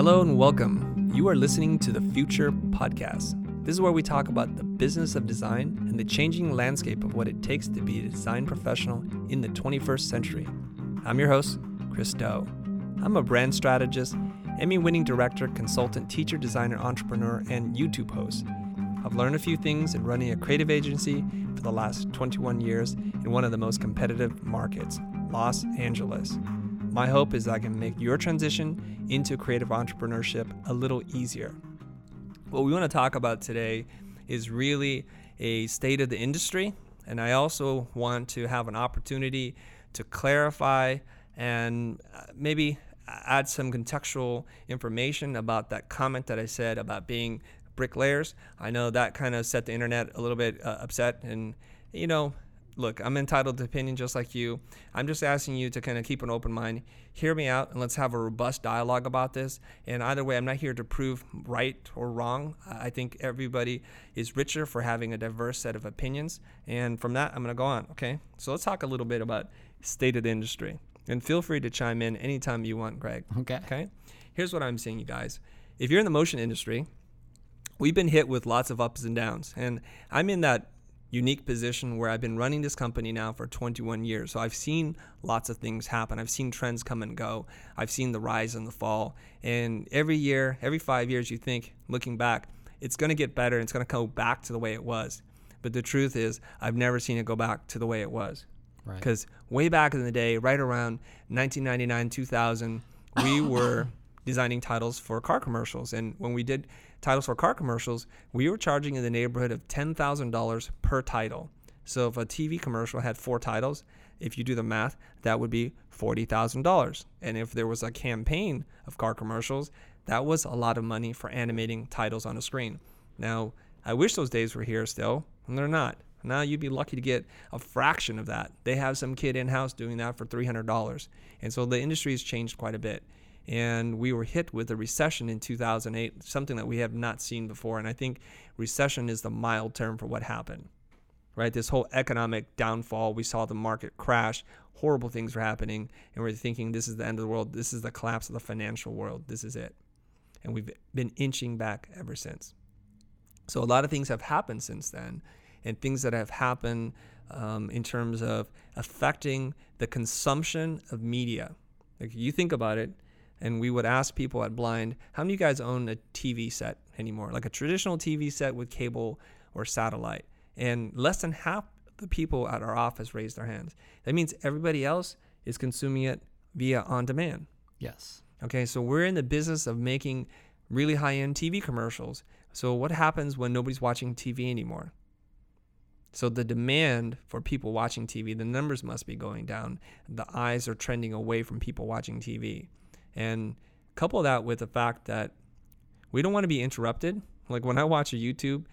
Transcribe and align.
Hello 0.00 0.22
and 0.22 0.38
welcome. 0.38 1.10
You 1.12 1.28
are 1.28 1.36
listening 1.36 1.78
to 1.80 1.92
the 1.92 2.00
Futur 2.00 2.52
Podcast. 2.52 3.34
This 3.66 3.74
is 3.74 3.82
where 3.82 3.92
we 3.92 4.02
talk 4.02 4.28
about 4.28 4.56
the 4.56 4.64
business 4.64 5.14
of 5.14 5.26
design 5.26 5.76
and 5.90 6.00
the 6.00 6.06
changing 6.06 6.56
landscape 6.56 7.04
of 7.04 7.12
what 7.12 7.28
it 7.28 7.42
takes 7.42 7.68
to 7.68 7.82
be 7.82 7.98
a 7.98 8.08
design 8.08 8.46
professional 8.46 9.04
in 9.28 9.42
the 9.42 9.48
21st 9.48 10.00
century. 10.00 10.48
I'm 11.04 11.18
your 11.18 11.28
host, 11.28 11.58
Chris 11.92 12.14
Do. 12.14 12.46
I'm 13.02 13.18
a 13.18 13.22
brand 13.22 13.54
strategist, 13.54 14.16
Emmy 14.58 14.78
winning 14.78 15.04
director, 15.04 15.48
consultant, 15.48 16.10
teacher, 16.10 16.38
designer, 16.38 16.78
entrepreneur, 16.78 17.42
and 17.50 17.76
YouTube 17.76 18.10
host. 18.10 18.46
I've 19.04 19.16
learned 19.16 19.36
a 19.36 19.38
few 19.38 19.58
things 19.58 19.94
in 19.94 20.02
running 20.02 20.30
a 20.30 20.36
creative 20.36 20.70
agency 20.70 21.22
for 21.54 21.60
the 21.60 21.72
last 21.72 22.10
21 22.14 22.62
years 22.62 22.94
in 22.94 23.32
one 23.32 23.44
of 23.44 23.50
the 23.50 23.58
most 23.58 23.82
competitive 23.82 24.42
markets, 24.44 24.98
Los 25.30 25.66
Angeles. 25.76 26.38
My 26.90 27.06
hope 27.06 27.34
is 27.34 27.44
that 27.44 27.52
I 27.52 27.60
can 27.60 27.78
make 27.78 27.94
your 28.00 28.16
transition 28.16 29.06
into 29.08 29.36
creative 29.36 29.68
entrepreneurship 29.68 30.50
a 30.66 30.74
little 30.74 31.02
easier. 31.14 31.54
What 32.50 32.64
we 32.64 32.72
want 32.72 32.82
to 32.82 32.88
talk 32.88 33.14
about 33.14 33.40
today 33.40 33.86
is 34.26 34.50
really 34.50 35.06
a 35.38 35.68
state 35.68 36.00
of 36.00 36.08
the 36.08 36.18
industry, 36.18 36.74
and 37.06 37.20
I 37.20 37.32
also 37.32 37.86
want 37.94 38.28
to 38.30 38.48
have 38.48 38.66
an 38.66 38.74
opportunity 38.74 39.54
to 39.92 40.02
clarify 40.02 40.96
and 41.36 42.00
uh, 42.12 42.22
maybe 42.34 42.76
add 43.06 43.48
some 43.48 43.70
contextual 43.70 44.44
information 44.68 45.36
about 45.36 45.70
that 45.70 45.88
comment 45.88 46.26
that 46.26 46.40
I 46.40 46.46
said 46.46 46.76
about 46.76 47.06
being 47.06 47.40
bricklayers. 47.76 48.34
I 48.58 48.70
know 48.70 48.90
that 48.90 49.14
kind 49.14 49.36
of 49.36 49.46
set 49.46 49.64
the 49.64 49.72
internet 49.72 50.16
a 50.16 50.20
little 50.20 50.36
bit 50.36 50.60
uh, 50.64 50.78
upset, 50.80 51.22
and 51.22 51.54
you 51.92 52.08
know, 52.08 52.34
look, 52.76 53.00
I'm 53.04 53.16
entitled 53.16 53.58
to 53.58 53.64
opinion 53.64 53.96
just 53.96 54.14
like 54.14 54.34
you. 54.34 54.60
I'm 54.94 55.06
just 55.06 55.22
asking 55.22 55.56
you 55.56 55.70
to 55.70 55.80
kind 55.80 55.98
of 55.98 56.04
keep 56.04 56.22
an 56.22 56.30
open 56.30 56.52
mind, 56.52 56.82
hear 57.12 57.34
me 57.34 57.48
out, 57.48 57.70
and 57.70 57.80
let's 57.80 57.96
have 57.96 58.14
a 58.14 58.18
robust 58.18 58.62
dialogue 58.62 59.06
about 59.06 59.32
this. 59.32 59.60
And 59.86 60.02
either 60.02 60.24
way, 60.24 60.36
I'm 60.36 60.44
not 60.44 60.56
here 60.56 60.74
to 60.74 60.84
prove 60.84 61.24
right 61.32 61.76
or 61.94 62.10
wrong. 62.10 62.54
I 62.68 62.90
think 62.90 63.16
everybody 63.20 63.82
is 64.14 64.36
richer 64.36 64.66
for 64.66 64.82
having 64.82 65.12
a 65.12 65.18
diverse 65.18 65.58
set 65.58 65.76
of 65.76 65.84
opinions. 65.84 66.40
And 66.66 67.00
from 67.00 67.12
that, 67.14 67.32
I'm 67.34 67.42
going 67.42 67.54
to 67.54 67.58
go 67.58 67.64
on. 67.64 67.86
Okay. 67.92 68.18
So 68.38 68.52
let's 68.52 68.64
talk 68.64 68.82
a 68.82 68.86
little 68.86 69.06
bit 69.06 69.20
about 69.20 69.48
state 69.82 70.16
of 70.16 70.22
the 70.22 70.30
industry. 70.30 70.78
And 71.08 71.22
feel 71.22 71.42
free 71.42 71.60
to 71.60 71.70
chime 71.70 72.02
in 72.02 72.16
anytime 72.16 72.64
you 72.64 72.76
want, 72.76 73.00
Greg. 73.00 73.24
Okay. 73.40 73.60
Okay. 73.64 73.88
Here's 74.34 74.52
what 74.52 74.62
I'm 74.62 74.78
saying, 74.78 74.98
you 74.98 75.04
guys. 75.04 75.40
If 75.78 75.90
you're 75.90 76.00
in 76.00 76.04
the 76.04 76.10
motion 76.10 76.38
industry, 76.38 76.86
we've 77.78 77.94
been 77.94 78.08
hit 78.08 78.28
with 78.28 78.46
lots 78.46 78.70
of 78.70 78.80
ups 78.80 79.02
and 79.02 79.16
downs. 79.16 79.52
And 79.56 79.80
I'm 80.10 80.30
in 80.30 80.42
that 80.42 80.70
unique 81.10 81.44
position 81.44 81.96
where 81.98 82.08
I've 82.08 82.20
been 82.20 82.36
running 82.36 82.62
this 82.62 82.76
company 82.76 83.12
now 83.12 83.32
for 83.32 83.46
21 83.46 84.04
years. 84.04 84.30
So 84.30 84.40
I've 84.40 84.54
seen 84.54 84.96
lots 85.22 85.50
of 85.50 85.56
things 85.56 85.88
happen. 85.88 86.18
I've 86.18 86.30
seen 86.30 86.50
trends 86.50 86.82
come 86.82 87.02
and 87.02 87.16
go. 87.16 87.46
I've 87.76 87.90
seen 87.90 88.12
the 88.12 88.20
rise 88.20 88.54
and 88.54 88.66
the 88.66 88.72
fall. 88.72 89.16
And 89.42 89.88
every 89.90 90.16
year, 90.16 90.58
every 90.62 90.78
five 90.78 91.10
years, 91.10 91.30
you 91.30 91.36
think, 91.36 91.74
looking 91.88 92.16
back, 92.16 92.48
it's 92.80 92.96
going 92.96 93.08
to 93.08 93.14
get 93.14 93.34
better 93.34 93.56
and 93.56 93.64
it's 93.64 93.72
going 93.72 93.84
to 93.84 93.90
go 93.90 94.06
back 94.06 94.42
to 94.42 94.52
the 94.52 94.58
way 94.58 94.72
it 94.72 94.84
was. 94.84 95.22
But 95.62 95.72
the 95.72 95.82
truth 95.82 96.16
is, 96.16 96.40
I've 96.60 96.76
never 96.76 96.98
seen 96.98 97.18
it 97.18 97.24
go 97.24 97.36
back 97.36 97.66
to 97.68 97.78
the 97.78 97.86
way 97.86 98.00
it 98.00 98.10
was. 98.10 98.46
Because 98.86 99.26
right. 99.26 99.52
way 99.52 99.68
back 99.68 99.94
in 99.94 100.04
the 100.04 100.12
day, 100.12 100.38
right 100.38 100.58
around 100.58 101.00
1999, 101.28 102.10
2000, 102.10 102.82
we 103.22 103.40
were 103.40 103.88
designing 104.24 104.60
titles 104.60 104.98
for 104.98 105.20
car 105.20 105.40
commercials. 105.40 105.92
And 105.92 106.14
when 106.18 106.32
we 106.32 106.42
did 106.42 106.66
titles 107.00 107.26
for 107.26 107.34
car 107.34 107.54
commercials, 107.54 108.06
we 108.32 108.48
were 108.48 108.58
charging 108.58 108.94
in 108.94 109.02
the 109.02 109.10
neighborhood 109.10 109.52
of 109.52 109.66
$10,000 109.68 110.70
per 110.82 111.02
title. 111.02 111.50
So 111.84 112.08
if 112.08 112.16
a 112.16 112.26
TV 112.26 112.60
commercial 112.60 113.00
had 113.00 113.16
four 113.16 113.38
titles, 113.38 113.84
if 114.20 114.36
you 114.36 114.44
do 114.44 114.54
the 114.54 114.62
math, 114.62 114.96
that 115.22 115.40
would 115.40 115.50
be 115.50 115.72
$40,000. 115.96 117.04
And 117.22 117.36
if 117.36 117.52
there 117.52 117.66
was 117.66 117.82
a 117.82 117.90
campaign 117.90 118.64
of 118.86 118.98
car 118.98 119.14
commercials, 119.14 119.70
that 120.06 120.24
was 120.24 120.44
a 120.44 120.50
lot 120.50 120.78
of 120.78 120.84
money 120.84 121.12
for 121.12 121.30
animating 121.30 121.86
titles 121.86 122.26
on 122.26 122.36
a 122.36 122.42
screen. 122.42 122.80
Now, 123.18 123.52
I 123.84 123.94
wish 123.94 124.14
those 124.14 124.30
days 124.30 124.54
were 124.54 124.62
here 124.62 124.86
still, 124.86 125.24
and 125.46 125.56
they're 125.56 125.68
not. 125.68 125.96
Now 126.22 126.42
you'd 126.42 126.60
be 126.60 126.68
lucky 126.68 126.96
to 126.96 127.02
get 127.02 127.24
a 127.52 127.58
fraction 127.58 128.18
of 128.18 128.26
that. 128.26 128.52
They 128.64 128.76
have 128.76 128.98
some 128.98 129.14
kid 129.14 129.36
in 129.36 129.48
house 129.48 129.72
doing 129.72 129.96
that 129.98 130.18
for 130.18 130.26
$300. 130.26 131.08
And 131.40 131.52
so 131.52 131.64
the 131.64 131.80
industry 131.80 132.12
has 132.12 132.22
changed 132.22 132.58
quite 132.58 132.74
a 132.74 132.78
bit 132.78 133.02
and 133.50 133.98
we 133.98 134.12
were 134.12 134.22
hit 134.22 134.54
with 134.54 134.70
a 134.70 134.76
recession 134.76 135.28
in 135.28 135.40
2008, 135.40 136.22
something 136.22 136.54
that 136.54 136.68
we 136.68 136.78
have 136.78 136.94
not 136.94 137.20
seen 137.20 137.48
before. 137.48 137.80
And 137.80 137.88
I 137.88 137.92
think 137.92 138.20
recession 138.56 139.08
is 139.08 139.22
the 139.22 139.30
mild 139.30 139.74
term 139.74 139.98
for 139.98 140.06
what 140.06 140.22
happened, 140.22 140.68
right? 141.34 141.52
This 141.52 141.68
whole 141.68 141.88
economic 141.92 142.56
downfall, 142.56 143.12
we 143.12 143.24
saw 143.24 143.46
the 143.46 143.54
market 143.56 143.96
crash, 143.96 144.44
horrible 144.74 145.08
things 145.08 145.34
were 145.34 145.42
happening, 145.42 145.90
and 146.14 146.22
we're 146.22 146.30
thinking 146.30 146.70
this 146.70 146.86
is 146.86 146.96
the 146.96 147.04
end 147.04 147.18
of 147.18 147.24
the 147.24 147.28
world, 147.28 147.52
this 147.52 147.72
is 147.72 147.82
the 147.82 147.90
collapse 147.90 148.28
of 148.28 148.34
the 148.34 148.40
financial 148.40 148.94
world, 148.94 149.24
this 149.26 149.42
is 149.42 149.56
it. 149.56 149.74
And 150.44 150.54
we've 150.54 150.70
been 150.94 151.10
inching 151.16 151.56
back 151.56 151.90
ever 151.98 152.14
since. 152.14 152.54
So 153.48 153.60
a 153.60 153.66
lot 153.66 153.84
of 153.84 153.90
things 153.90 154.08
have 154.10 154.22
happened 154.22 154.62
since 154.62 154.90
then, 154.90 155.22
and 155.64 155.78
things 155.80 156.02
that 156.02 156.12
have 156.12 156.30
happened 156.30 156.92
um, 157.32 157.68
in 157.70 157.82
terms 157.82 158.22
of 158.22 158.48
affecting 158.76 159.54
the 159.78 159.88
consumption 159.88 160.80
of 160.92 161.02
media. 161.02 161.56
Like 161.98 162.14
you 162.14 162.30
think 162.30 162.52
about 162.52 162.78
it, 162.78 162.92
and 163.40 163.60
we 163.60 163.70
would 163.70 163.86
ask 163.86 164.14
people 164.14 164.44
at 164.44 164.54
Blind, 164.54 164.96
how 165.12 165.22
many 165.22 165.34
of 165.34 165.40
you 165.40 165.46
guys 165.46 165.60
own 165.60 165.88
a 165.88 165.96
TV 166.14 166.52
set 166.52 166.78
anymore? 166.98 167.32
Like 167.32 167.46
a 167.46 167.50
traditional 167.50 167.96
TV 167.96 168.32
set 168.32 168.54
with 168.54 168.70
cable 168.70 169.18
or 169.54 169.64
satellite. 169.64 170.26
And 170.56 170.92
less 170.94 171.20
than 171.22 171.32
half 171.32 171.64
the 171.96 172.08
people 172.08 172.48
at 172.48 172.62
our 172.62 172.76
office 172.76 173.14
raised 173.14 173.36
their 173.36 173.46
hands. 173.46 173.76
That 174.04 174.14
means 174.14 174.34
everybody 174.42 174.84
else 174.84 175.16
is 175.44 175.58
consuming 175.58 176.04
it 176.04 176.22
via 176.54 176.82
on 176.82 177.06
demand. 177.06 177.46
Yes. 177.78 178.22
Okay, 178.42 178.66
so 178.66 178.80
we're 178.80 179.04
in 179.04 179.14
the 179.14 179.22
business 179.22 179.66
of 179.66 179.78
making 179.78 180.26
really 180.70 180.94
high 180.94 181.16
end 181.16 181.34
TV 181.34 181.62
commercials. 181.62 182.24
So, 182.52 182.74
what 182.74 182.90
happens 182.90 183.36
when 183.38 183.52
nobody's 183.52 183.80
watching 183.80 184.14
TV 184.14 184.50
anymore? 184.50 184.92
So, 186.12 186.28
the 186.28 186.42
demand 186.42 187.16
for 187.26 187.40
people 187.40 187.72
watching 187.72 188.06
TV, 188.06 188.36
the 188.36 188.44
numbers 188.44 188.82
must 188.82 189.06
be 189.06 189.14
going 189.14 189.46
down. 189.46 189.78
The 190.08 190.26
eyes 190.32 190.66
are 190.66 190.74
trending 190.74 191.12
away 191.12 191.42
from 191.42 191.60
people 191.60 191.86
watching 191.86 192.18
TV. 192.20 192.68
And 193.14 193.56
couple 193.94 194.22
that 194.22 194.44
with 194.44 194.60
the 194.60 194.66
fact 194.66 195.06
that 195.06 195.32
we 196.12 196.22
don't 196.22 196.32
want 196.32 196.44
to 196.44 196.48
be 196.48 196.62
interrupted. 196.62 197.20
Like 197.48 197.64
when 197.64 197.78
I 197.78 197.84
watch 197.84 198.12
a 198.12 198.16
YouTube 198.16 198.64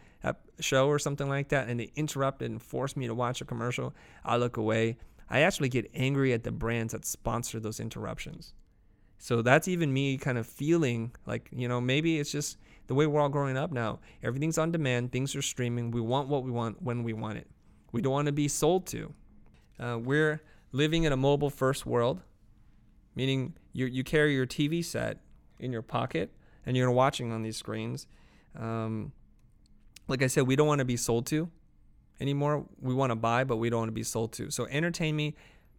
show 0.60 0.88
or 0.88 1.00
something 1.00 1.30
like 1.30 1.50
that 1.50 1.68
and 1.68 1.80
they 1.80 1.92
interrupt 1.96 2.42
and 2.42 2.62
force 2.62 2.96
me 2.96 3.08
to 3.08 3.14
watch 3.14 3.42
a 3.42 3.46
commercial, 3.46 3.94
I 4.26 4.38
look 4.38 4.58
away. 4.58 4.98
I 5.30 5.42
actually 5.42 5.70
get 5.70 5.90
angry 5.94 6.34
at 6.34 6.44
the 6.44 6.52
brands 6.52 6.94
that 6.94 7.06
sponsor 7.06 7.60
those 7.60 7.80
interruptions. 7.80 8.54
So 9.20 9.42
that's 9.42 9.68
even 9.68 9.92
me 9.92 10.18
kind 10.18 10.38
of 10.38 10.48
feeling 10.48 11.12
like, 11.26 11.50
you 11.52 11.68
know, 11.68 11.82
maybe 11.82 12.20
it's 12.20 12.32
just 12.32 12.58
the 12.88 12.94
way 12.94 13.08
we're 13.08 13.20
all 13.20 13.30
growing 13.30 13.58
up 13.58 13.72
now. 13.72 14.00
Everything's 14.24 14.58
on 14.58 14.72
demand, 14.72 15.12
things 15.12 15.36
are 15.36 15.42
streaming. 15.42 15.92
We 15.92 16.02
want 16.02 16.30
what 16.30 16.44
we 16.44 16.52
want 16.52 16.82
when 16.82 17.04
we 17.04 17.14
want 17.14 17.38
it. 17.38 17.48
We 17.92 18.02
don't 18.02 18.14
want 18.14 18.28
to 18.28 18.32
be 18.32 18.48
sold 18.48 18.86
to. 18.88 19.14
Uh, 19.80 20.00
we're 20.00 20.42
living 20.72 21.04
in 21.04 21.12
a 21.12 21.18
mobile 21.18 21.50
first 21.50 21.86
world 21.86 22.22
meaning 23.18 23.56
you 23.74 23.88
you 23.88 24.04
carry 24.04 24.36
your 24.36 24.46
TV 24.46 24.86
set 24.86 25.18
in 25.60 25.72
your 25.74 25.82
pocket 25.82 26.32
and 26.66 26.78
you're 26.78 26.92
watching 26.92 27.32
on 27.32 27.42
these 27.42 27.58
screens. 27.58 28.06
Um, 28.56 29.12
like 30.08 30.22
I 30.22 30.28
said, 30.28 30.46
we 30.46 30.56
don't 30.56 30.68
want 30.68 30.80
to 30.80 30.86
be 30.86 30.98
sold 30.98 31.26
to 31.28 31.50
anymore. 32.20 32.66
We 32.80 32.94
want 32.94 33.10
to 33.10 33.16
buy, 33.16 33.44
but 33.44 33.58
we 33.58 33.72
don't 33.72 33.80
want 33.80 33.90
to 33.90 33.94
be 33.94 34.04
sold 34.04 34.34
to. 34.34 34.52
So 34.52 34.68
entertain 34.68 35.16
me, 35.16 35.36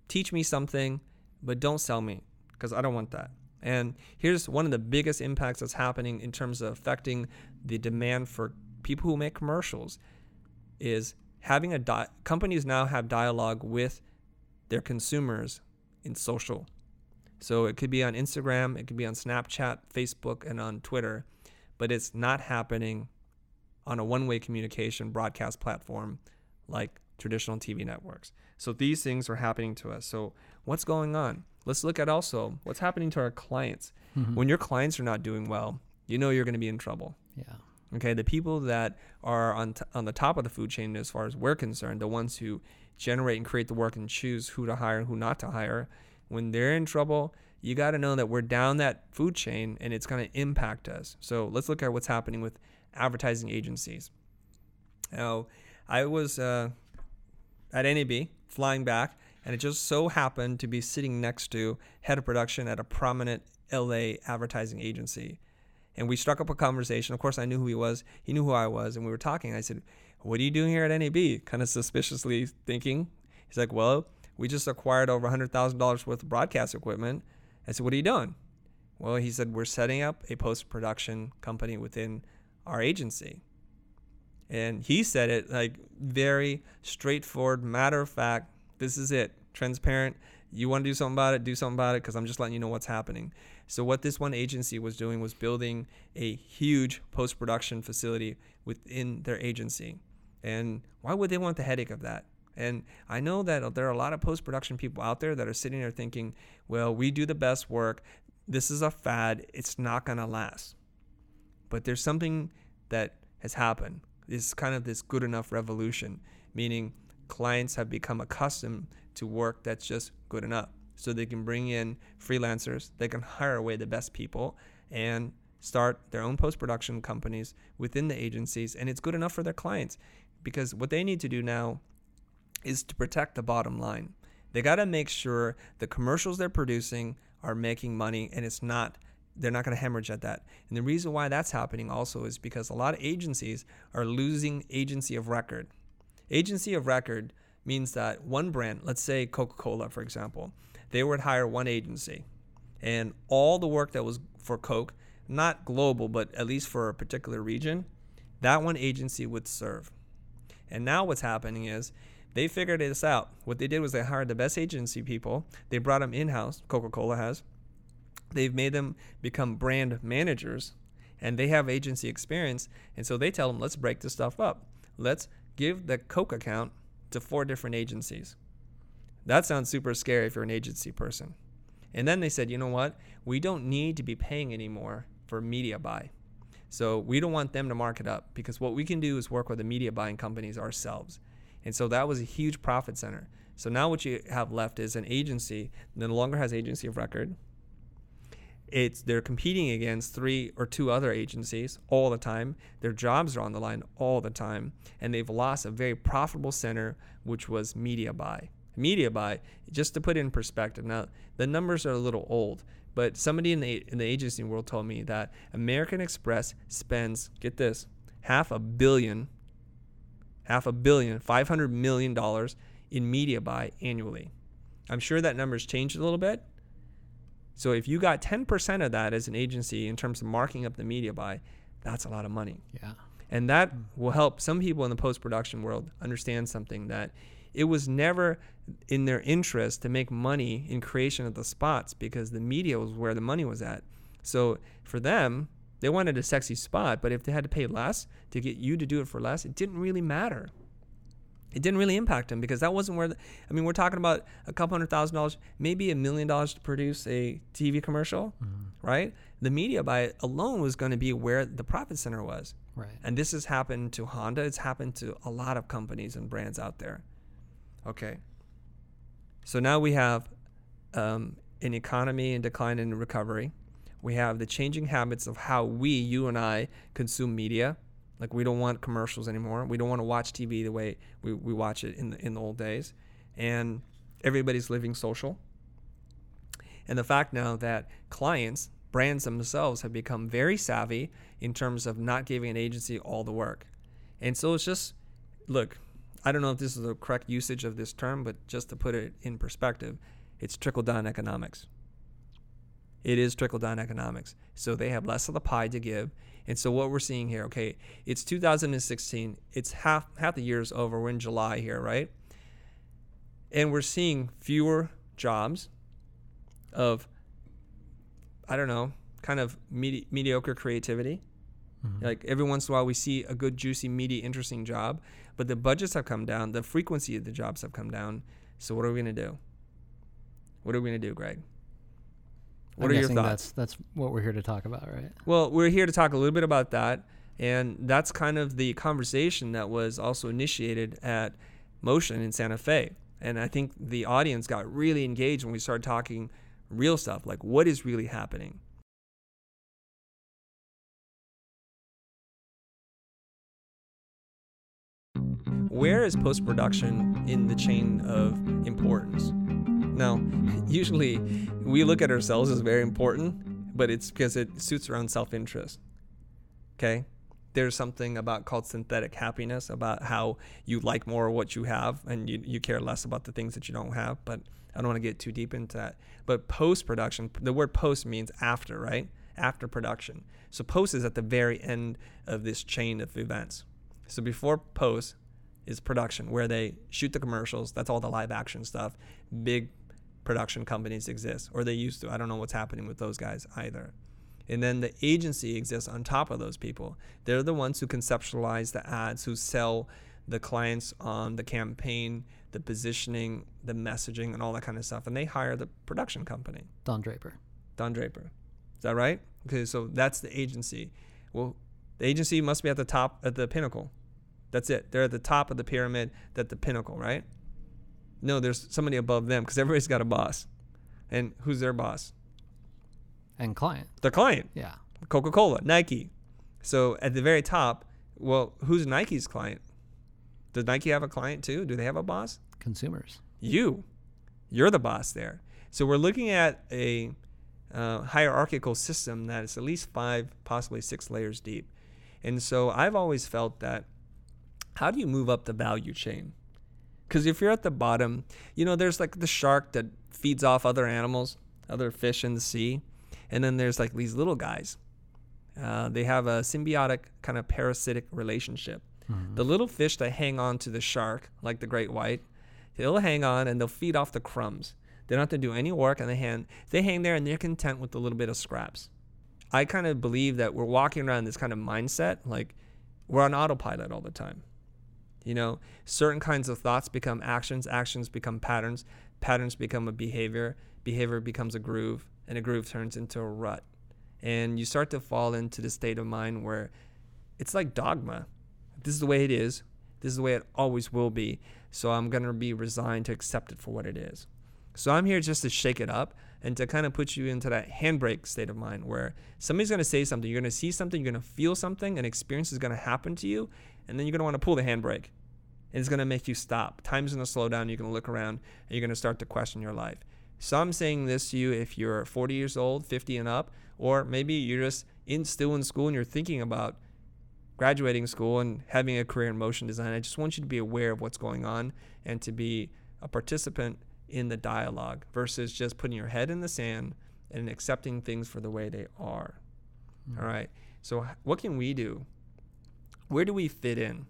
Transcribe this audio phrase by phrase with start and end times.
[0.08, 1.00] teach me something,
[1.40, 3.30] but don't sell me because I don't want that.
[3.62, 7.28] And here's one of the biggest impacts that's happening in terms of affecting
[7.64, 9.98] the demand for people who make commercials
[10.80, 14.02] is having a di- companies now have dialogue with
[14.70, 15.60] their consumers
[16.02, 16.66] in social
[17.40, 21.24] so it could be on Instagram, it could be on Snapchat, Facebook, and on Twitter,
[21.78, 23.08] but it's not happening
[23.86, 26.18] on a one way communication broadcast platform
[26.68, 28.32] like traditional TV networks.
[28.56, 30.04] So these things are happening to us.
[30.04, 30.32] So
[30.64, 31.44] what's going on?
[31.64, 33.92] Let's look at also what's happening to our clients.
[34.16, 34.34] Mm-hmm.
[34.34, 37.16] When your clients are not doing well, you know you're going to be in trouble.
[37.36, 37.44] Yeah.
[37.96, 41.10] Okay, the people that are on t- on the top of the food chain as
[41.10, 42.60] far as we're concerned, the ones who
[42.98, 45.88] generate and create the work and choose who to hire and who not to hire,
[46.28, 49.92] when they're in trouble, you got to know that we're down that food chain and
[49.92, 51.16] it's going to impact us.
[51.20, 52.58] So let's look at what's happening with
[52.94, 54.10] advertising agencies.
[55.12, 55.46] Now,
[55.88, 56.70] I was uh,
[57.72, 62.18] at NAB flying back, and it just so happened to be sitting next to head
[62.18, 63.42] of production at a prominent
[63.72, 65.40] LA advertising agency.
[65.96, 67.14] And we struck up a conversation.
[67.14, 68.04] Of course, I knew who he was.
[68.22, 68.96] He knew who I was.
[68.96, 69.54] And we were talking.
[69.54, 69.82] I said,
[70.20, 71.44] What are you doing here at NAB?
[71.44, 73.08] Kind of suspiciously thinking.
[73.48, 74.06] He's like, Well,
[74.38, 77.22] we just acquired over $100,000 worth of broadcast equipment.
[77.66, 78.34] I said, What are you doing?
[78.98, 82.22] Well, he said, We're setting up a post production company within
[82.66, 83.42] our agency.
[84.48, 88.50] And he said it like very straightforward, matter of fact.
[88.78, 90.16] This is it, transparent.
[90.50, 92.54] You want to do something about it, do something about it, because I'm just letting
[92.54, 93.34] you know what's happening.
[93.66, 95.86] So, what this one agency was doing was building
[96.16, 99.98] a huge post production facility within their agency.
[100.42, 102.24] And why would they want the headache of that?
[102.58, 105.46] And I know that there are a lot of post production people out there that
[105.46, 106.34] are sitting there thinking,
[106.66, 108.02] well, we do the best work.
[108.48, 109.46] This is a fad.
[109.54, 110.74] It's not going to last.
[111.70, 112.50] But there's something
[112.88, 114.00] that has happened.
[114.26, 116.20] It's kind of this good enough revolution,
[116.52, 116.94] meaning
[117.28, 120.70] clients have become accustomed to work that's just good enough.
[120.96, 124.56] So they can bring in freelancers, they can hire away the best people
[124.90, 128.74] and start their own post production companies within the agencies.
[128.74, 129.96] And it's good enough for their clients
[130.42, 131.80] because what they need to do now
[132.68, 134.14] is to protect the bottom line.
[134.52, 138.98] They got to make sure the commercials they're producing are making money and it's not
[139.36, 140.44] they're not going to hemorrhage at that.
[140.68, 144.64] And the reason why that's happening also is because a lot of agencies are losing
[144.68, 145.68] agency of record.
[146.28, 147.32] Agency of record
[147.64, 150.52] means that one brand, let's say Coca Cola, for example,
[150.90, 152.24] they would hire one agency
[152.82, 154.94] and all the work that was for Coke,
[155.28, 157.84] not global, but at least for a particular region,
[158.40, 159.90] that one agency would serve.
[160.70, 161.92] And now what's happening is
[162.34, 163.30] they figured this out.
[163.44, 166.62] What they did was they hired the best agency people, they brought them in house,
[166.68, 167.42] Coca Cola has.
[168.32, 170.74] They've made them become brand managers
[171.20, 172.68] and they have agency experience.
[172.96, 174.66] And so they tell them, let's break this stuff up.
[174.96, 176.72] Let's give the Coke account
[177.10, 178.36] to four different agencies.
[179.26, 181.34] That sounds super scary if you're an agency person.
[181.94, 182.98] And then they said, you know what?
[183.24, 186.10] We don't need to be paying anymore for media buy.
[186.70, 189.30] So we don't want them to mark it up because what we can do is
[189.30, 191.18] work with the media buying companies ourselves.
[191.68, 193.28] And so that was a huge profit center.
[193.54, 196.96] So now what you have left is an agency that no longer has agency of
[196.96, 197.36] record.
[198.68, 202.56] It's they're competing against three or two other agencies all the time.
[202.80, 204.72] Their jobs are on the line all the time.
[204.98, 208.48] And they've lost a very profitable center which was media buy.
[208.74, 211.04] Media buy just to put it in perspective now
[211.36, 214.86] the numbers are a little old but somebody in the, in the agency world told
[214.86, 217.86] me that american express spends get this
[218.20, 219.28] half a billion
[220.48, 222.56] half a billion 500 million dollars
[222.90, 224.30] in media buy annually
[224.90, 226.42] i'm sure that number's changed a little bit
[227.58, 230.76] so if you got 10% of that as an agency in terms of marking up
[230.76, 231.40] the media buy,
[231.82, 232.60] that's a lot of money.
[232.72, 232.92] Yeah.
[233.32, 233.80] And that hmm.
[233.96, 237.10] will help some people in the post production world understand something that
[237.54, 238.38] it was never
[238.86, 242.92] in their interest to make money in creation of the spots because the media was
[242.92, 243.82] where the money was at.
[244.22, 245.48] So for them,
[245.80, 248.76] they wanted a sexy spot, but if they had to pay less to get you
[248.76, 250.50] to do it for less, it didn't really matter
[251.52, 253.16] it didn't really impact them because that wasn't where the,
[253.48, 256.60] I mean, we're talking about a couple hundred thousand dollars, maybe a million dollars to
[256.60, 258.86] produce a TV commercial, mm-hmm.
[258.86, 259.14] right?
[259.40, 262.54] The media buy alone was going to be where the profit center was.
[262.76, 262.90] Right.
[263.02, 264.42] And this has happened to Honda.
[264.42, 267.02] It's happened to a lot of companies and brands out there.
[267.86, 268.18] Okay.
[269.44, 270.28] So now we have
[270.94, 273.52] um, an economy in decline and recovery.
[274.02, 277.76] We have the changing habits of how we, you and I, consume media
[278.20, 279.64] like we don't want commercials anymore.
[279.64, 282.34] We don't want to watch TV the way we, we watch it in the in
[282.34, 282.94] the old days.
[283.36, 283.82] And
[284.24, 285.38] everybody's living social.
[286.88, 291.98] And the fact now that clients, brands themselves have become very savvy in terms of
[291.98, 293.66] not giving an agency all the work.
[294.20, 294.94] And so it's just
[295.46, 295.78] look,
[296.24, 298.76] I don't know if this is the correct usage of this term, but just to
[298.76, 299.98] put it in perspective,
[300.40, 301.66] it's trickle down economics.
[303.08, 304.34] It is trickle down economics.
[304.54, 306.10] So they have less of the pie to give
[306.48, 309.36] and so what we're seeing here, okay, it's 2016.
[309.52, 310.98] It's half half the year is over.
[310.98, 312.10] We're in July here, right?
[313.52, 314.88] And we're seeing fewer
[315.18, 315.68] jobs
[316.72, 317.06] of
[318.48, 321.20] I don't know, kind of medi- mediocre creativity.
[321.86, 322.04] Mm-hmm.
[322.06, 325.02] Like every once in a while, we see a good, juicy, meaty, interesting job,
[325.36, 326.52] but the budgets have come down.
[326.52, 328.22] The frequency of the jobs have come down.
[328.56, 329.36] So what are we gonna do?
[330.62, 331.42] What are we gonna do, Greg?
[332.78, 333.50] What I'm are your thoughts?
[333.50, 335.10] That's that's what we're here to talk about, right?
[335.26, 337.02] Well, we're here to talk a little bit about that,
[337.38, 341.34] and that's kind of the conversation that was also initiated at
[341.82, 342.92] Motion in Santa Fe.
[343.20, 346.30] And I think the audience got really engaged when we started talking
[346.70, 348.60] real stuff, like what is really happening.
[355.68, 358.34] Where is post production in the chain of
[358.68, 359.32] importance?
[359.98, 360.20] Now,
[360.68, 361.18] usually
[361.64, 365.34] we look at ourselves as very important, but it's because it suits our own self
[365.34, 365.80] interest.
[366.78, 367.04] Okay?
[367.54, 372.30] There's something about called synthetic happiness, about how you like more what you have and
[372.30, 374.24] you, you care less about the things that you don't have.
[374.24, 374.40] But
[374.74, 375.96] I don't want to get too deep into that.
[376.26, 379.08] But post production, the word post means after, right?
[379.36, 380.24] After production.
[380.50, 383.64] So post is at the very end of this chain of events.
[384.06, 385.16] So before post
[385.66, 387.72] is production, where they shoot the commercials.
[387.72, 388.96] That's all the live action stuff.
[389.42, 389.68] Big
[390.28, 392.10] production companies exist, or they used to.
[392.10, 393.94] I don't know what's happening with those guys either.
[394.46, 396.98] And then the agency exists on top of those people.
[397.24, 399.88] They're the ones who conceptualize the ads, who sell
[400.28, 405.06] the clients on the campaign, the positioning, the messaging, and all that kind of stuff.
[405.06, 406.64] And they hire the production company.
[406.84, 407.38] Don Draper.
[407.78, 408.30] Don Draper.
[408.76, 409.22] Is that right?
[409.46, 410.92] Okay, so that's the agency.
[411.32, 411.56] Well,
[411.96, 413.90] the agency must be at the top, at the pinnacle.
[414.50, 414.90] That's it.
[414.90, 417.24] They're at the top of the pyramid, at the pinnacle, right?
[418.20, 420.46] No, there's somebody above them because everybody's got a boss.
[421.10, 422.12] And who's their boss?
[423.38, 423.88] And client.
[424.02, 424.50] Their client.
[424.54, 424.74] Yeah.
[425.08, 426.10] Coca Cola, Nike.
[426.62, 427.84] So at the very top,
[428.18, 429.60] well, who's Nike's client?
[430.52, 431.64] Does Nike have a client too?
[431.64, 432.40] Do they have a boss?
[432.58, 433.20] Consumers.
[433.40, 433.84] You.
[434.50, 435.42] You're the boss there.
[435.70, 437.12] So we're looking at a
[437.72, 441.70] uh, hierarchical system that is at least five, possibly six layers deep.
[442.24, 443.84] And so I've always felt that
[444.74, 446.32] how do you move up the value chain?
[447.08, 448.24] Because if you're at the bottom,
[448.54, 451.38] you know, there's like the shark that feeds off other animals,
[451.68, 452.82] other fish in the sea.
[453.30, 454.76] And then there's like these little guys.
[455.60, 458.82] Uh, they have a symbiotic kind of parasitic relationship.
[459.10, 459.34] Mm-hmm.
[459.34, 462.22] The little fish that hang on to the shark, like the great white,
[462.76, 464.74] they'll hang on and they'll feed off the crumbs.
[465.06, 467.38] They don't have to do any work and they hang, they hang there and they're
[467.38, 468.90] content with a little bit of scraps.
[469.50, 472.54] I kind of believe that we're walking around this kind of mindset, like
[473.08, 474.42] we're on autopilot all the time.
[475.28, 478.86] You know, certain kinds of thoughts become actions, actions become patterns,
[479.20, 483.62] patterns become a behavior, behavior becomes a groove, and a groove turns into a rut.
[484.22, 486.70] And you start to fall into the state of mind where
[487.38, 488.24] it's like dogma.
[488.82, 489.64] This is the way it is.
[490.00, 491.40] This is the way it always will be.
[491.70, 494.26] So I'm going to be resigned to accept it for what it is.
[494.76, 497.50] So I'm here just to shake it up and to kind of put you into
[497.50, 500.70] that handbrake state of mind where somebody's going to say something, you're going to see
[500.70, 503.50] something, you're going to feel something, an experience is going to happen to you,
[503.88, 505.06] and then you're going to want to pull the handbrake.
[505.72, 506.80] It's going to make you stop.
[506.82, 507.68] Time's going to slow down.
[507.68, 509.98] You're going to look around and you're going to start to question your life.
[510.38, 514.04] So I'm saying this to you if you're 40 years old, 50 and up, or
[514.04, 516.76] maybe you're just in still in school and you're thinking about
[517.56, 519.92] graduating school and having a career in motion design.
[519.92, 521.72] I just want you to be aware of what's going on
[522.04, 522.70] and to be
[523.02, 526.94] a participant in the dialogue versus just putting your head in the sand
[527.30, 529.40] and accepting things for the way they are.
[530.08, 530.20] Mm-hmm.
[530.20, 530.50] All right.
[530.82, 532.06] So what can we do?
[533.08, 534.06] Where do we fit in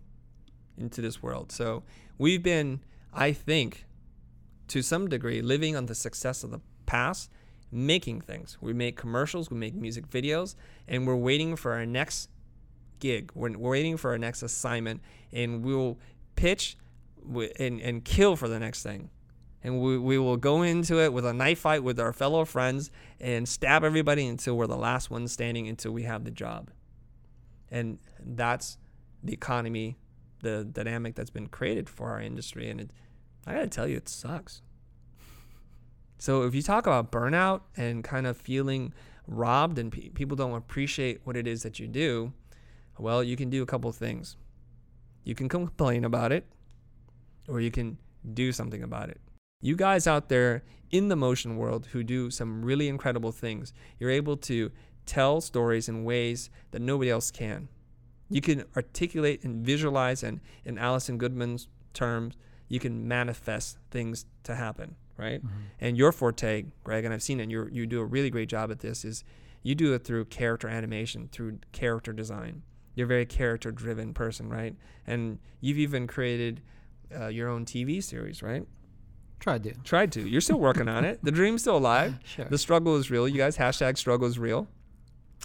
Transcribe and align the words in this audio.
into 0.79 1.01
this 1.01 1.23
world? 1.23 1.53
So 1.53 1.83
we've 2.17 2.43
been, 2.43 2.81
I 3.13 3.33
think, 3.33 3.85
to 4.69 4.83
some 4.83 5.09
degree, 5.09 5.41
living 5.43 5.77
on 5.77 5.87
the 5.87 5.95
success 5.95 6.45
of 6.45 6.51
the 6.51 6.61
past, 6.87 7.31
making 7.71 8.21
things. 8.23 8.59
We 8.61 8.73
make 8.73 8.97
commercials, 8.97 9.51
we 9.51 9.57
make 9.57 9.75
music 9.75 10.09
videos, 10.09 10.55
and 10.87 11.07
we're 11.07 11.17
waiting 11.17 11.57
for 11.57 11.73
our 11.73 11.87
next 11.87 12.31
gig. 13.01 13.31
We're, 13.35 13.57
waiting 13.57 13.97
for 13.97 14.11
our 14.11 14.19
next 14.19 14.43
assignment, 14.43 15.01
and 15.33 15.65
we'll 15.65 15.99
pitch 16.37 16.77
and, 17.59 17.81
and 17.81 18.05
kill 18.05 18.37
for 18.37 18.49
the 18.49 18.59
next 18.59 18.83
thing. 18.83 19.11
And 19.63 19.81
we, 19.81 19.99
we 19.99 20.19
will 20.19 20.37
go 20.37 20.63
into 20.63 21.01
it 21.03 21.13
with 21.13 21.27
a 21.27 21.33
knife 21.33 21.59
fight 21.61 21.83
with 21.83 21.99
our 21.99 22.13
fellow 22.13 22.45
friends 22.45 22.91
and 23.21 23.49
stab 23.49 23.83
everybody 23.85 24.27
until 24.27 24.57
we're 24.57 24.69
the 24.69 24.77
last 24.77 25.11
one 25.11 25.27
standing 25.27 25.69
until 25.69 25.93
we 25.93 26.05
have 26.05 26.25
the 26.25 26.31
job. 26.31 26.71
And 27.71 27.99
that's 28.21 28.79
the 29.23 29.33
economy, 29.33 29.97
the 30.41 30.65
dynamic 30.65 31.15
that's 31.15 31.31
been 31.31 31.49
created 31.49 31.89
for 31.89 32.11
our 32.11 32.21
industry. 32.21 32.69
And 32.71 32.81
it, 32.81 32.91
I 33.47 33.55
got 33.55 33.61
to 33.61 33.69
tell 33.69 33.87
you, 33.87 33.97
it 33.97 34.09
sucks. 34.09 34.63
So 36.19 36.43
if 36.43 36.55
you 36.55 36.63
talk 36.63 36.87
about 36.87 37.13
burnout 37.13 37.63
and 37.77 38.03
kind 38.03 38.27
of 38.27 38.37
feeling 38.37 38.93
robbed 39.27 39.79
and 39.79 39.93
pe- 39.93 40.09
people 40.09 40.37
don't 40.37 40.55
appreciate 40.55 41.21
what 41.25 41.37
it 41.37 41.47
is 41.47 41.63
that 41.63 41.79
you 41.79 41.87
do, 41.87 42.33
well, 42.99 43.23
you 43.23 43.37
can 43.37 43.51
do 43.51 43.63
a 43.63 43.67
couple 43.67 43.91
things. 43.93 44.37
You 45.23 45.35
can 45.35 45.49
complain 45.49 46.05
about 46.05 46.33
it, 46.33 46.47
or 47.49 47.61
you 47.61 47.71
can 47.71 47.99
do 48.35 48.51
something 48.51 48.83
about 48.83 49.11
it. 49.11 49.21
You 49.61 49.77
guys 49.77 50.07
out 50.07 50.29
there 50.29 50.65
in 50.91 51.09
the 51.09 51.17
motion 51.17 51.57
world 51.57 51.89
who 51.93 52.03
do 52.03 52.31
some 52.31 52.65
really 52.65 52.89
incredible 52.89 53.33
things, 53.33 53.73
you're 53.99 54.11
able 54.11 54.37
to 54.39 54.73
tell 55.07 55.41
stories 55.41 55.89
in 55.89 56.05
ways 56.05 56.51
that 56.71 56.81
nobody 56.83 57.11
else 57.11 57.31
can. 57.31 57.69
You 58.29 58.41
can 58.41 58.65
articulate 58.77 59.45
and 59.45 59.65
visualize, 59.65 60.23
and 60.23 60.41
in 60.65 60.79
Alison 60.79 61.19
Goodman's 61.19 61.69
terms, 61.95 62.37
you 62.69 62.79
can 62.79 63.09
manifest 63.09 63.79
things 63.91 64.27
to 64.45 64.55
happen, 64.55 64.97
right? 65.17 65.45
Mm-hmm. 65.45 65.59
And 65.81 65.97
your 65.97 66.13
forte, 66.13 66.67
Greg, 66.85 67.05
and 67.05 67.15
I've 67.15 67.23
seen 67.23 67.41
it, 67.41 67.51
you 67.51 67.69
you 67.73 67.87
do 67.87 68.01
a 68.01 68.05
really 68.05 68.31
great 68.31 68.49
job 68.49 68.71
at 68.71 68.81
this, 68.81 69.05
is 69.05 69.25
you 69.63 69.75
do 69.75 69.95
it 69.95 70.05
through 70.05 70.27
character 70.27 70.69
animation, 70.69 71.29
through 71.33 71.59
character 71.73 72.13
design. 72.13 72.63
You're 72.95 73.07
a 73.07 73.09
very 73.09 73.27
character 73.27 73.71
driven 73.71 74.13
person, 74.13 74.49
right? 74.49 74.75
And 75.07 75.39
you've 75.61 75.79
even 75.79 76.07
created 76.07 76.63
uh, 77.15 77.29
your 77.29 77.49
own 77.49 77.65
TV 77.65 78.03
series, 78.03 78.43
right? 78.43 78.65
Tried 79.41 79.63
to. 79.65 79.75
Tried 79.85 80.13
to. 80.13 80.29
You're 80.29 80.41
still 80.41 80.59
working 80.59 80.89
on 80.89 81.05
it. 81.05 81.21
The 81.23 81.31
dream's 81.31 81.63
still 81.63 81.77
alive. 81.77 82.19
Sure. 82.25 82.45
The 82.45 82.59
struggle 82.59 82.97
is 82.97 83.11
real. 83.11 83.29
You 83.29 83.39
guys, 83.39 83.57
hashtag 83.57 83.97
struggle 83.97 84.27
is 84.27 84.39
real. 84.39 84.69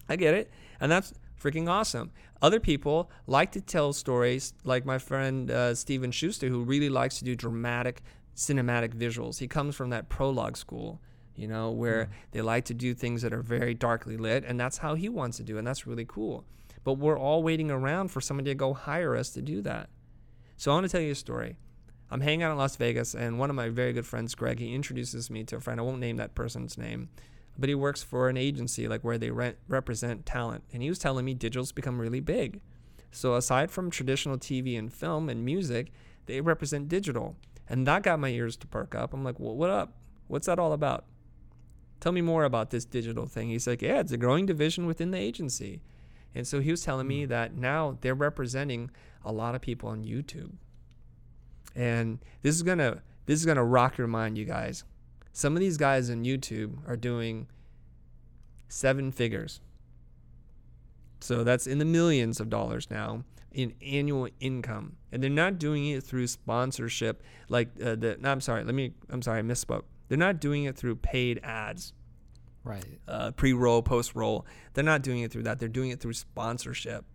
I 0.09 0.15
get 0.15 0.33
it. 0.33 0.51
And 0.79 0.91
that's 0.91 1.13
freaking 1.43 1.69
awesome. 1.69 2.11
Other 2.41 2.59
people 2.59 3.11
like 3.27 3.51
to 3.51 3.61
tell 3.61 3.93
stories, 3.93 4.53
like 4.63 4.85
my 4.85 4.97
friend 4.97 5.51
uh, 5.51 5.75
Steven 5.75 6.11
Schuster, 6.11 6.47
who 6.47 6.63
really 6.63 6.89
likes 6.89 7.19
to 7.19 7.25
do 7.25 7.35
dramatic, 7.35 8.01
cinematic 8.35 8.93
visuals. 8.95 9.39
He 9.39 9.47
comes 9.47 9.75
from 9.75 9.89
that 9.89 10.09
prologue 10.09 10.55
school, 10.55 11.01
you 11.35 11.47
know, 11.47 11.71
where 11.71 12.05
mm. 12.05 12.09
they 12.31 12.41
like 12.41 12.65
to 12.65 12.73
do 12.73 12.93
things 12.93 13.21
that 13.21 13.33
are 13.33 13.41
very 13.41 13.73
darkly 13.73 14.17
lit, 14.17 14.45
and 14.45 14.59
that's 14.59 14.77
how 14.77 14.95
he 14.95 15.09
wants 15.09 15.37
to 15.37 15.43
do, 15.43 15.55
it, 15.55 15.59
and 15.59 15.67
that's 15.67 15.85
really 15.85 16.05
cool. 16.05 16.45
But 16.83 16.93
we're 16.93 17.19
all 17.19 17.43
waiting 17.43 17.71
around 17.71 18.09
for 18.09 18.21
somebody 18.21 18.51
to 18.51 18.55
go 18.55 18.73
hire 18.73 19.15
us 19.15 19.29
to 19.31 19.41
do 19.41 19.61
that. 19.61 19.89
So 20.57 20.71
I 20.71 20.75
want 20.75 20.85
to 20.85 20.91
tell 20.91 21.01
you 21.01 21.11
a 21.11 21.15
story. 21.15 21.57
I'm 22.11 22.21
hanging 22.21 22.43
out 22.43 22.51
in 22.51 22.57
Las 22.57 22.75
Vegas, 22.75 23.15
and 23.15 23.39
one 23.39 23.49
of 23.49 23.55
my 23.55 23.69
very 23.69 23.91
good 23.91 24.05
friends, 24.05 24.35
Greg, 24.35 24.59
he 24.59 24.75
introduces 24.75 25.29
me 25.29 25.43
to 25.45 25.57
a 25.57 25.59
friend. 25.59 25.79
I 25.79 25.83
won't 25.83 25.99
name 25.99 26.17
that 26.17 26.35
person's 26.35 26.77
name 26.77 27.09
but 27.57 27.69
he 27.69 27.75
works 27.75 28.03
for 28.03 28.29
an 28.29 28.37
agency 28.37 28.87
like 28.87 29.03
where 29.03 29.17
they 29.17 29.31
re- 29.31 29.55
represent 29.67 30.25
talent. 30.25 30.63
And 30.73 30.81
he 30.81 30.89
was 30.89 30.99
telling 30.99 31.25
me 31.25 31.33
digital's 31.33 31.71
become 31.71 31.99
really 31.99 32.19
big. 32.19 32.61
So 33.11 33.35
aside 33.35 33.69
from 33.69 33.91
traditional 33.91 34.37
TV 34.37 34.77
and 34.77 34.91
film 34.91 35.29
and 35.29 35.45
music, 35.45 35.91
they 36.25 36.41
represent 36.41 36.89
digital. 36.89 37.35
And 37.69 37.85
that 37.87 38.03
got 38.03 38.19
my 38.19 38.29
ears 38.29 38.55
to 38.57 38.67
perk 38.67 38.95
up. 38.95 39.13
I'm 39.13 39.23
like, 39.23 39.39
well, 39.39 39.55
what 39.55 39.69
up? 39.69 39.93
What's 40.27 40.47
that 40.47 40.59
all 40.59 40.73
about? 40.73 41.05
tell 42.03 42.11
me 42.11 42.21
more 42.21 42.43
about 42.43 42.69
this 42.69 42.83
digital 42.83 43.25
thing. 43.25 43.47
He's 43.47 43.65
like, 43.65 43.81
yeah, 43.81 44.01
it's 44.01 44.11
a 44.11 44.17
growing 44.17 44.45
division 44.45 44.85
within 44.85 45.11
the 45.11 45.17
agency. 45.17 45.81
And 46.35 46.45
so 46.45 46.59
he 46.59 46.69
was 46.69 46.83
telling 46.83 47.07
me 47.07 47.23
hmm. 47.23 47.29
that 47.29 47.55
now 47.55 47.97
they're 48.01 48.13
representing 48.13 48.91
a 49.23 49.31
lot 49.31 49.55
of 49.55 49.61
people 49.61 49.87
on 49.87 50.03
YouTube. 50.03 50.51
And 51.75 52.19
this 52.41 52.55
is 52.55 52.61
gonna 52.61 53.01
this 53.25 53.39
is 53.39 53.45
gonna 53.45 53.63
rock 53.63 53.97
your 53.97 54.07
mind, 54.07 54.37
you 54.37 54.43
guys. 54.43 54.83
Some 55.33 55.55
of 55.55 55.59
these 55.59 55.77
guys 55.77 56.09
on 56.09 56.23
YouTube 56.23 56.77
are 56.87 56.95
doing 56.95 57.47
seven 58.69 59.11
figures. 59.11 59.59
So 61.19 61.43
that's 61.43 61.67
in 61.67 61.79
the 61.79 61.85
millions 61.85 62.39
of 62.39 62.49
dollars 62.49 62.89
now 62.91 63.23
in 63.51 63.73
annual 63.81 64.27
income, 64.39 64.97
and 65.11 65.21
they're 65.21 65.29
not 65.29 65.59
doing 65.59 65.87
it 65.87 66.03
through 66.03 66.27
sponsorship. 66.27 67.23
Like 67.49 67.69
uh, 67.81 67.95
the, 67.95 68.17
no, 68.19 68.31
I'm 68.31 68.41
sorry. 68.41 68.63
Let 68.63 68.75
me. 68.75 68.93
I'm 69.09 69.21
sorry. 69.21 69.39
I 69.39 69.41
misspoke. 69.41 69.83
They're 70.07 70.17
not 70.17 70.39
doing 70.39 70.65
it 70.65 70.75
through 70.75 70.97
paid 70.97 71.39
ads. 71.43 71.93
Right. 72.63 72.85
Uh, 73.07 73.31
pre-roll, 73.31 73.81
post-roll. 73.81 74.45
They're 74.73 74.83
not 74.83 75.01
doing 75.01 75.19
it 75.19 75.31
through 75.31 75.43
that. 75.43 75.59
They're 75.59 75.67
doing 75.67 75.89
it 75.89 75.99
through 75.99 76.13
sponsorship. 76.13 77.05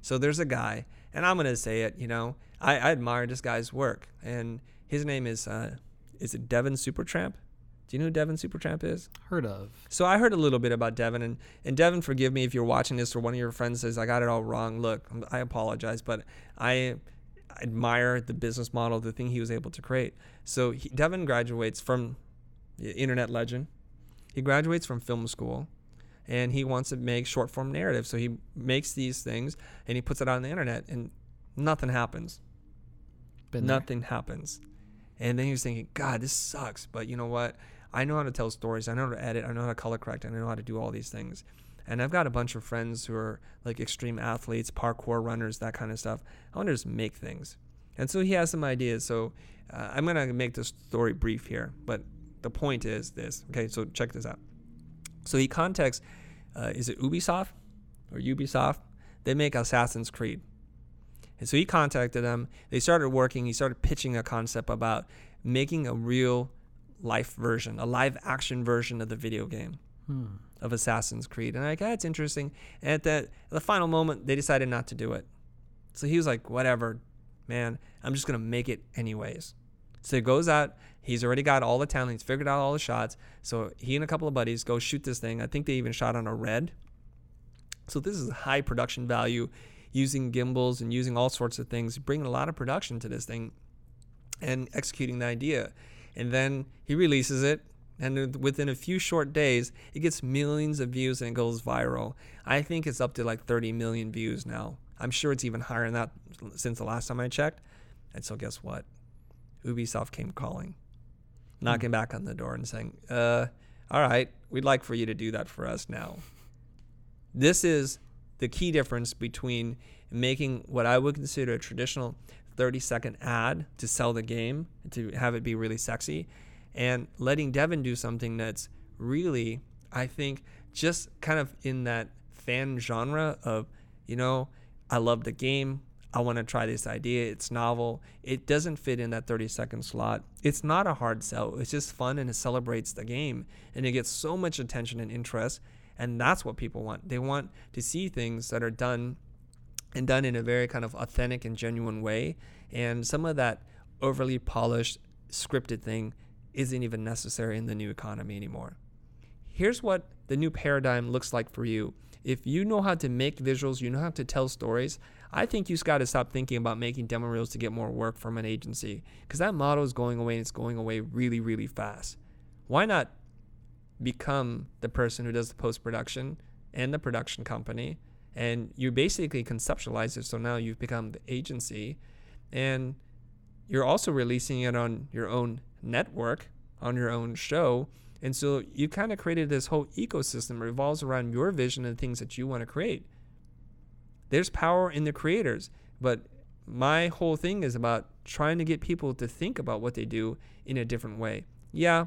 So 0.00 0.18
there's 0.18 0.38
a 0.38 0.44
guy, 0.44 0.86
and 1.12 1.26
I'm 1.26 1.36
gonna 1.36 1.56
say 1.56 1.82
it. 1.82 1.96
You 1.98 2.08
know, 2.08 2.36
I, 2.60 2.74
I 2.78 2.90
admire 2.92 3.26
this 3.26 3.40
guy's 3.40 3.72
work, 3.72 4.08
and 4.22 4.60
his 4.86 5.04
name 5.04 5.26
is 5.26 5.46
uh, 5.46 5.76
is 6.20 6.34
it 6.34 6.48
Devin 6.48 6.74
Supertramp? 6.74 7.34
Do 7.88 7.96
you 7.96 7.98
know 8.00 8.06
who 8.06 8.10
Devin 8.10 8.36
Supertramp 8.36 8.82
is? 8.82 9.08
Heard 9.28 9.46
of. 9.46 9.70
So 9.88 10.04
I 10.04 10.18
heard 10.18 10.32
a 10.32 10.36
little 10.36 10.58
bit 10.58 10.72
about 10.72 10.96
Devin, 10.96 11.22
and, 11.22 11.36
and 11.64 11.76
Devin, 11.76 12.02
forgive 12.02 12.32
me 12.32 12.42
if 12.42 12.52
you're 12.52 12.64
watching 12.64 12.96
this 12.96 13.14
or 13.14 13.20
one 13.20 13.34
of 13.34 13.38
your 13.38 13.52
friends 13.52 13.80
says 13.80 13.96
I 13.96 14.06
got 14.06 14.22
it 14.22 14.28
all 14.28 14.42
wrong. 14.42 14.80
Look, 14.80 15.08
I 15.30 15.38
apologize, 15.38 16.02
but 16.02 16.24
I 16.58 16.96
admire 17.62 18.20
the 18.20 18.34
business 18.34 18.74
model, 18.74 19.00
the 19.00 19.12
thing 19.12 19.28
he 19.28 19.40
was 19.40 19.50
able 19.50 19.70
to 19.70 19.82
create. 19.82 20.14
So 20.44 20.72
he, 20.72 20.88
Devin 20.88 21.24
graduates 21.24 21.80
from 21.80 22.16
internet 22.82 23.30
legend. 23.30 23.68
He 24.34 24.42
graduates 24.42 24.84
from 24.84 25.00
film 25.00 25.26
school, 25.28 25.68
and 26.26 26.52
he 26.52 26.64
wants 26.64 26.90
to 26.90 26.96
make 26.96 27.26
short 27.26 27.50
form 27.50 27.72
narrative. 27.72 28.06
So 28.06 28.16
he 28.16 28.36
makes 28.54 28.92
these 28.92 29.22
things 29.22 29.56
and 29.86 29.96
he 29.96 30.02
puts 30.02 30.20
it 30.20 30.28
on 30.28 30.42
the 30.42 30.50
internet, 30.50 30.88
and 30.88 31.10
nothing 31.56 31.88
happens. 31.88 32.40
Been 33.50 33.64
nothing 33.64 34.00
there. 34.00 34.10
happens. 34.10 34.60
And 35.18 35.38
then 35.38 35.46
he 35.46 35.52
was 35.52 35.62
thinking, 35.62 35.88
God, 35.94 36.20
this 36.20 36.32
sucks. 36.32 36.86
But 36.86 37.08
you 37.08 37.16
know 37.16 37.26
what? 37.26 37.56
I 37.92 38.04
know 38.04 38.16
how 38.16 38.22
to 38.22 38.30
tell 38.30 38.50
stories. 38.50 38.88
I 38.88 38.94
know 38.94 39.06
how 39.06 39.14
to 39.14 39.24
edit. 39.24 39.44
I 39.44 39.52
know 39.52 39.62
how 39.62 39.68
to 39.68 39.74
color 39.74 39.98
correct. 39.98 40.24
I 40.24 40.28
know 40.28 40.46
how 40.46 40.54
to 40.54 40.62
do 40.62 40.78
all 40.78 40.90
these 40.90 41.08
things. 41.08 41.44
And 41.86 42.02
I've 42.02 42.10
got 42.10 42.26
a 42.26 42.30
bunch 42.30 42.54
of 42.54 42.64
friends 42.64 43.06
who 43.06 43.14
are 43.14 43.40
like 43.64 43.80
extreme 43.80 44.18
athletes, 44.18 44.70
parkour 44.70 45.24
runners, 45.24 45.58
that 45.58 45.74
kind 45.74 45.92
of 45.92 45.98
stuff. 45.98 46.22
I 46.52 46.58
want 46.58 46.68
to 46.68 46.74
just 46.74 46.86
make 46.86 47.14
things. 47.14 47.56
And 47.96 48.10
so 48.10 48.20
he 48.20 48.32
has 48.32 48.50
some 48.50 48.64
ideas. 48.64 49.04
So 49.04 49.32
uh, 49.72 49.90
I'm 49.92 50.04
going 50.04 50.16
to 50.16 50.32
make 50.32 50.54
this 50.54 50.72
story 50.88 51.12
brief 51.12 51.46
here. 51.46 51.72
But 51.84 52.02
the 52.42 52.50
point 52.50 52.84
is 52.84 53.12
this. 53.12 53.44
Okay, 53.50 53.68
so 53.68 53.84
check 53.84 54.12
this 54.12 54.26
out. 54.26 54.38
So 55.24 55.38
he 55.38 55.48
contacts, 55.48 56.00
uh, 56.54 56.72
is 56.74 56.88
it 56.88 57.00
Ubisoft 57.00 57.48
or 58.12 58.18
Ubisoft? 58.18 58.78
They 59.24 59.34
make 59.34 59.54
Assassin's 59.54 60.10
Creed. 60.10 60.40
And 61.38 61.48
so 61.48 61.56
he 61.56 61.64
contacted 61.64 62.24
them. 62.24 62.48
They 62.70 62.80
started 62.80 63.10
working. 63.10 63.46
He 63.46 63.52
started 63.52 63.82
pitching 63.82 64.16
a 64.16 64.22
concept 64.22 64.70
about 64.70 65.06
making 65.44 65.86
a 65.86 65.94
real 65.94 66.50
life 67.02 67.34
version, 67.34 67.78
a 67.78 67.86
live 67.86 68.16
action 68.24 68.64
version 68.64 69.00
of 69.00 69.08
the 69.08 69.16
video 69.16 69.46
game 69.46 69.78
hmm. 70.06 70.26
of 70.60 70.72
Assassin's 70.72 71.26
Creed. 71.26 71.54
And 71.54 71.64
I'm 71.64 71.70
like, 71.70 71.78
that's 71.78 72.04
interesting. 72.04 72.52
And 72.82 72.92
at 72.92 73.02
the, 73.02 73.28
the 73.50 73.60
final 73.60 73.88
moment, 73.88 74.26
they 74.26 74.34
decided 74.34 74.68
not 74.68 74.86
to 74.88 74.94
do 74.94 75.12
it. 75.12 75.26
So 75.94 76.06
he 76.06 76.16
was 76.16 76.26
like, 76.26 76.50
whatever, 76.50 77.00
man, 77.48 77.78
I'm 78.02 78.14
just 78.14 78.26
going 78.26 78.38
to 78.38 78.44
make 78.44 78.68
it 78.68 78.82
anyways. 78.96 79.54
So 80.02 80.16
he 80.16 80.20
goes 80.20 80.48
out. 80.48 80.76
He's 81.02 81.24
already 81.24 81.42
got 81.42 81.62
all 81.62 81.78
the 81.78 81.86
talent. 81.86 82.12
He's 82.12 82.22
figured 82.22 82.48
out 82.48 82.58
all 82.58 82.72
the 82.72 82.78
shots. 82.78 83.16
So 83.42 83.70
he 83.78 83.94
and 83.94 84.04
a 84.04 84.06
couple 84.06 84.26
of 84.26 84.34
buddies 84.34 84.64
go 84.64 84.78
shoot 84.78 85.04
this 85.04 85.18
thing. 85.18 85.40
I 85.40 85.46
think 85.46 85.66
they 85.66 85.74
even 85.74 85.92
shot 85.92 86.16
on 86.16 86.26
a 86.26 86.34
red. 86.34 86.72
So 87.88 88.00
this 88.00 88.16
is 88.16 88.30
high 88.30 88.60
production 88.60 89.06
value 89.06 89.48
using 89.92 90.30
gimbals 90.30 90.80
and 90.80 90.92
using 90.92 91.16
all 91.16 91.30
sorts 91.30 91.58
of 91.58 91.68
things, 91.68 91.96
bringing 91.98 92.26
a 92.26 92.30
lot 92.30 92.48
of 92.48 92.56
production 92.56 92.98
to 93.00 93.08
this 93.08 93.24
thing 93.24 93.52
and 94.40 94.68
executing 94.74 95.18
the 95.20 95.26
idea 95.26 95.72
and 96.16 96.32
then 96.32 96.66
he 96.84 96.94
releases 96.94 97.42
it 97.42 97.60
and 97.98 98.36
within 98.36 98.68
a 98.68 98.74
few 98.74 98.98
short 98.98 99.32
days 99.32 99.72
it 99.94 100.00
gets 100.00 100.22
millions 100.22 100.80
of 100.80 100.90
views 100.90 101.20
and 101.20 101.30
it 101.30 101.34
goes 101.34 101.62
viral. 101.62 102.14
I 102.44 102.62
think 102.62 102.86
it's 102.86 103.00
up 103.00 103.14
to 103.14 103.24
like 103.24 103.44
30 103.44 103.72
million 103.72 104.12
views 104.12 104.46
now. 104.46 104.78
I'm 104.98 105.10
sure 105.10 105.32
it's 105.32 105.44
even 105.44 105.60
higher 105.60 105.84
than 105.84 105.94
that 105.94 106.10
since 106.56 106.78
the 106.78 106.84
last 106.84 107.06
time 107.06 107.20
i 107.20 107.28
checked. 107.28 107.60
And 108.14 108.24
so 108.24 108.36
guess 108.36 108.62
what? 108.62 108.84
Ubisoft 109.64 110.10
came 110.10 110.30
calling 110.30 110.74
knocking 111.60 111.90
back 111.90 112.12
on 112.12 112.24
the 112.24 112.34
door 112.34 112.54
and 112.54 112.68
saying 112.68 112.94
uh, 113.08 113.46
all 113.90 114.02
right 114.02 114.30
we'd 114.50 114.64
like 114.64 114.84
for 114.84 114.94
you 114.94 115.06
to 115.06 115.14
do 115.14 115.30
that 115.30 115.48
for 115.48 115.66
us 115.66 115.88
now. 115.88 116.18
This 117.34 117.64
is 117.64 117.98
the 118.38 118.48
key 118.48 118.70
difference 118.70 119.14
between 119.14 119.76
making 120.10 120.64
what 120.68 120.86
i 120.86 120.96
would 120.96 121.14
consider 121.14 121.54
a 121.54 121.58
traditional 121.58 122.14
30 122.56 122.80
second 122.80 123.16
ad 123.20 123.66
to 123.78 123.88
sell 123.88 124.12
the 124.12 124.22
game, 124.22 124.66
to 124.90 125.10
have 125.10 125.34
it 125.34 125.42
be 125.42 125.54
really 125.54 125.76
sexy, 125.76 126.28
and 126.74 127.08
letting 127.18 127.52
Devin 127.52 127.82
do 127.82 127.96
something 127.96 128.36
that's 128.36 128.68
really, 128.98 129.60
I 129.92 130.06
think, 130.06 130.44
just 130.72 131.08
kind 131.20 131.38
of 131.38 131.54
in 131.62 131.84
that 131.84 132.08
fan 132.34 132.78
genre 132.78 133.38
of, 133.42 133.66
you 134.06 134.16
know, 134.16 134.48
I 134.90 134.98
love 134.98 135.24
the 135.24 135.32
game. 135.32 135.82
I 136.12 136.20
want 136.20 136.36
to 136.36 136.44
try 136.44 136.64
this 136.64 136.86
idea. 136.86 137.30
It's 137.30 137.50
novel. 137.50 138.00
It 138.22 138.46
doesn't 138.46 138.76
fit 138.76 139.00
in 139.00 139.10
that 139.10 139.26
30 139.26 139.48
second 139.48 139.84
slot. 139.84 140.22
It's 140.42 140.64
not 140.64 140.86
a 140.86 140.94
hard 140.94 141.22
sell. 141.22 141.56
It's 141.58 141.70
just 141.70 141.92
fun 141.92 142.18
and 142.18 142.30
it 142.30 142.36
celebrates 142.36 142.92
the 142.92 143.04
game. 143.04 143.46
And 143.74 143.84
it 143.84 143.92
gets 143.92 144.08
so 144.08 144.36
much 144.36 144.58
attention 144.58 145.00
and 145.00 145.10
interest. 145.10 145.60
And 145.98 146.20
that's 146.20 146.44
what 146.44 146.56
people 146.56 146.82
want. 146.82 147.08
They 147.08 147.18
want 147.18 147.50
to 147.72 147.82
see 147.82 148.08
things 148.08 148.48
that 148.50 148.62
are 148.62 148.70
done 148.70 149.16
and 149.94 150.06
done 150.06 150.24
in 150.24 150.36
a 150.36 150.42
very 150.42 150.68
kind 150.68 150.84
of 150.84 150.94
authentic 150.94 151.44
and 151.44 151.56
genuine 151.56 152.02
way. 152.02 152.36
And 152.72 153.06
some 153.06 153.24
of 153.24 153.36
that 153.36 153.62
overly 154.02 154.38
polished, 154.38 154.98
scripted 155.30 155.82
thing 155.82 156.14
isn't 156.52 156.82
even 156.82 157.04
necessary 157.04 157.58
in 157.58 157.66
the 157.66 157.74
new 157.74 157.90
economy 157.90 158.36
anymore. 158.36 158.76
Here's 159.46 159.82
what 159.82 160.08
the 160.26 160.36
new 160.36 160.50
paradigm 160.50 161.10
looks 161.10 161.32
like 161.32 161.50
for 161.50 161.64
you. 161.64 161.94
If 162.24 162.46
you 162.46 162.64
know 162.64 162.82
how 162.82 162.94
to 162.96 163.08
make 163.08 163.38
visuals, 163.38 163.80
you 163.80 163.88
know 163.88 164.00
how 164.00 164.10
to 164.10 164.24
tell 164.24 164.48
stories, 164.48 164.98
I 165.32 165.46
think 165.46 165.68
you 165.68 165.74
just 165.74 165.84
got 165.84 165.98
to 165.98 166.06
stop 166.06 166.32
thinking 166.32 166.56
about 166.56 166.78
making 166.78 167.06
demo 167.06 167.26
reels 167.26 167.50
to 167.50 167.58
get 167.58 167.72
more 167.72 167.90
work 167.90 168.18
from 168.18 168.36
an 168.36 168.44
agency 168.44 169.02
because 169.22 169.38
that 169.38 169.54
model 169.54 169.84
is 169.84 169.92
going 169.92 170.18
away 170.18 170.34
and 170.34 170.40
it's 170.40 170.50
going 170.50 170.76
away 170.76 171.00
really, 171.00 171.40
really 171.40 171.66
fast. 171.66 172.16
Why 172.66 172.84
not 172.84 173.12
become 174.02 174.66
the 174.80 174.88
person 174.88 175.24
who 175.24 175.32
does 175.32 175.48
the 175.48 175.54
post 175.54 175.82
production 175.82 176.38
and 176.74 176.92
the 176.92 176.98
production 176.98 177.44
company 177.44 177.98
and 178.36 178.70
you 178.76 178.92
basically 178.92 179.42
conceptualize 179.42 180.16
it 180.16 180.24
so 180.24 180.36
now 180.36 180.56
you've 180.56 180.78
become 180.78 181.12
the 181.12 181.20
agency 181.26 181.96
and 182.52 182.94
you're 183.66 183.84
also 183.84 184.12
releasing 184.12 184.60
it 184.60 184.76
on 184.76 185.08
your 185.10 185.28
own 185.28 185.60
network 185.82 186.50
on 186.80 186.94
your 186.94 187.10
own 187.10 187.34
show 187.34 187.88
and 188.22 188.36
so 188.36 188.62
you 188.74 188.88
kind 188.88 189.12
of 189.12 189.18
created 189.18 189.48
this 189.48 189.66
whole 189.66 189.86
ecosystem 189.96 190.60
revolves 190.60 191.02
around 191.02 191.32
your 191.32 191.50
vision 191.50 191.84
and 191.84 191.98
things 191.98 192.18
that 192.18 192.38
you 192.38 192.46
want 192.46 192.60
to 192.62 192.66
create. 192.66 193.04
There's 194.30 194.50
power 194.50 194.90
in 194.90 195.04
the 195.04 195.12
creators 195.12 195.70
but 196.00 196.20
my 196.66 197.08
whole 197.08 197.36
thing 197.36 197.62
is 197.62 197.74
about 197.74 198.06
trying 198.24 198.58
to 198.58 198.64
get 198.64 198.80
people 198.80 199.14
to 199.14 199.26
think 199.26 199.58
about 199.58 199.80
what 199.80 199.94
they 199.94 200.04
do 200.04 200.36
in 200.66 200.76
a 200.76 200.84
different 200.84 201.18
way. 201.18 201.46
Yeah 201.72 202.06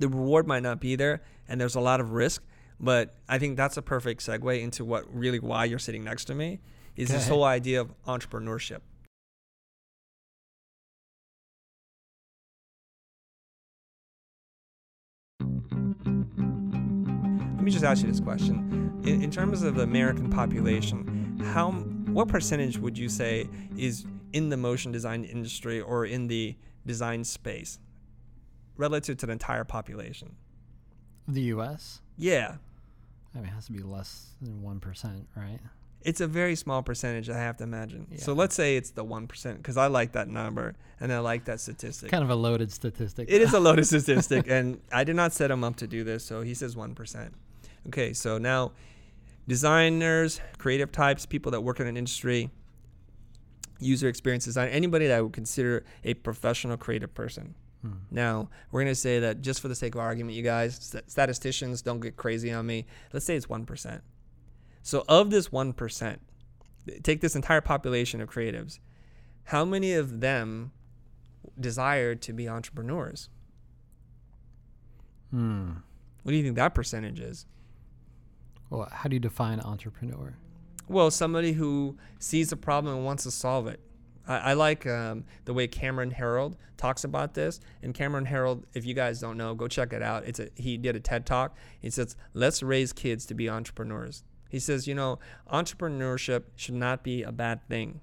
the 0.00 0.08
reward 0.08 0.46
might 0.46 0.62
not 0.62 0.80
be 0.80 0.96
there 0.96 1.22
and 1.48 1.60
there's 1.60 1.74
a 1.74 1.80
lot 1.80 2.00
of 2.00 2.12
risk 2.12 2.42
but 2.80 3.16
I 3.28 3.38
think 3.38 3.56
that's 3.56 3.76
a 3.76 3.82
perfect 3.82 4.20
segue 4.20 4.60
into 4.60 4.84
what 4.84 5.04
really 5.12 5.40
why 5.40 5.64
you're 5.64 5.78
sitting 5.78 6.04
next 6.04 6.26
to 6.26 6.34
me 6.34 6.60
is 6.96 7.10
this 7.10 7.28
whole 7.28 7.44
idea 7.44 7.80
of 7.80 7.92
entrepreneurship. 8.04 8.80
Let 15.40 15.46
me 17.64 17.70
just 17.70 17.84
ask 17.84 18.02
you 18.02 18.08
this 18.08 18.20
question. 18.20 19.00
In, 19.04 19.22
in 19.22 19.30
terms 19.30 19.62
of 19.62 19.76
the 19.76 19.82
American 19.82 20.28
population, 20.28 21.40
how 21.52 21.72
what 21.72 22.28
percentage 22.28 22.78
would 22.78 22.98
you 22.98 23.08
say 23.08 23.48
is 23.76 24.06
in 24.32 24.48
the 24.48 24.56
motion 24.56 24.90
design 24.90 25.24
industry 25.24 25.80
or 25.80 26.04
in 26.04 26.26
the 26.26 26.56
design 26.86 27.22
space 27.22 27.78
relative 28.76 29.16
to 29.18 29.26
the 29.26 29.32
entire 29.32 29.64
population? 29.64 30.34
The 31.28 31.42
US? 31.42 32.00
Yeah. 32.16 32.56
I 33.34 33.38
mean, 33.38 33.48
it 33.48 33.54
has 33.54 33.66
to 33.66 33.72
be 33.72 33.82
less 33.82 34.30
than 34.40 34.62
1%, 34.62 35.24
right? 35.36 35.60
It's 36.02 36.20
a 36.20 36.26
very 36.26 36.54
small 36.54 36.82
percentage, 36.82 37.28
I 37.28 37.38
have 37.38 37.56
to 37.58 37.64
imagine. 37.64 38.06
Yeah. 38.10 38.18
So 38.18 38.32
let's 38.32 38.54
say 38.54 38.76
it's 38.76 38.90
the 38.90 39.04
1%, 39.04 39.56
because 39.56 39.76
I 39.76 39.88
like 39.88 40.12
that 40.12 40.28
number 40.28 40.74
and 41.00 41.12
I 41.12 41.18
like 41.18 41.44
that 41.46 41.60
statistic. 41.60 42.10
Kind 42.10 42.24
of 42.24 42.30
a 42.30 42.34
loaded 42.34 42.72
statistic. 42.72 43.28
It 43.30 43.42
is 43.42 43.52
a 43.52 43.60
loaded 43.60 43.84
statistic, 43.86 44.46
and 44.48 44.80
I 44.92 45.04
did 45.04 45.16
not 45.16 45.32
set 45.32 45.50
him 45.50 45.64
up 45.64 45.76
to 45.76 45.86
do 45.86 46.04
this, 46.04 46.24
so 46.24 46.42
he 46.42 46.54
says 46.54 46.76
1%. 46.76 47.30
Okay, 47.88 48.12
so 48.12 48.38
now 48.38 48.72
designers, 49.46 50.40
creative 50.58 50.92
types, 50.92 51.26
people 51.26 51.52
that 51.52 51.60
work 51.60 51.80
in 51.80 51.86
an 51.86 51.96
industry, 51.96 52.50
user 53.80 54.08
experience 54.08 54.44
design, 54.44 54.68
anybody 54.68 55.06
that 55.06 55.18
I 55.18 55.20
would 55.20 55.32
consider 55.32 55.84
a 56.04 56.14
professional 56.14 56.76
creative 56.76 57.14
person. 57.14 57.54
Hmm. 57.82 57.92
Now, 58.10 58.48
we're 58.70 58.82
going 58.82 58.92
to 58.92 59.00
say 59.00 59.20
that 59.20 59.40
just 59.40 59.60
for 59.60 59.68
the 59.68 59.74
sake 59.74 59.94
of 59.94 60.00
argument, 60.00 60.36
you 60.36 60.42
guys, 60.42 60.94
statisticians 61.06 61.82
don't 61.82 62.00
get 62.00 62.16
crazy 62.16 62.52
on 62.52 62.66
me. 62.66 62.86
Let's 63.12 63.24
say 63.24 63.36
it's 63.36 63.46
1%. 63.46 64.00
So, 64.82 65.04
of 65.08 65.30
this 65.30 65.48
1%, 65.48 66.18
take 67.02 67.20
this 67.20 67.36
entire 67.36 67.60
population 67.60 68.20
of 68.20 68.28
creatives, 68.28 68.78
how 69.44 69.64
many 69.64 69.92
of 69.92 70.20
them 70.20 70.72
desire 71.58 72.14
to 72.14 72.32
be 72.32 72.48
entrepreneurs? 72.48 73.28
Hmm. 75.30 75.72
What 76.22 76.32
do 76.32 76.36
you 76.36 76.42
think 76.42 76.56
that 76.56 76.74
percentage 76.74 77.20
is? 77.20 77.46
Well, 78.70 78.88
how 78.90 79.08
do 79.08 79.16
you 79.16 79.20
define 79.20 79.60
entrepreneur? 79.60 80.34
Well, 80.88 81.10
somebody 81.10 81.52
who 81.52 81.96
sees 82.18 82.52
a 82.52 82.56
problem 82.56 82.96
and 82.96 83.04
wants 83.04 83.24
to 83.24 83.30
solve 83.30 83.66
it. 83.66 83.80
I, 84.28 84.38
I 84.38 84.52
like 84.52 84.86
um, 84.86 85.24
the 85.46 85.54
way 85.54 85.66
Cameron 85.66 86.12
Herold 86.12 86.54
talks 86.76 87.02
about 87.02 87.34
this. 87.34 87.58
And 87.82 87.92
Cameron 87.94 88.26
Herold, 88.26 88.64
if 88.74 88.84
you 88.84 88.94
guys 88.94 89.20
don't 89.20 89.36
know, 89.36 89.54
go 89.54 89.66
check 89.66 89.92
it 89.92 90.02
out. 90.02 90.24
It's 90.26 90.38
a, 90.38 90.48
he 90.54 90.76
did 90.76 90.94
a 90.94 91.00
TED 91.00 91.26
talk. 91.26 91.56
He 91.80 91.90
says, 91.90 92.14
"Let's 92.34 92.62
raise 92.62 92.92
kids 92.92 93.26
to 93.26 93.34
be 93.34 93.48
entrepreneurs." 93.48 94.22
He 94.48 94.58
says, 94.58 94.86
you 94.86 94.94
know, 94.94 95.18
entrepreneurship 95.52 96.44
should 96.56 96.74
not 96.74 97.02
be 97.02 97.22
a 97.22 97.32
bad 97.32 97.66
thing. 97.68 98.00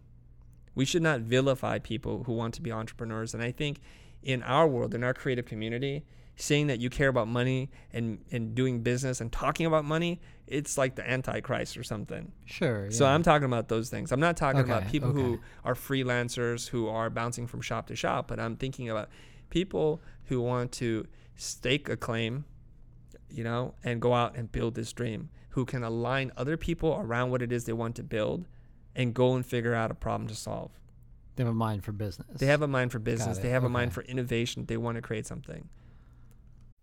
We 0.75 0.85
should 0.85 1.01
not 1.01 1.21
vilify 1.21 1.79
people 1.79 2.23
who 2.25 2.33
want 2.33 2.53
to 2.55 2.61
be 2.61 2.71
entrepreneurs. 2.71 3.33
And 3.33 3.41
I 3.41 3.51
think 3.51 3.79
in 4.21 4.43
our 4.43 4.67
world, 4.67 4.93
in 4.93 5.03
our 5.03 5.13
creative 5.13 5.45
community, 5.45 6.05
saying 6.35 6.67
that 6.67 6.79
you 6.79 6.89
care 6.89 7.07
about 7.07 7.27
money 7.27 7.69
and, 7.93 8.19
and 8.31 8.55
doing 8.55 8.81
business 8.81 9.21
and 9.21 9.31
talking 9.31 9.65
about 9.65 9.85
money, 9.85 10.19
it's 10.47 10.77
like 10.77 10.95
the 10.95 11.09
antichrist 11.09 11.77
or 11.77 11.83
something. 11.83 12.31
Sure. 12.45 12.91
So 12.91 13.05
I'm 13.05 13.23
talking 13.23 13.45
about 13.45 13.69
those 13.69 13.89
things. 13.89 14.11
I'm 14.11 14.19
not 14.19 14.37
talking 14.37 14.61
okay, 14.61 14.71
about 14.71 14.87
people 14.87 15.09
okay. 15.09 15.21
who 15.21 15.39
are 15.63 15.73
freelancers 15.73 16.67
who 16.67 16.87
are 16.87 17.09
bouncing 17.09 17.47
from 17.47 17.61
shop 17.61 17.87
to 17.87 17.95
shop, 17.95 18.27
but 18.27 18.39
I'm 18.39 18.57
thinking 18.57 18.89
about 18.89 19.09
people 19.49 20.01
who 20.25 20.41
want 20.41 20.71
to 20.73 21.07
stake 21.35 21.89
a 21.89 21.97
claim, 21.97 22.45
you 23.29 23.43
know, 23.43 23.73
and 23.83 24.01
go 24.01 24.13
out 24.13 24.35
and 24.35 24.51
build 24.51 24.75
this 24.75 24.91
dream, 24.91 25.29
who 25.49 25.65
can 25.65 25.83
align 25.83 26.31
other 26.35 26.57
people 26.57 26.97
around 26.99 27.31
what 27.31 27.41
it 27.41 27.51
is 27.51 27.65
they 27.65 27.73
want 27.73 27.95
to 27.95 28.03
build 28.03 28.45
and 28.95 29.13
go 29.13 29.35
and 29.35 29.45
figure 29.45 29.73
out 29.73 29.89
a 29.89 29.95
problem 29.95 30.27
to 30.27 30.35
solve. 30.35 30.71
They 31.35 31.43
have 31.43 31.51
a 31.51 31.55
mind 31.55 31.83
for 31.83 31.91
business. 31.91 32.39
They 32.39 32.45
have 32.45 32.61
a 32.61 32.67
mind 32.67 32.91
for 32.91 32.99
business. 32.99 33.39
They 33.39 33.49
have 33.49 33.63
okay. 33.63 33.69
a 33.69 33.73
mind 33.73 33.93
for 33.93 34.03
innovation. 34.03 34.65
They 34.65 34.77
want 34.77 34.95
to 34.95 35.01
create 35.01 35.25
something. 35.25 35.67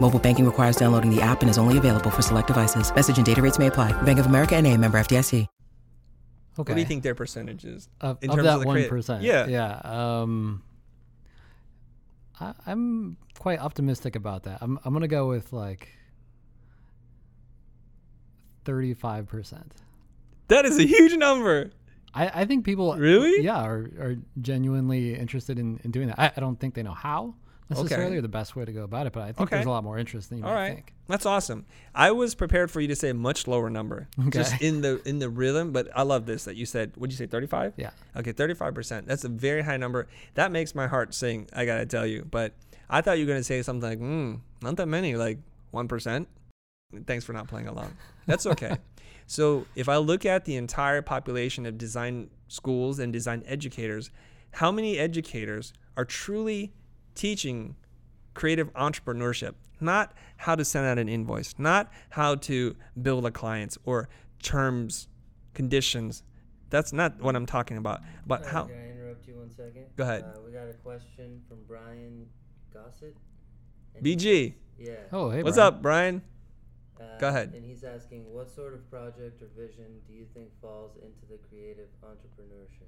Mobile 0.00 0.18
banking 0.18 0.46
requires 0.46 0.76
downloading 0.76 1.14
the 1.14 1.20
app 1.20 1.42
and 1.42 1.50
is 1.50 1.58
only 1.58 1.76
available 1.76 2.10
for 2.10 2.22
select 2.22 2.46
devices. 2.46 2.94
Message 2.94 3.18
and 3.18 3.26
data 3.26 3.42
rates 3.42 3.58
may 3.58 3.66
apply. 3.66 3.92
Bank 4.02 4.18
of 4.18 4.26
America 4.26 4.56
and 4.56 4.66
a 4.66 4.76
member 4.76 4.98
FDIC. 4.98 5.46
Okay. 6.58 6.72
What 6.72 6.74
do 6.74 6.80
you 6.80 6.86
think 6.86 7.04
their 7.04 7.14
percentage 7.14 7.64
is 7.64 7.88
of, 8.00 8.18
in 8.20 8.30
of 8.30 8.36
terms 8.36 8.48
that 8.48 8.66
one 8.66 8.88
percent? 8.88 9.22
Yeah, 9.22 9.46
yeah. 9.46 9.80
Um, 9.84 10.64
I, 12.40 12.52
am 12.66 13.16
quite 13.38 13.60
optimistic 13.60 14.16
about 14.16 14.42
that. 14.42 14.58
I'm 14.60 14.76
I'm 14.84 14.92
gonna 14.92 15.06
go 15.06 15.28
with 15.28 15.52
like 15.52 15.88
thirty 18.64 18.92
five 18.92 19.28
percent. 19.28 19.72
That 20.48 20.64
is 20.64 20.78
a 20.78 20.82
huge 20.82 21.14
number. 21.16 21.70
I, 22.12 22.40
I 22.40 22.44
think 22.44 22.64
people 22.64 22.92
really, 22.96 23.44
yeah, 23.44 23.62
are, 23.62 23.90
are 24.00 24.16
genuinely 24.40 25.14
interested 25.14 25.60
in, 25.60 25.78
in 25.84 25.92
doing 25.92 26.08
that. 26.08 26.18
I, 26.18 26.32
I 26.36 26.40
don't 26.40 26.58
think 26.58 26.74
they 26.74 26.82
know 26.82 26.94
how 26.94 27.34
necessarily 27.70 28.16
okay. 28.16 28.20
the 28.20 28.28
best 28.28 28.56
way 28.56 28.64
to 28.64 28.72
go 28.72 28.82
about 28.82 29.06
it, 29.06 29.12
but 29.12 29.22
I 29.22 29.26
think 29.26 29.40
okay. 29.40 29.56
there's 29.56 29.66
a 29.66 29.70
lot 29.70 29.84
more 29.84 29.98
interest 29.98 30.30
than 30.30 30.38
you 30.38 30.44
All 30.44 30.54
right. 30.54 30.74
think. 30.74 30.94
That's 31.06 31.26
awesome. 31.26 31.66
I 31.94 32.10
was 32.10 32.34
prepared 32.34 32.70
for 32.70 32.80
you 32.80 32.88
to 32.88 32.96
say 32.96 33.10
a 33.10 33.14
much 33.14 33.46
lower 33.46 33.70
number, 33.70 34.08
okay. 34.18 34.30
just 34.30 34.60
in 34.60 34.80
the 34.80 35.00
in 35.06 35.18
the 35.18 35.28
rhythm. 35.28 35.72
But 35.72 35.88
I 35.94 36.02
love 36.02 36.26
this 36.26 36.44
that 36.44 36.56
you 36.56 36.66
said. 36.66 36.92
Would 36.96 37.10
you 37.10 37.16
say 37.16 37.26
35? 37.26 37.74
Yeah. 37.76 37.90
Okay, 38.16 38.32
35 38.32 38.74
percent. 38.74 39.06
That's 39.06 39.24
a 39.24 39.28
very 39.28 39.62
high 39.62 39.76
number. 39.76 40.08
That 40.34 40.52
makes 40.52 40.74
my 40.74 40.86
heart 40.86 41.14
sing. 41.14 41.48
I 41.52 41.64
gotta 41.64 41.86
tell 41.86 42.06
you. 42.06 42.26
But 42.30 42.54
I 42.88 43.00
thought 43.00 43.18
you 43.18 43.26
were 43.26 43.32
gonna 43.32 43.42
say 43.42 43.62
something 43.62 43.88
like, 43.88 43.98
hmm, 43.98 44.36
not 44.62 44.76
that 44.76 44.86
many, 44.86 45.16
like 45.16 45.38
one 45.70 45.88
percent. 45.88 46.28
Thanks 47.06 47.24
for 47.24 47.32
not 47.32 47.48
playing 47.48 47.68
along. 47.68 47.94
That's 48.26 48.46
okay. 48.46 48.76
so 49.26 49.66
if 49.74 49.88
I 49.88 49.96
look 49.98 50.24
at 50.24 50.46
the 50.46 50.56
entire 50.56 51.02
population 51.02 51.66
of 51.66 51.76
design 51.76 52.30
schools 52.48 52.98
and 52.98 53.12
design 53.12 53.42
educators, 53.46 54.10
how 54.52 54.72
many 54.72 54.98
educators 54.98 55.74
are 55.96 56.04
truly 56.06 56.72
teaching 57.14 57.76
creative 58.34 58.72
entrepreneurship, 58.74 59.54
not 59.80 60.12
how 60.36 60.54
to 60.54 60.64
send 60.64 60.86
out 60.86 60.98
an 60.98 61.08
invoice, 61.08 61.54
not 61.58 61.90
how 62.10 62.34
to 62.36 62.76
build 63.02 63.26
a 63.26 63.30
client 63.30 63.76
or 63.84 64.08
terms, 64.42 65.08
conditions. 65.54 66.22
That's 66.70 66.92
not 66.92 67.20
what 67.20 67.34
I'm 67.34 67.46
talking 67.46 67.76
about. 67.76 68.02
But 68.26 68.42
Sorry, 68.42 68.52
how? 68.52 68.64
Can 68.64 68.76
I 68.76 68.90
interrupt 68.90 69.26
you 69.26 69.36
one 69.36 69.50
second? 69.50 69.86
Go 69.96 70.04
ahead. 70.04 70.22
Uh, 70.22 70.40
we 70.44 70.52
got 70.52 70.68
a 70.68 70.74
question 70.74 71.40
from 71.48 71.58
Brian 71.66 72.26
Gossett. 72.72 73.16
BG. 74.02 74.54
Yeah. 74.78 74.94
Oh, 75.12 75.30
hey. 75.30 75.42
What's 75.42 75.56
Brian. 75.56 75.74
up, 75.74 75.82
Brian? 75.82 76.22
Uh, 77.00 77.18
Go 77.18 77.28
ahead. 77.28 77.52
And 77.54 77.64
he's 77.64 77.84
asking, 77.84 78.32
what 78.32 78.50
sort 78.50 78.74
of 78.74 78.88
project 78.90 79.42
or 79.42 79.48
vision 79.56 80.00
do 80.06 80.12
you 80.12 80.26
think 80.34 80.48
falls 80.60 80.96
into 80.96 81.26
the 81.28 81.38
creative 81.48 81.88
entrepreneurship? 82.04 82.86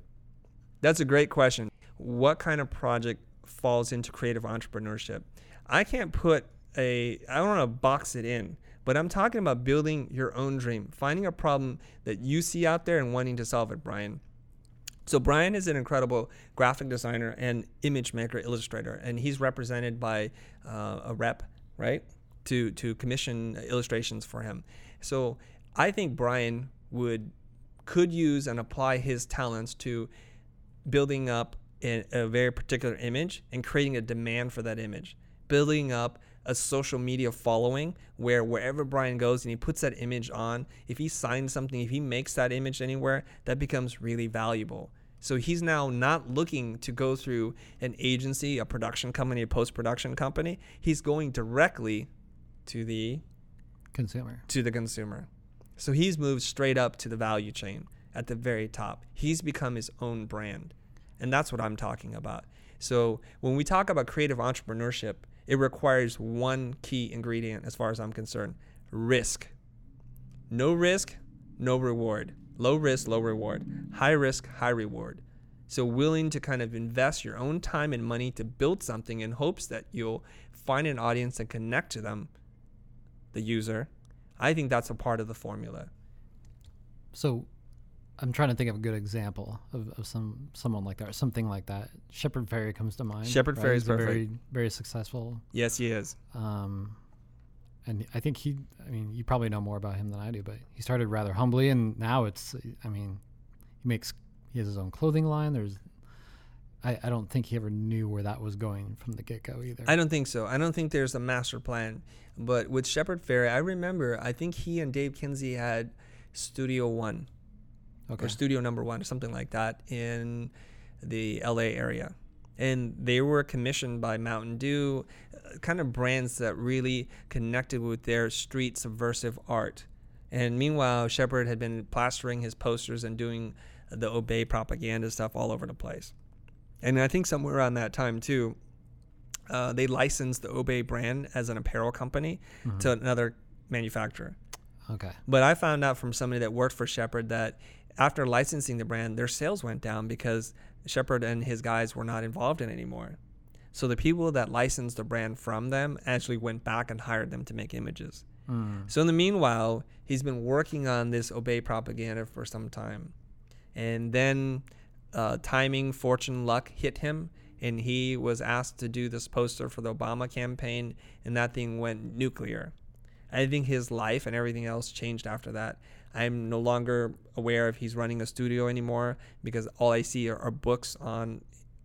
That's 0.80 1.00
a 1.00 1.04
great 1.04 1.30
question. 1.30 1.70
What 1.96 2.38
kind 2.38 2.60
of 2.60 2.70
project 2.70 3.22
falls 3.46 3.92
into 3.92 4.12
creative 4.12 4.44
entrepreneurship. 4.44 5.22
I 5.66 5.84
can't 5.84 6.12
put 6.12 6.46
a, 6.76 7.18
I 7.28 7.36
don't 7.36 7.48
want 7.48 7.60
to 7.62 7.66
box 7.66 8.14
it 8.14 8.24
in, 8.24 8.56
but 8.84 8.96
I'm 8.96 9.08
talking 9.08 9.38
about 9.38 9.64
building 9.64 10.08
your 10.12 10.34
own 10.36 10.58
dream, 10.58 10.88
finding 10.92 11.26
a 11.26 11.32
problem 11.32 11.78
that 12.04 12.20
you 12.20 12.42
see 12.42 12.66
out 12.66 12.86
there 12.86 12.98
and 12.98 13.12
wanting 13.12 13.36
to 13.36 13.44
solve 13.44 13.70
it, 13.72 13.82
Brian. 13.82 14.20
So 15.06 15.18
Brian 15.18 15.54
is 15.54 15.66
an 15.66 15.76
incredible 15.76 16.30
graphic 16.54 16.88
designer 16.88 17.34
and 17.36 17.66
image 17.82 18.14
maker, 18.14 18.38
illustrator, 18.38 18.94
and 19.02 19.18
he's 19.18 19.40
represented 19.40 19.98
by 19.98 20.30
uh, 20.66 21.00
a 21.04 21.14
rep, 21.14 21.42
right, 21.76 22.04
to 22.44 22.70
to 22.72 22.94
commission 22.94 23.56
illustrations 23.68 24.24
for 24.24 24.42
him. 24.42 24.62
So 25.00 25.38
I 25.74 25.90
think 25.90 26.14
Brian 26.14 26.70
would 26.92 27.32
could 27.86 28.12
use 28.12 28.46
and 28.46 28.60
apply 28.60 28.98
his 28.98 29.26
talents 29.26 29.74
to 29.74 30.08
building 30.88 31.28
up 31.28 31.56
in 31.80 32.04
a 32.12 32.26
very 32.26 32.50
particular 32.50 32.96
image 32.96 33.42
and 33.52 33.64
creating 33.64 33.96
a 33.96 34.00
demand 34.00 34.52
for 34.52 34.62
that 34.62 34.78
image, 34.78 35.16
building 35.48 35.92
up 35.92 36.18
a 36.46 36.54
social 36.54 36.98
media 36.98 37.30
following 37.30 37.96
where 38.16 38.42
wherever 38.42 38.84
Brian 38.84 39.18
goes 39.18 39.44
and 39.44 39.50
he 39.50 39.56
puts 39.56 39.80
that 39.82 39.94
image 39.98 40.30
on, 40.30 40.66
if 40.88 40.98
he 40.98 41.08
signs 41.08 41.52
something, 41.52 41.80
if 41.80 41.90
he 41.90 42.00
makes 42.00 42.34
that 42.34 42.52
image 42.52 42.80
anywhere, 42.80 43.24
that 43.44 43.58
becomes 43.58 44.00
really 44.00 44.26
valuable. 44.26 44.90
So 45.20 45.36
he's 45.36 45.62
now 45.62 45.90
not 45.90 46.32
looking 46.32 46.78
to 46.78 46.92
go 46.92 47.14
through 47.14 47.54
an 47.80 47.94
agency, 47.98 48.58
a 48.58 48.64
production 48.64 49.12
company, 49.12 49.42
a 49.42 49.46
post 49.46 49.74
production 49.74 50.16
company. 50.16 50.58
He's 50.80 51.02
going 51.02 51.30
directly 51.30 52.08
to 52.66 52.84
the 52.84 53.20
consumer. 53.92 54.42
To 54.48 54.62
the 54.62 54.72
consumer. 54.72 55.28
So 55.76 55.92
he's 55.92 56.16
moved 56.16 56.42
straight 56.42 56.78
up 56.78 56.96
to 56.96 57.08
the 57.08 57.16
value 57.16 57.52
chain 57.52 57.86
at 58.14 58.26
the 58.28 58.34
very 58.34 58.66
top. 58.66 59.04
He's 59.12 59.42
become 59.42 59.74
his 59.74 59.90
own 60.00 60.26
brand. 60.26 60.74
And 61.20 61.32
that's 61.32 61.52
what 61.52 61.60
I'm 61.60 61.76
talking 61.76 62.14
about. 62.14 62.44
So 62.78 63.20
when 63.40 63.56
we 63.56 63.64
talk 63.64 63.90
about 63.90 64.06
creative 64.06 64.38
entrepreneurship, 64.38 65.16
it 65.46 65.58
requires 65.58 66.18
one 66.18 66.74
key 66.82 67.12
ingredient 67.12 67.64
as 67.66 67.74
far 67.74 67.90
as 67.90 68.00
I'm 68.00 68.12
concerned 68.12 68.54
risk. 68.90 69.48
No 70.48 70.72
risk, 70.72 71.16
no 71.58 71.76
reward. 71.76 72.34
Low 72.56 72.76
risk, 72.76 73.08
low 73.08 73.20
reward. 73.20 73.64
High 73.94 74.10
risk, 74.10 74.48
high 74.56 74.70
reward. 74.70 75.20
So 75.66 75.84
willing 75.84 76.30
to 76.30 76.40
kind 76.40 76.62
of 76.62 76.74
invest 76.74 77.24
your 77.24 77.38
own 77.38 77.60
time 77.60 77.92
and 77.92 78.04
money 78.04 78.30
to 78.32 78.44
build 78.44 78.82
something 78.82 79.20
in 79.20 79.32
hopes 79.32 79.66
that 79.66 79.84
you'll 79.92 80.24
find 80.52 80.86
an 80.86 80.98
audience 80.98 81.38
and 81.38 81.48
connect 81.48 81.92
to 81.92 82.00
them, 82.00 82.28
the 83.32 83.40
user. 83.40 83.88
I 84.38 84.52
think 84.52 84.70
that's 84.70 84.90
a 84.90 84.94
part 84.94 85.20
of 85.20 85.28
the 85.28 85.34
formula. 85.34 85.90
So 87.12 87.46
I'm 88.20 88.32
trying 88.32 88.50
to 88.50 88.54
think 88.54 88.70
of 88.70 88.76
a 88.76 88.78
good 88.80 88.94
example 88.94 89.58
of, 89.72 89.92
of 89.98 90.06
some 90.06 90.48
someone 90.52 90.84
like 90.84 90.98
that, 90.98 91.08
or 91.08 91.12
something 91.12 91.48
like 91.48 91.66
that. 91.66 91.90
Shepard 92.10 92.48
Fairey 92.48 92.74
comes 92.74 92.96
to 92.96 93.04
mind. 93.04 93.28
Shepard 93.28 93.56
right? 93.56 93.66
Fairey 93.66 93.76
is. 93.76 93.82
Very 93.84 94.28
very 94.52 94.70
successful. 94.70 95.40
Yes, 95.52 95.76
he 95.76 95.90
is. 95.90 96.16
Um, 96.34 96.96
and 97.86 98.06
I 98.14 98.20
think 98.20 98.36
he. 98.36 98.56
I 98.86 98.90
mean, 98.90 99.12
you 99.12 99.24
probably 99.24 99.48
know 99.48 99.60
more 99.60 99.76
about 99.76 99.96
him 99.96 100.10
than 100.10 100.20
I 100.20 100.30
do, 100.30 100.42
but 100.42 100.56
he 100.74 100.82
started 100.82 101.08
rather 101.08 101.32
humbly, 101.32 101.70
and 101.70 101.98
now 101.98 102.24
it's. 102.24 102.54
I 102.84 102.88
mean, 102.88 103.18
he 103.82 103.88
makes 103.88 104.12
he 104.52 104.58
has 104.58 104.68
his 104.68 104.78
own 104.78 104.90
clothing 104.90 105.24
line. 105.24 105.52
There's 105.52 105.78
I, 106.82 106.98
I 107.02 107.10
don't 107.10 107.28
think 107.28 107.46
he 107.46 107.56
ever 107.56 107.70
knew 107.70 108.08
where 108.08 108.22
that 108.22 108.40
was 108.40 108.56
going 108.56 108.96
from 109.00 109.14
the 109.14 109.22
get 109.22 109.42
go 109.42 109.62
either. 109.62 109.84
I 109.86 109.96
don't 109.96 110.08
think 110.08 110.26
so. 110.26 110.46
I 110.46 110.58
don't 110.58 110.72
think 110.72 110.92
there's 110.92 111.14
a 111.14 111.20
master 111.20 111.60
plan. 111.60 112.02
But 112.38 112.68
with 112.68 112.86
Shepard 112.86 113.22
Fairey, 113.22 113.50
I 113.50 113.58
remember 113.58 114.18
I 114.20 114.32
think 114.32 114.54
he 114.54 114.80
and 114.80 114.92
Dave 114.92 115.14
Kinsey 115.14 115.54
had 115.54 115.90
Studio 116.32 116.88
One 116.88 117.28
okay. 118.10 118.26
or 118.26 118.28
Studio 118.28 118.60
Number 118.60 118.82
One 118.84 119.00
or 119.00 119.04
something 119.04 119.32
like 119.32 119.50
that 119.50 119.80
in 119.88 120.50
the 121.02 121.42
LA 121.44 121.62
area. 121.62 122.14
And 122.58 122.94
they 122.98 123.20
were 123.20 123.42
commissioned 123.42 124.00
by 124.00 124.18
Mountain 124.18 124.58
Dew, 124.58 125.06
uh, 125.34 125.58
kind 125.60 125.80
of 125.80 125.92
brands 125.92 126.38
that 126.38 126.56
really 126.56 127.08
connected 127.30 127.80
with 127.80 128.02
their 128.02 128.28
street 128.28 128.76
subversive 128.76 129.38
art. 129.48 129.86
And 130.30 130.58
meanwhile, 130.58 131.08
Shepard 131.08 131.48
had 131.48 131.58
been 131.58 131.86
plastering 131.86 132.42
his 132.42 132.54
posters 132.54 133.02
and 133.02 133.16
doing 133.16 133.54
the 133.90 134.10
Obey 134.10 134.44
propaganda 134.44 135.10
stuff 135.10 135.34
all 135.34 135.50
over 135.50 135.66
the 135.66 135.74
place. 135.74 136.12
And 136.82 137.00
I 137.00 137.08
think 137.08 137.26
somewhere 137.26 137.56
around 137.56 137.74
that 137.74 137.92
time, 137.92 138.20
too, 138.20 138.56
uh, 139.48 139.72
they 139.72 139.86
licensed 139.86 140.42
the 140.42 140.50
Obey 140.50 140.82
brand 140.82 141.28
as 141.34 141.48
an 141.48 141.56
apparel 141.56 141.90
company 141.90 142.40
to 142.80 142.92
another 142.92 143.34
manufacturer. 143.68 144.36
Okay. 144.90 145.10
But 145.26 145.42
I 145.42 145.54
found 145.54 145.84
out 145.84 145.98
from 145.98 146.12
somebody 146.12 146.40
that 146.40 146.52
worked 146.52 146.74
for 146.74 146.86
Shepard 146.86 147.28
that 147.28 147.58
after 147.98 148.26
licensing 148.26 148.78
the 148.78 148.84
brand, 148.84 149.18
their 149.18 149.28
sales 149.28 149.62
went 149.62 149.80
down 149.80 150.08
because 150.08 150.54
Shepard 150.86 151.24
and 151.24 151.44
his 151.44 151.62
guys 151.62 151.94
were 151.94 152.04
not 152.04 152.24
involved 152.24 152.60
in 152.60 152.70
it 152.70 152.72
anymore. 152.72 153.18
So 153.72 153.86
the 153.86 153.96
people 153.96 154.32
that 154.32 154.50
licensed 154.50 154.96
the 154.96 155.04
brand 155.04 155.38
from 155.38 155.68
them 155.68 155.98
actually 156.06 156.38
went 156.38 156.64
back 156.64 156.90
and 156.90 157.00
hired 157.00 157.30
them 157.30 157.44
to 157.44 157.54
make 157.54 157.74
images. 157.74 158.24
Mm. 158.48 158.90
So 158.90 159.00
in 159.00 159.06
the 159.06 159.12
meanwhile, 159.12 159.84
he's 160.04 160.22
been 160.22 160.44
working 160.44 160.88
on 160.88 161.10
this 161.10 161.30
Obey 161.30 161.60
propaganda 161.60 162.26
for 162.26 162.44
some 162.44 162.68
time. 162.68 163.12
And 163.76 164.12
then 164.12 164.62
uh, 165.14 165.38
timing, 165.42 165.92
fortune, 165.92 166.46
luck 166.46 166.70
hit 166.74 166.98
him, 166.98 167.30
and 167.60 167.80
he 167.80 168.16
was 168.16 168.40
asked 168.40 168.78
to 168.78 168.88
do 168.88 169.08
this 169.08 169.28
poster 169.28 169.68
for 169.68 169.82
the 169.82 169.94
Obama 169.94 170.30
campaign, 170.30 170.94
and 171.24 171.36
that 171.36 171.54
thing 171.54 171.78
went 171.78 172.16
nuclear. 172.16 172.72
I 173.32 173.46
think 173.46 173.66
his 173.66 173.90
life 173.90 174.26
and 174.26 174.34
everything 174.34 174.66
else 174.66 174.90
changed 174.90 175.26
after 175.26 175.52
that. 175.52 175.78
I'm 176.14 176.48
no 176.48 176.58
longer 176.58 177.14
aware 177.36 177.68
if 177.68 177.76
he's 177.76 177.94
running 177.94 178.20
a 178.20 178.26
studio 178.26 178.68
anymore 178.68 179.18
because 179.44 179.68
all 179.78 179.92
I 179.92 180.02
see 180.02 180.28
are, 180.28 180.36
are 180.36 180.50
books 180.50 180.96
on 181.00 181.42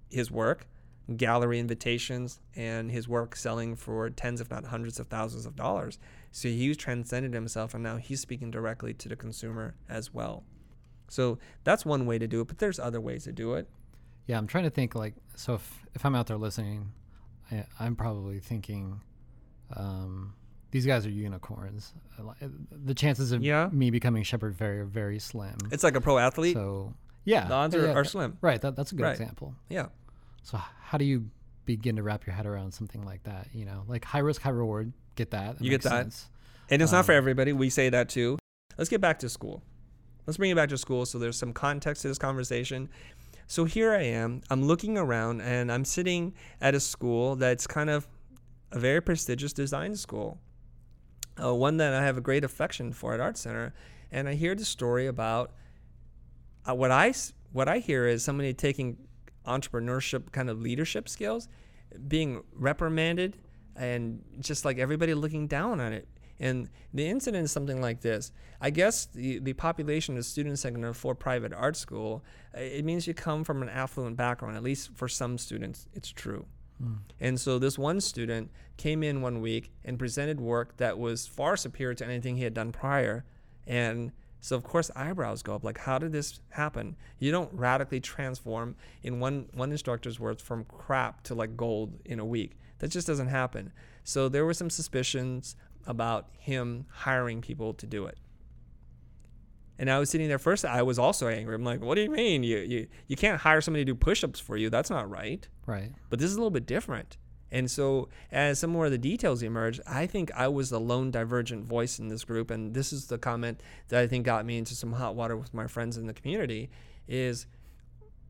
his 0.10 0.32
work, 0.32 0.68
gallery 1.16 1.60
invitations, 1.60 2.40
and 2.56 2.90
his 2.90 3.08
work 3.08 3.36
selling 3.36 3.76
for 3.76 4.10
tens, 4.10 4.42
if 4.42 4.50
not 4.50 4.66
hundreds 4.66 5.00
of 5.00 5.08
thousands 5.08 5.46
of 5.46 5.56
dollars. 5.56 6.00
So 6.32 6.48
he's 6.48 6.78
transcended 6.78 7.34
himself, 7.34 7.74
and 7.74 7.84
now 7.84 7.98
he's 7.98 8.20
speaking 8.20 8.52
directly 8.52 8.94
to 8.96 9.10
the 9.10 9.16
consumer 9.16 9.76
as 9.88 10.14
well. 10.14 10.44
So 11.08 11.38
that's 11.64 11.86
one 11.86 12.06
way 12.06 12.18
to 12.18 12.28
do 12.28 12.42
it, 12.42 12.48
but 12.48 12.58
there's 12.58 12.80
other 12.80 13.00
ways 13.00 13.26
to 13.26 13.32
do 13.32 13.54
it. 13.54 13.70
Yeah, 14.26 14.38
I'm 14.38 14.48
trying 14.48 14.64
to 14.64 14.70
think 14.72 14.96
like 14.96 15.14
so 15.36 15.54
if 15.56 15.86
if 15.94 16.04
I'm 16.04 16.16
out 16.16 16.28
there 16.28 16.38
listening, 16.38 16.92
I, 17.52 17.66
I'm 17.80 17.96
probably 17.96 18.40
thinking, 18.40 19.02
um, 19.76 20.34
these 20.76 20.86
guys 20.86 21.06
are 21.06 21.10
unicorns. 21.10 21.94
The 22.84 22.94
chances 22.94 23.32
of 23.32 23.42
Yeah. 23.42 23.70
me 23.72 23.92
becoming 23.92 24.24
Shepard 24.24 24.58
Fairey 24.58 24.80
are 24.80 24.86
very 24.86 25.20
slim. 25.20 25.56
It's 25.72 25.86
like 25.86 25.96
a 25.96 26.02
pro 26.02 26.18
athlete. 26.18 26.54
So 26.56 26.94
yeah, 27.24 27.48
the 27.48 27.54
odds 27.54 27.74
are, 27.76 27.86
yeah, 27.88 27.94
are 27.94 28.04
slim. 28.04 28.38
right. 28.42 28.60
That, 28.60 28.76
that's 28.76 28.92
a 28.92 28.96
good 28.96 29.04
Right. 29.04 29.12
example. 29.20 29.56
Yeah. 29.70 29.88
So 30.44 30.58
how 30.58 30.98
do 30.98 31.06
you 31.06 31.30
begin 31.64 31.96
to 31.96 32.04
wrap 32.04 32.26
your 32.28 32.36
head 32.36 32.46
around 32.46 32.74
something 32.74 33.04
like 33.06 33.24
that? 33.24 33.48
You 33.54 33.64
know, 33.64 33.86
like 33.88 34.04
high 34.04 34.20
risk, 34.20 34.42
high 34.42 34.50
reward. 34.50 34.92
Get 35.16 35.32
that? 35.32 35.62
You 35.62 35.70
get 35.70 35.82
that. 35.84 35.90
sense. 36.12 36.28
And 36.70 36.82
it's 36.82 36.92
not 36.92 37.06
for 37.06 37.14
Um, 37.14 37.20
everybody. 37.20 37.54
We 37.54 37.70
say 37.70 37.88
that 37.90 38.10
too. 38.10 38.38
Let's 38.78 38.90
get 38.90 39.00
back 39.00 39.20
to 39.20 39.30
school. 39.30 39.64
Let's 40.28 40.36
bring 40.36 40.52
it 40.52 40.56
back 40.56 40.68
to 40.70 40.78
school 40.78 41.06
so 41.06 41.20
there's 41.20 41.38
some 41.38 41.54
context 41.54 42.02
to 42.02 42.10
this 42.10 42.18
conversation. 42.18 42.90
So 43.48 43.64
here 43.64 43.94
I 43.94 44.02
am. 44.02 44.42
I'm 44.50 44.66
looking 44.66 44.98
around 44.98 45.40
and 45.40 45.72
I'm 45.72 45.86
sitting 45.86 46.34
at 46.60 46.76
a 46.76 46.82
school 46.82 47.38
that's 47.38 47.66
kind 47.66 47.90
of 47.90 48.10
a 48.74 48.80
very 48.80 49.02
prestigious 49.02 49.54
design 49.54 49.96
school, 49.96 50.42
uh, 51.42 51.54
one 51.54 51.78
that 51.78 51.94
I 51.94 52.04
have 52.04 52.18
a 52.18 52.22
great 52.22 52.44
affection 52.44 52.94
for 52.94 53.14
at 53.14 53.20
Art 53.20 53.38
Center. 53.38 53.74
And 54.12 54.30
I 54.30 54.36
hear 54.36 54.56
the 54.56 54.66
story 54.66 55.08
about 55.08 55.54
uh, 56.68 56.76
what 56.76 56.92
I 56.92 57.14
what 57.52 57.68
I 57.68 57.80
hear 57.80 58.08
is 58.08 58.24
somebody 58.24 58.54
taking 58.54 58.98
entrepreneurship 59.46 60.32
kind 60.32 60.50
of 60.50 60.62
leadership 60.62 61.08
skills, 61.08 61.48
being 62.08 62.44
reprimanded, 62.54 63.38
and 63.76 64.24
just 64.40 64.66
like 64.66 64.78
everybody 64.78 65.14
looking 65.14 65.48
down 65.48 65.80
on 65.80 65.94
it. 65.94 66.08
And 66.40 66.70
the 66.94 67.08
incident 67.08 67.46
is 67.46 67.52
something 67.52 67.82
like 67.82 68.02
this. 68.02 68.32
I 68.60 68.70
guess 68.70 69.06
the, 69.06 69.40
the 69.40 69.54
population 69.54 70.18
of 70.18 70.26
students 70.26 70.64
that 70.64 70.74
can 70.74 70.84
afford 70.84 71.18
private 71.20 71.54
art 71.54 71.78
school, 71.78 72.26
uh, 72.56 72.60
it 72.60 72.84
means 72.84 73.08
you 73.08 73.14
come 73.14 73.44
from 73.44 73.62
an 73.62 73.70
affluent 73.70 74.18
background. 74.18 74.58
At 74.58 74.64
least 74.64 74.92
for 74.96 75.08
some 75.08 75.38
students, 75.38 75.88
it's 75.94 76.10
true. 76.10 76.46
And 77.20 77.40
so 77.40 77.58
this 77.58 77.78
one 77.78 78.02
student 78.02 78.52
came 78.78 79.04
in 79.04 79.22
one 79.22 79.42
week 79.42 79.72
and 79.84 79.98
presented 79.98 80.40
work 80.40 80.78
that 80.78 80.98
was 80.98 81.28
far 81.28 81.56
superior 81.56 81.94
to 81.96 82.06
anything 82.06 82.38
he 82.38 82.44
had 82.44 82.54
done 82.54 82.72
prior. 82.72 83.26
And 83.66 84.12
so 84.42 84.56
of 84.56 84.64
course 84.64 84.92
eyebrows 84.96 85.42
go 85.42 85.56
up. 85.56 85.64
Like, 85.64 85.80
how 85.80 85.98
did 85.98 86.12
this 86.12 86.40
happen? 86.50 86.96
You 87.18 87.32
don't 87.32 87.52
radically 87.54 88.00
transform 88.00 88.76
in 89.02 89.20
one 89.20 89.48
one 89.54 89.72
instructor's 89.72 90.20
words 90.20 90.42
from 90.42 90.66
crap 90.66 91.24
to 91.24 91.36
like 91.36 91.58
gold 91.58 92.00
in 92.06 92.20
a 92.20 92.26
week. 92.26 92.58
That 92.80 92.90
just 92.90 93.08
doesn't 93.08 93.30
happen. 93.30 93.72
So 94.04 94.30
there 94.30 94.46
were 94.46 94.54
some 94.54 94.70
suspicions 94.70 95.56
about 95.88 96.28
him 96.38 96.86
hiring 96.90 97.42
people 97.42 97.74
to 97.76 97.88
do 97.88 98.06
it. 98.06 98.18
And 99.78 99.90
I 99.90 100.00
was 100.00 100.10
sitting 100.10 100.28
there 100.28 100.40
first. 100.40 100.64
I 100.66 100.82
was 100.84 100.98
also 100.98 101.28
angry. 101.28 101.54
I'm 101.54 101.64
like, 101.64 101.82
"What 101.82 101.96
do 101.96 102.02
you 102.02 102.10
mean? 102.10 102.44
You 102.44 102.60
you 102.60 102.88
you 103.08 103.16
can't 103.16 103.42
hire 103.42 103.62
somebody 103.62 103.84
to 103.84 103.92
do 103.92 103.96
push-ups 103.96 104.40
for 104.40 104.56
you? 104.58 104.70
That's 104.70 104.90
not 104.90 105.10
right." 105.10 105.48
Right. 105.66 105.92
but 106.10 106.20
this 106.20 106.30
is 106.30 106.36
a 106.36 106.40
little 106.40 106.52
bit 106.52 106.66
different. 106.66 107.18
And 107.52 107.70
so, 107.70 108.10
as 108.32 108.60
some 108.60 108.72
more 108.72 108.86
of 108.86 108.92
the 108.92 108.98
details 108.98 109.42
emerged, 109.42 109.80
I 109.88 110.08
think 110.08 110.32
I 110.34 110.48
was 110.48 110.70
the 110.70 110.80
lone 110.80 111.12
divergent 111.12 111.64
voice 111.64 112.00
in 112.00 112.08
this 112.08 112.24
group. 112.24 112.52
And 112.52 112.74
this 112.74 112.92
is 112.92 113.06
the 113.08 113.18
comment 113.18 113.62
that 113.90 114.02
I 114.02 114.08
think 114.08 114.26
got 114.26 114.46
me 114.46 114.58
into 114.58 114.76
some 114.76 114.94
hot 114.94 115.16
water 115.16 115.38
with 115.38 115.54
my 115.54 115.68
friends 115.68 115.96
in 115.96 116.08
the 116.08 116.14
community 116.14 116.70
is 117.08 117.46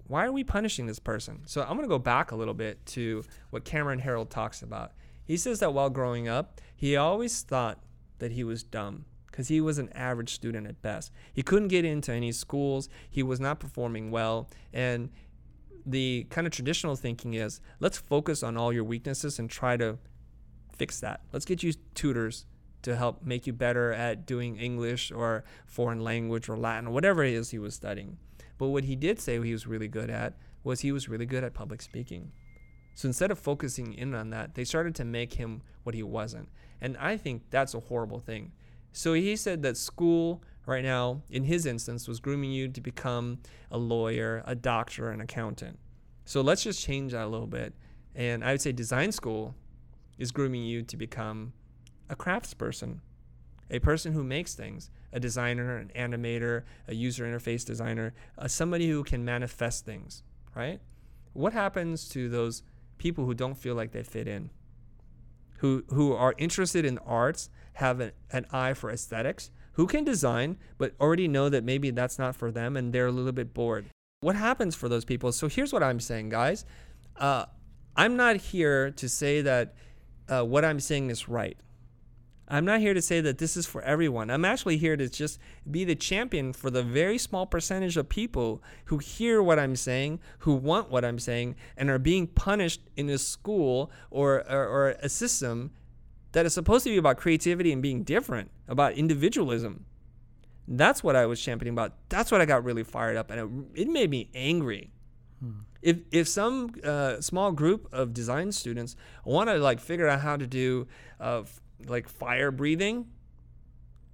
why 0.07 0.25
are 0.25 0.31
we 0.31 0.43
punishing 0.43 0.85
this 0.85 0.99
person? 0.99 1.41
So, 1.45 1.61
I'm 1.61 1.69
going 1.69 1.81
to 1.81 1.87
go 1.87 1.97
back 1.97 2.31
a 2.31 2.35
little 2.35 2.53
bit 2.53 2.85
to 2.87 3.23
what 3.49 3.65
Cameron 3.65 4.01
Herold 4.01 4.29
talks 4.29 4.61
about. 4.61 4.91
He 5.23 5.37
says 5.37 5.59
that 5.59 5.73
while 5.73 5.89
growing 5.89 6.27
up, 6.27 6.61
he 6.75 6.95
always 6.95 7.41
thought 7.41 7.79
that 8.19 8.31
he 8.31 8.43
was 8.43 8.63
dumb 8.63 9.05
because 9.35 9.49
he 9.49 9.59
was 9.59 9.77
an 9.77 9.89
average 9.91 10.33
student 10.33 10.65
at 10.65 10.81
best. 10.81 11.11
He 11.33 11.43
couldn't 11.43 11.67
get 11.67 11.83
into 11.83 12.13
any 12.13 12.31
schools, 12.31 12.87
he 13.09 13.21
was 13.21 13.37
not 13.37 13.59
performing 13.59 14.09
well. 14.09 14.49
And 14.71 15.09
the 15.85 16.25
kind 16.29 16.47
of 16.47 16.53
traditional 16.53 16.95
thinking 16.95 17.33
is 17.33 17.59
let's 17.81 17.97
focus 17.97 18.43
on 18.43 18.55
all 18.55 18.71
your 18.71 18.85
weaknesses 18.85 19.37
and 19.37 19.49
try 19.49 19.75
to 19.75 19.97
fix 20.71 21.01
that. 21.01 21.19
Let's 21.33 21.43
get 21.43 21.63
you 21.63 21.73
tutors 21.95 22.45
to 22.83 22.95
help 22.95 23.23
make 23.23 23.45
you 23.45 23.51
better 23.51 23.91
at 23.91 24.25
doing 24.25 24.55
English 24.55 25.11
or 25.11 25.43
foreign 25.65 25.99
language 25.99 26.47
or 26.47 26.55
Latin 26.55 26.87
or 26.87 26.91
whatever 26.91 27.21
it 27.21 27.33
is 27.33 27.49
he 27.49 27.59
was 27.59 27.75
studying. 27.75 28.17
But 28.57 28.69
what 28.69 28.85
he 28.85 28.95
did 28.95 29.19
say 29.19 29.43
he 29.43 29.51
was 29.51 29.67
really 29.67 29.89
good 29.89 30.09
at 30.09 30.37
was 30.63 30.79
he 30.79 30.93
was 30.93 31.09
really 31.09 31.25
good 31.25 31.43
at 31.43 31.53
public 31.53 31.81
speaking. 31.81 32.31
So 32.93 33.09
instead 33.09 33.31
of 33.31 33.37
focusing 33.37 33.93
in 33.95 34.15
on 34.15 34.29
that, 34.29 34.55
they 34.55 34.63
started 34.63 34.95
to 34.95 35.03
make 35.03 35.33
him 35.33 35.61
what 35.83 35.93
he 35.93 36.03
wasn't. 36.03 36.47
And 36.79 36.95
I 36.95 37.17
think 37.17 37.43
that's 37.49 37.73
a 37.73 37.81
horrible 37.81 38.19
thing. 38.19 38.53
So 38.95 39.11
he 39.11 39.35
said 39.35 39.61
that 39.63 39.75
school 39.75 40.41
right 40.65 40.83
now, 40.83 41.21
in 41.29 41.43
his 41.43 41.65
instance, 41.65 42.07
was 42.07 42.21
grooming 42.21 42.53
you 42.53 42.69
to 42.69 42.79
become 42.79 43.39
a 43.69 43.77
lawyer, 43.77 44.41
a 44.45 44.55
doctor, 44.55 45.11
an 45.11 45.19
accountant. 45.19 45.77
So 46.23 46.39
let's 46.39 46.63
just 46.63 46.81
change 46.81 47.11
that 47.11 47.25
a 47.25 47.27
little 47.27 47.45
bit. 47.45 47.73
And 48.15 48.41
I 48.41 48.53
would 48.53 48.61
say 48.61 48.71
design 48.71 49.11
school 49.11 49.53
is 50.17 50.31
grooming 50.31 50.63
you 50.63 50.81
to 50.83 50.95
become 50.95 51.51
a 52.09 52.15
craftsperson, 52.15 52.99
a 53.69 53.79
person 53.79 54.13
who 54.13 54.23
makes 54.23 54.55
things, 54.55 54.89
a 55.11 55.19
designer, 55.19 55.75
an 55.75 55.91
animator, 55.93 56.63
a 56.87 56.95
user 56.95 57.25
interface 57.25 57.65
designer, 57.65 58.13
uh, 58.37 58.47
somebody 58.47 58.89
who 58.89 59.03
can 59.03 59.25
manifest 59.25 59.83
things, 59.83 60.23
right? 60.55 60.79
What 61.33 61.51
happens 61.51 62.07
to 62.09 62.29
those 62.29 62.63
people 62.97 63.25
who 63.25 63.33
don't 63.33 63.57
feel 63.57 63.75
like 63.75 63.91
they 63.91 64.03
fit 64.03 64.29
in? 64.29 64.51
Who, 65.57 65.83
who 65.89 66.13
are 66.13 66.33
interested 66.37 66.85
in 66.85 66.97
arts, 66.99 67.49
have 67.75 67.99
an, 67.99 68.11
an 68.31 68.45
eye 68.51 68.73
for 68.73 68.89
aesthetics, 68.89 69.51
who 69.73 69.87
can 69.87 70.03
design, 70.03 70.57
but 70.77 70.93
already 70.99 71.27
know 71.27 71.49
that 71.49 71.63
maybe 71.63 71.91
that's 71.91 72.17
not 72.17 72.35
for 72.35 72.51
them 72.51 72.77
and 72.77 72.93
they're 72.93 73.07
a 73.07 73.11
little 73.11 73.31
bit 73.31 73.53
bored. 73.53 73.85
What 74.21 74.35
happens 74.35 74.75
for 74.75 74.89
those 74.89 75.05
people? 75.05 75.31
So 75.31 75.47
here's 75.47 75.73
what 75.73 75.83
I'm 75.83 75.99
saying, 75.99 76.29
guys. 76.29 76.65
Uh, 77.17 77.45
I'm 77.95 78.15
not 78.15 78.37
here 78.37 78.91
to 78.91 79.09
say 79.09 79.41
that 79.41 79.75
uh, 80.27 80.43
what 80.43 80.65
I'm 80.65 80.79
saying 80.79 81.09
is 81.09 81.27
right. 81.29 81.57
I'm 82.47 82.63
not 82.63 82.79
here 82.79 82.93
to 82.93 83.01
say 83.01 83.21
that 83.21 83.39
this 83.39 83.57
is 83.57 83.65
for 83.65 83.81
everyone. 83.81 84.29
I'm 84.29 84.45
actually 84.45 84.77
here 84.77 84.95
to 84.95 85.09
just 85.09 85.39
be 85.69 85.83
the 85.83 85.95
champion 85.95 86.53
for 86.53 86.69
the 86.69 86.83
very 86.83 87.17
small 87.17 87.45
percentage 87.45 87.97
of 87.97 88.07
people 88.07 88.61
who 88.85 88.99
hear 88.99 89.41
what 89.41 89.57
I'm 89.57 89.75
saying, 89.75 90.19
who 90.39 90.53
want 90.53 90.91
what 90.91 91.03
I'm 91.03 91.17
saying, 91.17 91.55
and 91.75 91.89
are 91.89 91.97
being 91.97 92.27
punished 92.27 92.81
in 92.95 93.09
a 93.09 93.17
school 93.17 93.91
or, 94.11 94.43
or, 94.49 94.67
or 94.67 94.89
a 95.01 95.09
system 95.09 95.71
that 96.35 96.45
is 96.45 96.53
supposed 96.53 96.83
to 96.83 96.89
be 96.89 96.97
about 96.97 97.15
creativity 97.15 97.71
and 97.71 97.81
being 97.81 98.03
different, 98.03 98.51
about 98.67 98.91
individualism. 98.93 99.85
That's 100.67 101.01
what 101.01 101.15
I 101.15 101.25
was 101.25 101.41
championing 101.41 101.73
about. 101.73 101.93
That's 102.09 102.29
what 102.29 102.41
I 102.41 102.45
got 102.45 102.65
really 102.65 102.83
fired 102.83 103.15
up, 103.15 103.31
and 103.31 103.39
it, 103.73 103.83
it 103.83 103.87
made 103.87 104.09
me 104.09 104.29
angry. 104.35 104.91
If 105.81 105.97
if 106.11 106.27
some 106.27 106.73
uh, 106.83 107.21
small 107.21 107.53
group 107.53 107.87
of 107.93 108.13
design 108.13 108.51
students 108.51 108.97
want 109.23 109.49
to 109.49 109.55
like 109.59 109.79
figure 109.79 110.09
out 110.09 110.19
how 110.19 110.35
to 110.35 110.45
do 110.45 110.87
uh, 111.21 111.41
f- 111.41 111.61
like 111.87 112.09
fire 112.09 112.51
breathing, 112.51 113.07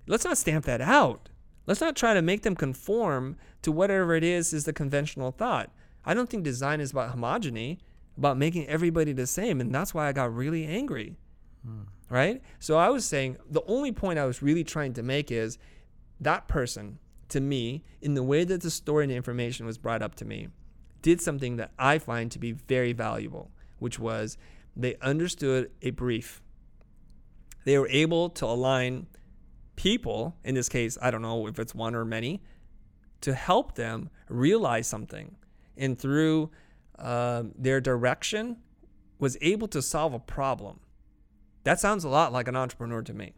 let's 0.05 0.23
not 0.23 0.37
stamp 0.37 0.65
that 0.65 0.81
out. 0.81 1.29
Let's 1.65 1.81
not 1.81 1.95
try 1.95 2.13
to 2.13 2.21
make 2.21 2.43
them 2.43 2.55
conform 2.55 3.35
to 3.63 3.71
whatever 3.71 4.13
it 4.13 4.23
is 4.23 4.53
is 4.53 4.65
the 4.65 4.73
conventional 4.73 5.31
thought. 5.31 5.71
I 6.05 6.13
don't 6.13 6.29
think 6.29 6.43
design 6.43 6.81
is 6.81 6.91
about 6.91 7.15
homogeny, 7.15 7.79
about 8.15 8.37
making 8.37 8.67
everybody 8.67 9.11
the 9.13 9.25
same, 9.25 9.59
and 9.59 9.73
that's 9.73 9.93
why 9.95 10.07
I 10.07 10.11
got 10.11 10.35
really 10.35 10.67
angry. 10.67 11.15
Right? 12.11 12.41
So 12.59 12.75
I 12.77 12.89
was 12.89 13.05
saying 13.05 13.37
the 13.49 13.63
only 13.67 13.93
point 13.93 14.19
I 14.19 14.25
was 14.25 14.41
really 14.41 14.65
trying 14.65 14.91
to 14.93 15.03
make 15.03 15.31
is 15.31 15.57
that 16.19 16.49
person 16.49 16.99
to 17.29 17.39
me 17.39 17.85
in 18.01 18.15
the 18.15 18.21
way 18.21 18.43
that 18.43 18.61
the 18.61 18.69
story 18.69 19.05
and 19.05 19.13
information 19.13 19.65
was 19.65 19.77
brought 19.77 20.01
up 20.01 20.15
to 20.15 20.25
me 20.25 20.49
did 21.01 21.21
something 21.21 21.55
that 21.55 21.71
I 21.79 21.99
find 21.99 22.29
to 22.31 22.37
be 22.37 22.51
very 22.51 22.91
valuable, 22.91 23.49
which 23.79 23.97
was 23.97 24.37
they 24.75 24.95
understood 25.01 25.71
a 25.81 25.91
brief. 25.91 26.41
They 27.63 27.77
were 27.77 27.87
able 27.87 28.29
to 28.31 28.45
align 28.45 29.07
people, 29.77 30.35
in 30.43 30.53
this 30.53 30.67
case, 30.67 30.97
I 31.01 31.11
don't 31.11 31.21
know 31.21 31.47
if 31.47 31.59
it's 31.59 31.73
one 31.73 31.95
or 31.95 32.03
many, 32.03 32.43
to 33.21 33.33
help 33.33 33.75
them 33.75 34.09
realize 34.27 34.85
something. 34.85 35.35
And 35.77 35.97
through 35.97 36.51
um, 36.99 37.53
their 37.57 37.79
direction, 37.79 38.57
was 39.17 39.37
able 39.41 39.67
to 39.69 39.81
solve 39.81 40.13
a 40.13 40.19
problem. 40.19 40.79
That 41.63 41.79
sounds 41.79 42.03
a 42.03 42.09
lot 42.09 42.33
like 42.33 42.47
an 42.47 42.55
entrepreneur 42.55 43.01
to 43.03 43.13
me. 43.13 43.33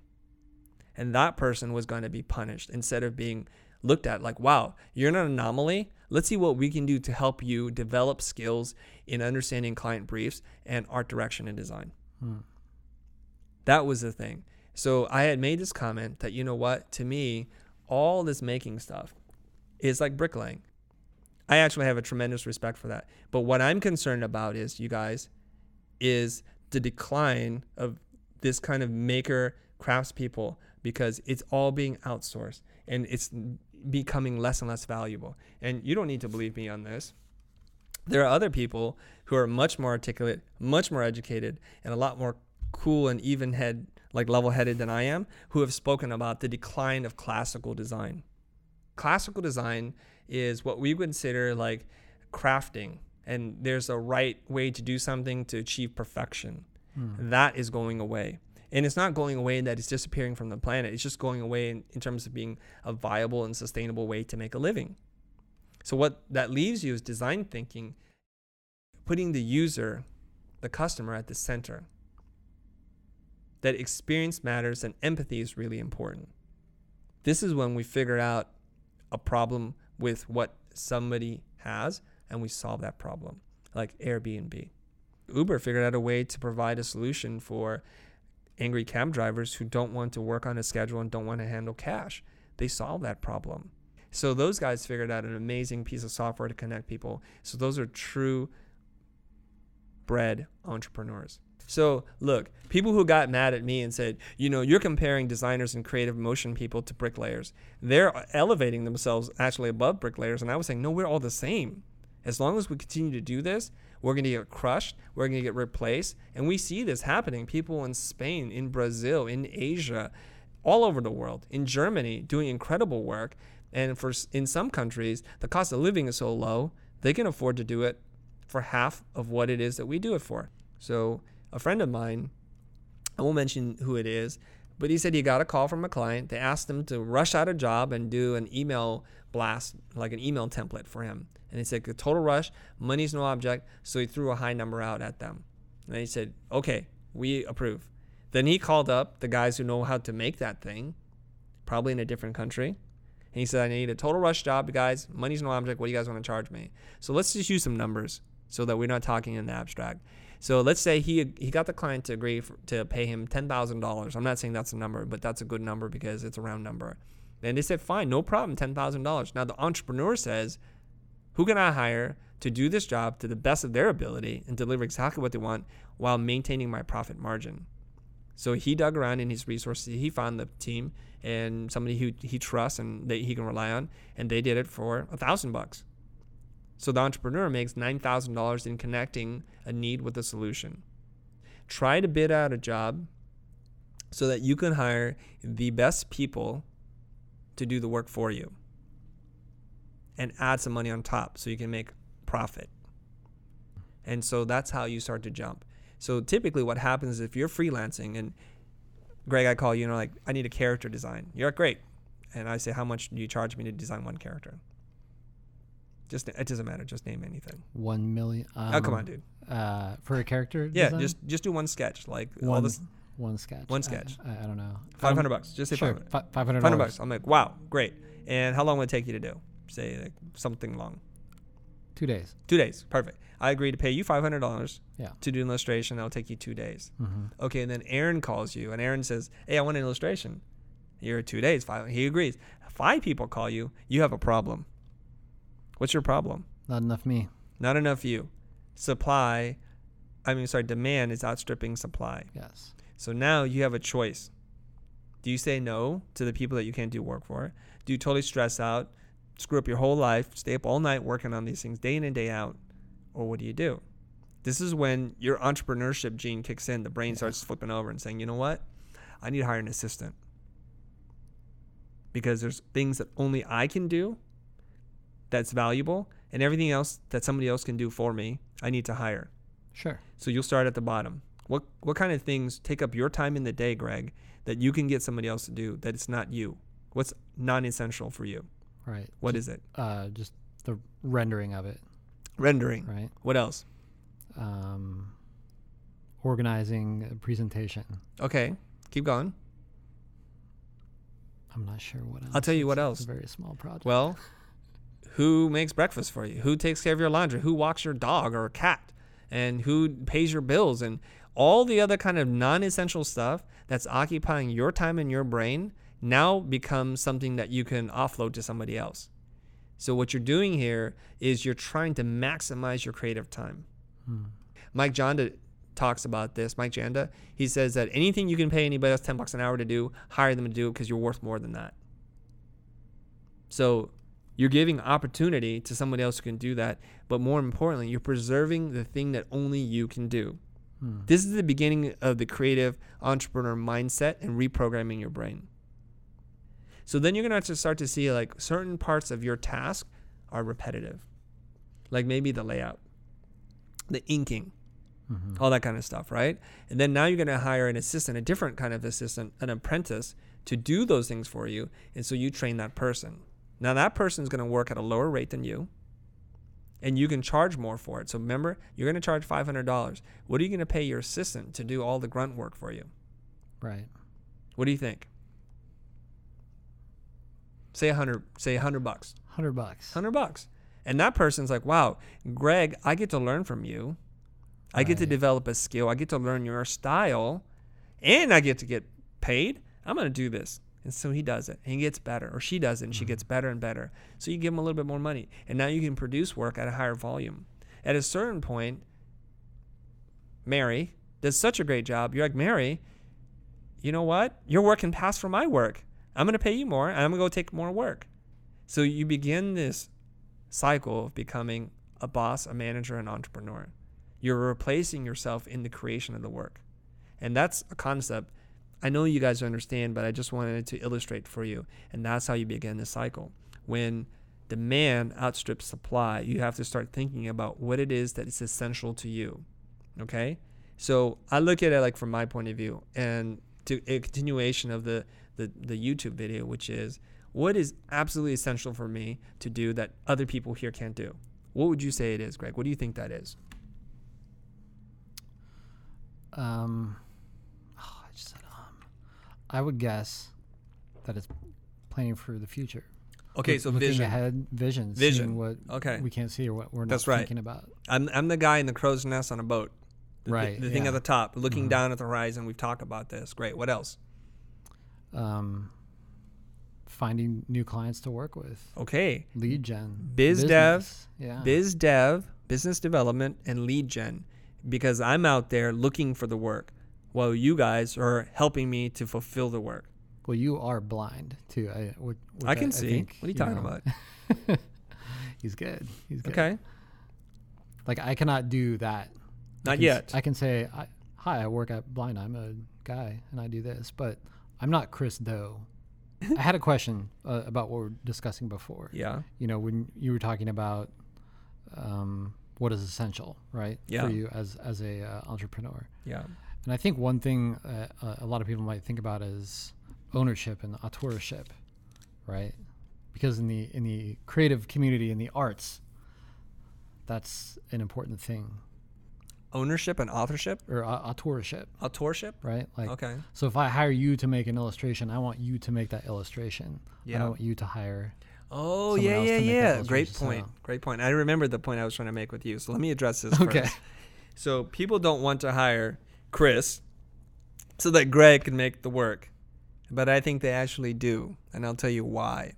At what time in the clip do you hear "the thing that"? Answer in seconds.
338.74-339.26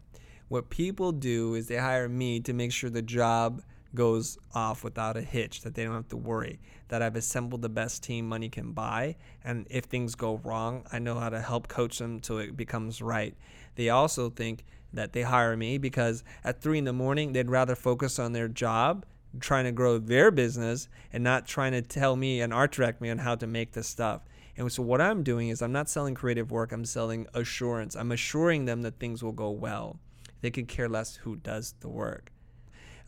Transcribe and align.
What 0.48 0.70
people 0.70 1.12
do 1.12 1.56
is 1.56 1.68
they 1.68 1.78
hire 1.78 2.08
me 2.08 2.40
to 2.42 2.54
make 2.54 2.72
sure 2.72 2.90
the 2.90 3.02
job 3.02 3.62
goes 3.96 4.38
off 4.54 4.84
without 4.84 5.18
a 5.18 5.22
hitch, 5.22 5.62
that 5.62 5.74
they 5.74 5.84
don't 5.84 5.96
have 5.96 6.10
to 6.10 6.18
worry, 6.18 6.60
that 6.90 7.02
I've 7.02 7.16
assembled 7.16 7.62
the 7.62 7.70
best 7.70 8.04
team 8.04 8.28
money 8.28 8.50
can 8.50 8.74
buy. 8.74 9.16
And 9.44 9.66
if 9.70 9.86
things 9.86 10.16
go 10.16 10.40
wrong, 10.44 10.86
I 10.92 11.00
know 11.00 11.20
how 11.20 11.30
to 11.30 11.42
help 11.42 11.68
coach 11.68 11.98
them 11.98 12.20
till 12.20 12.38
it 12.38 12.56
becomes 12.56 13.02
right. 13.02 13.36
They 13.76 13.90
also 13.90 14.30
think 14.30 14.66
that 14.94 15.14
they 15.14 15.24
hire 15.24 15.58
me 15.58 15.78
because 15.78 16.24
at 16.44 16.62
three 16.62 16.78
in 16.78 16.86
the 16.86 16.94
morning, 16.94 17.34
they'd 17.34 17.50
rather 17.50 17.76
focus 17.76 18.20
on 18.20 18.34
their 18.34 18.48
job, 18.48 19.06
trying 19.40 19.66
to 19.66 19.72
grow 19.72 19.98
their 19.98 20.32
business, 20.32 20.88
and 21.12 21.24
not 21.24 21.48
trying 21.48 21.72
to 21.72 21.82
tell 21.82 22.16
me 22.16 22.42
and 22.42 22.54
art 22.54 22.74
direct 22.74 23.02
me 23.02 23.10
on 23.10 23.18
how 23.18 23.36
to 23.36 23.48
make 23.48 23.74
this 23.74 23.88
stuff. 23.88 24.22
And 24.58 24.72
so 24.72 24.84
what 24.84 25.02
I'm 25.02 25.24
doing 25.24 25.50
is 25.50 25.62
I'm 25.62 25.74
not 25.74 25.90
selling 25.90 26.16
creative 26.16 26.52
work, 26.52 26.72
I'm 26.72 26.86
selling 26.86 27.28
assurance. 27.34 27.96
I'm 27.96 28.12
assuring 28.12 28.66
them 28.66 28.84
that 28.84 29.00
things 29.00 29.22
will 29.22 29.34
go 29.34 29.50
well. 29.50 30.00
They 30.42 30.52
could 30.52 30.68
care 30.68 30.88
less 30.88 31.16
who 31.16 31.36
does 31.36 31.74
the 31.82 31.90
work. 31.90 32.32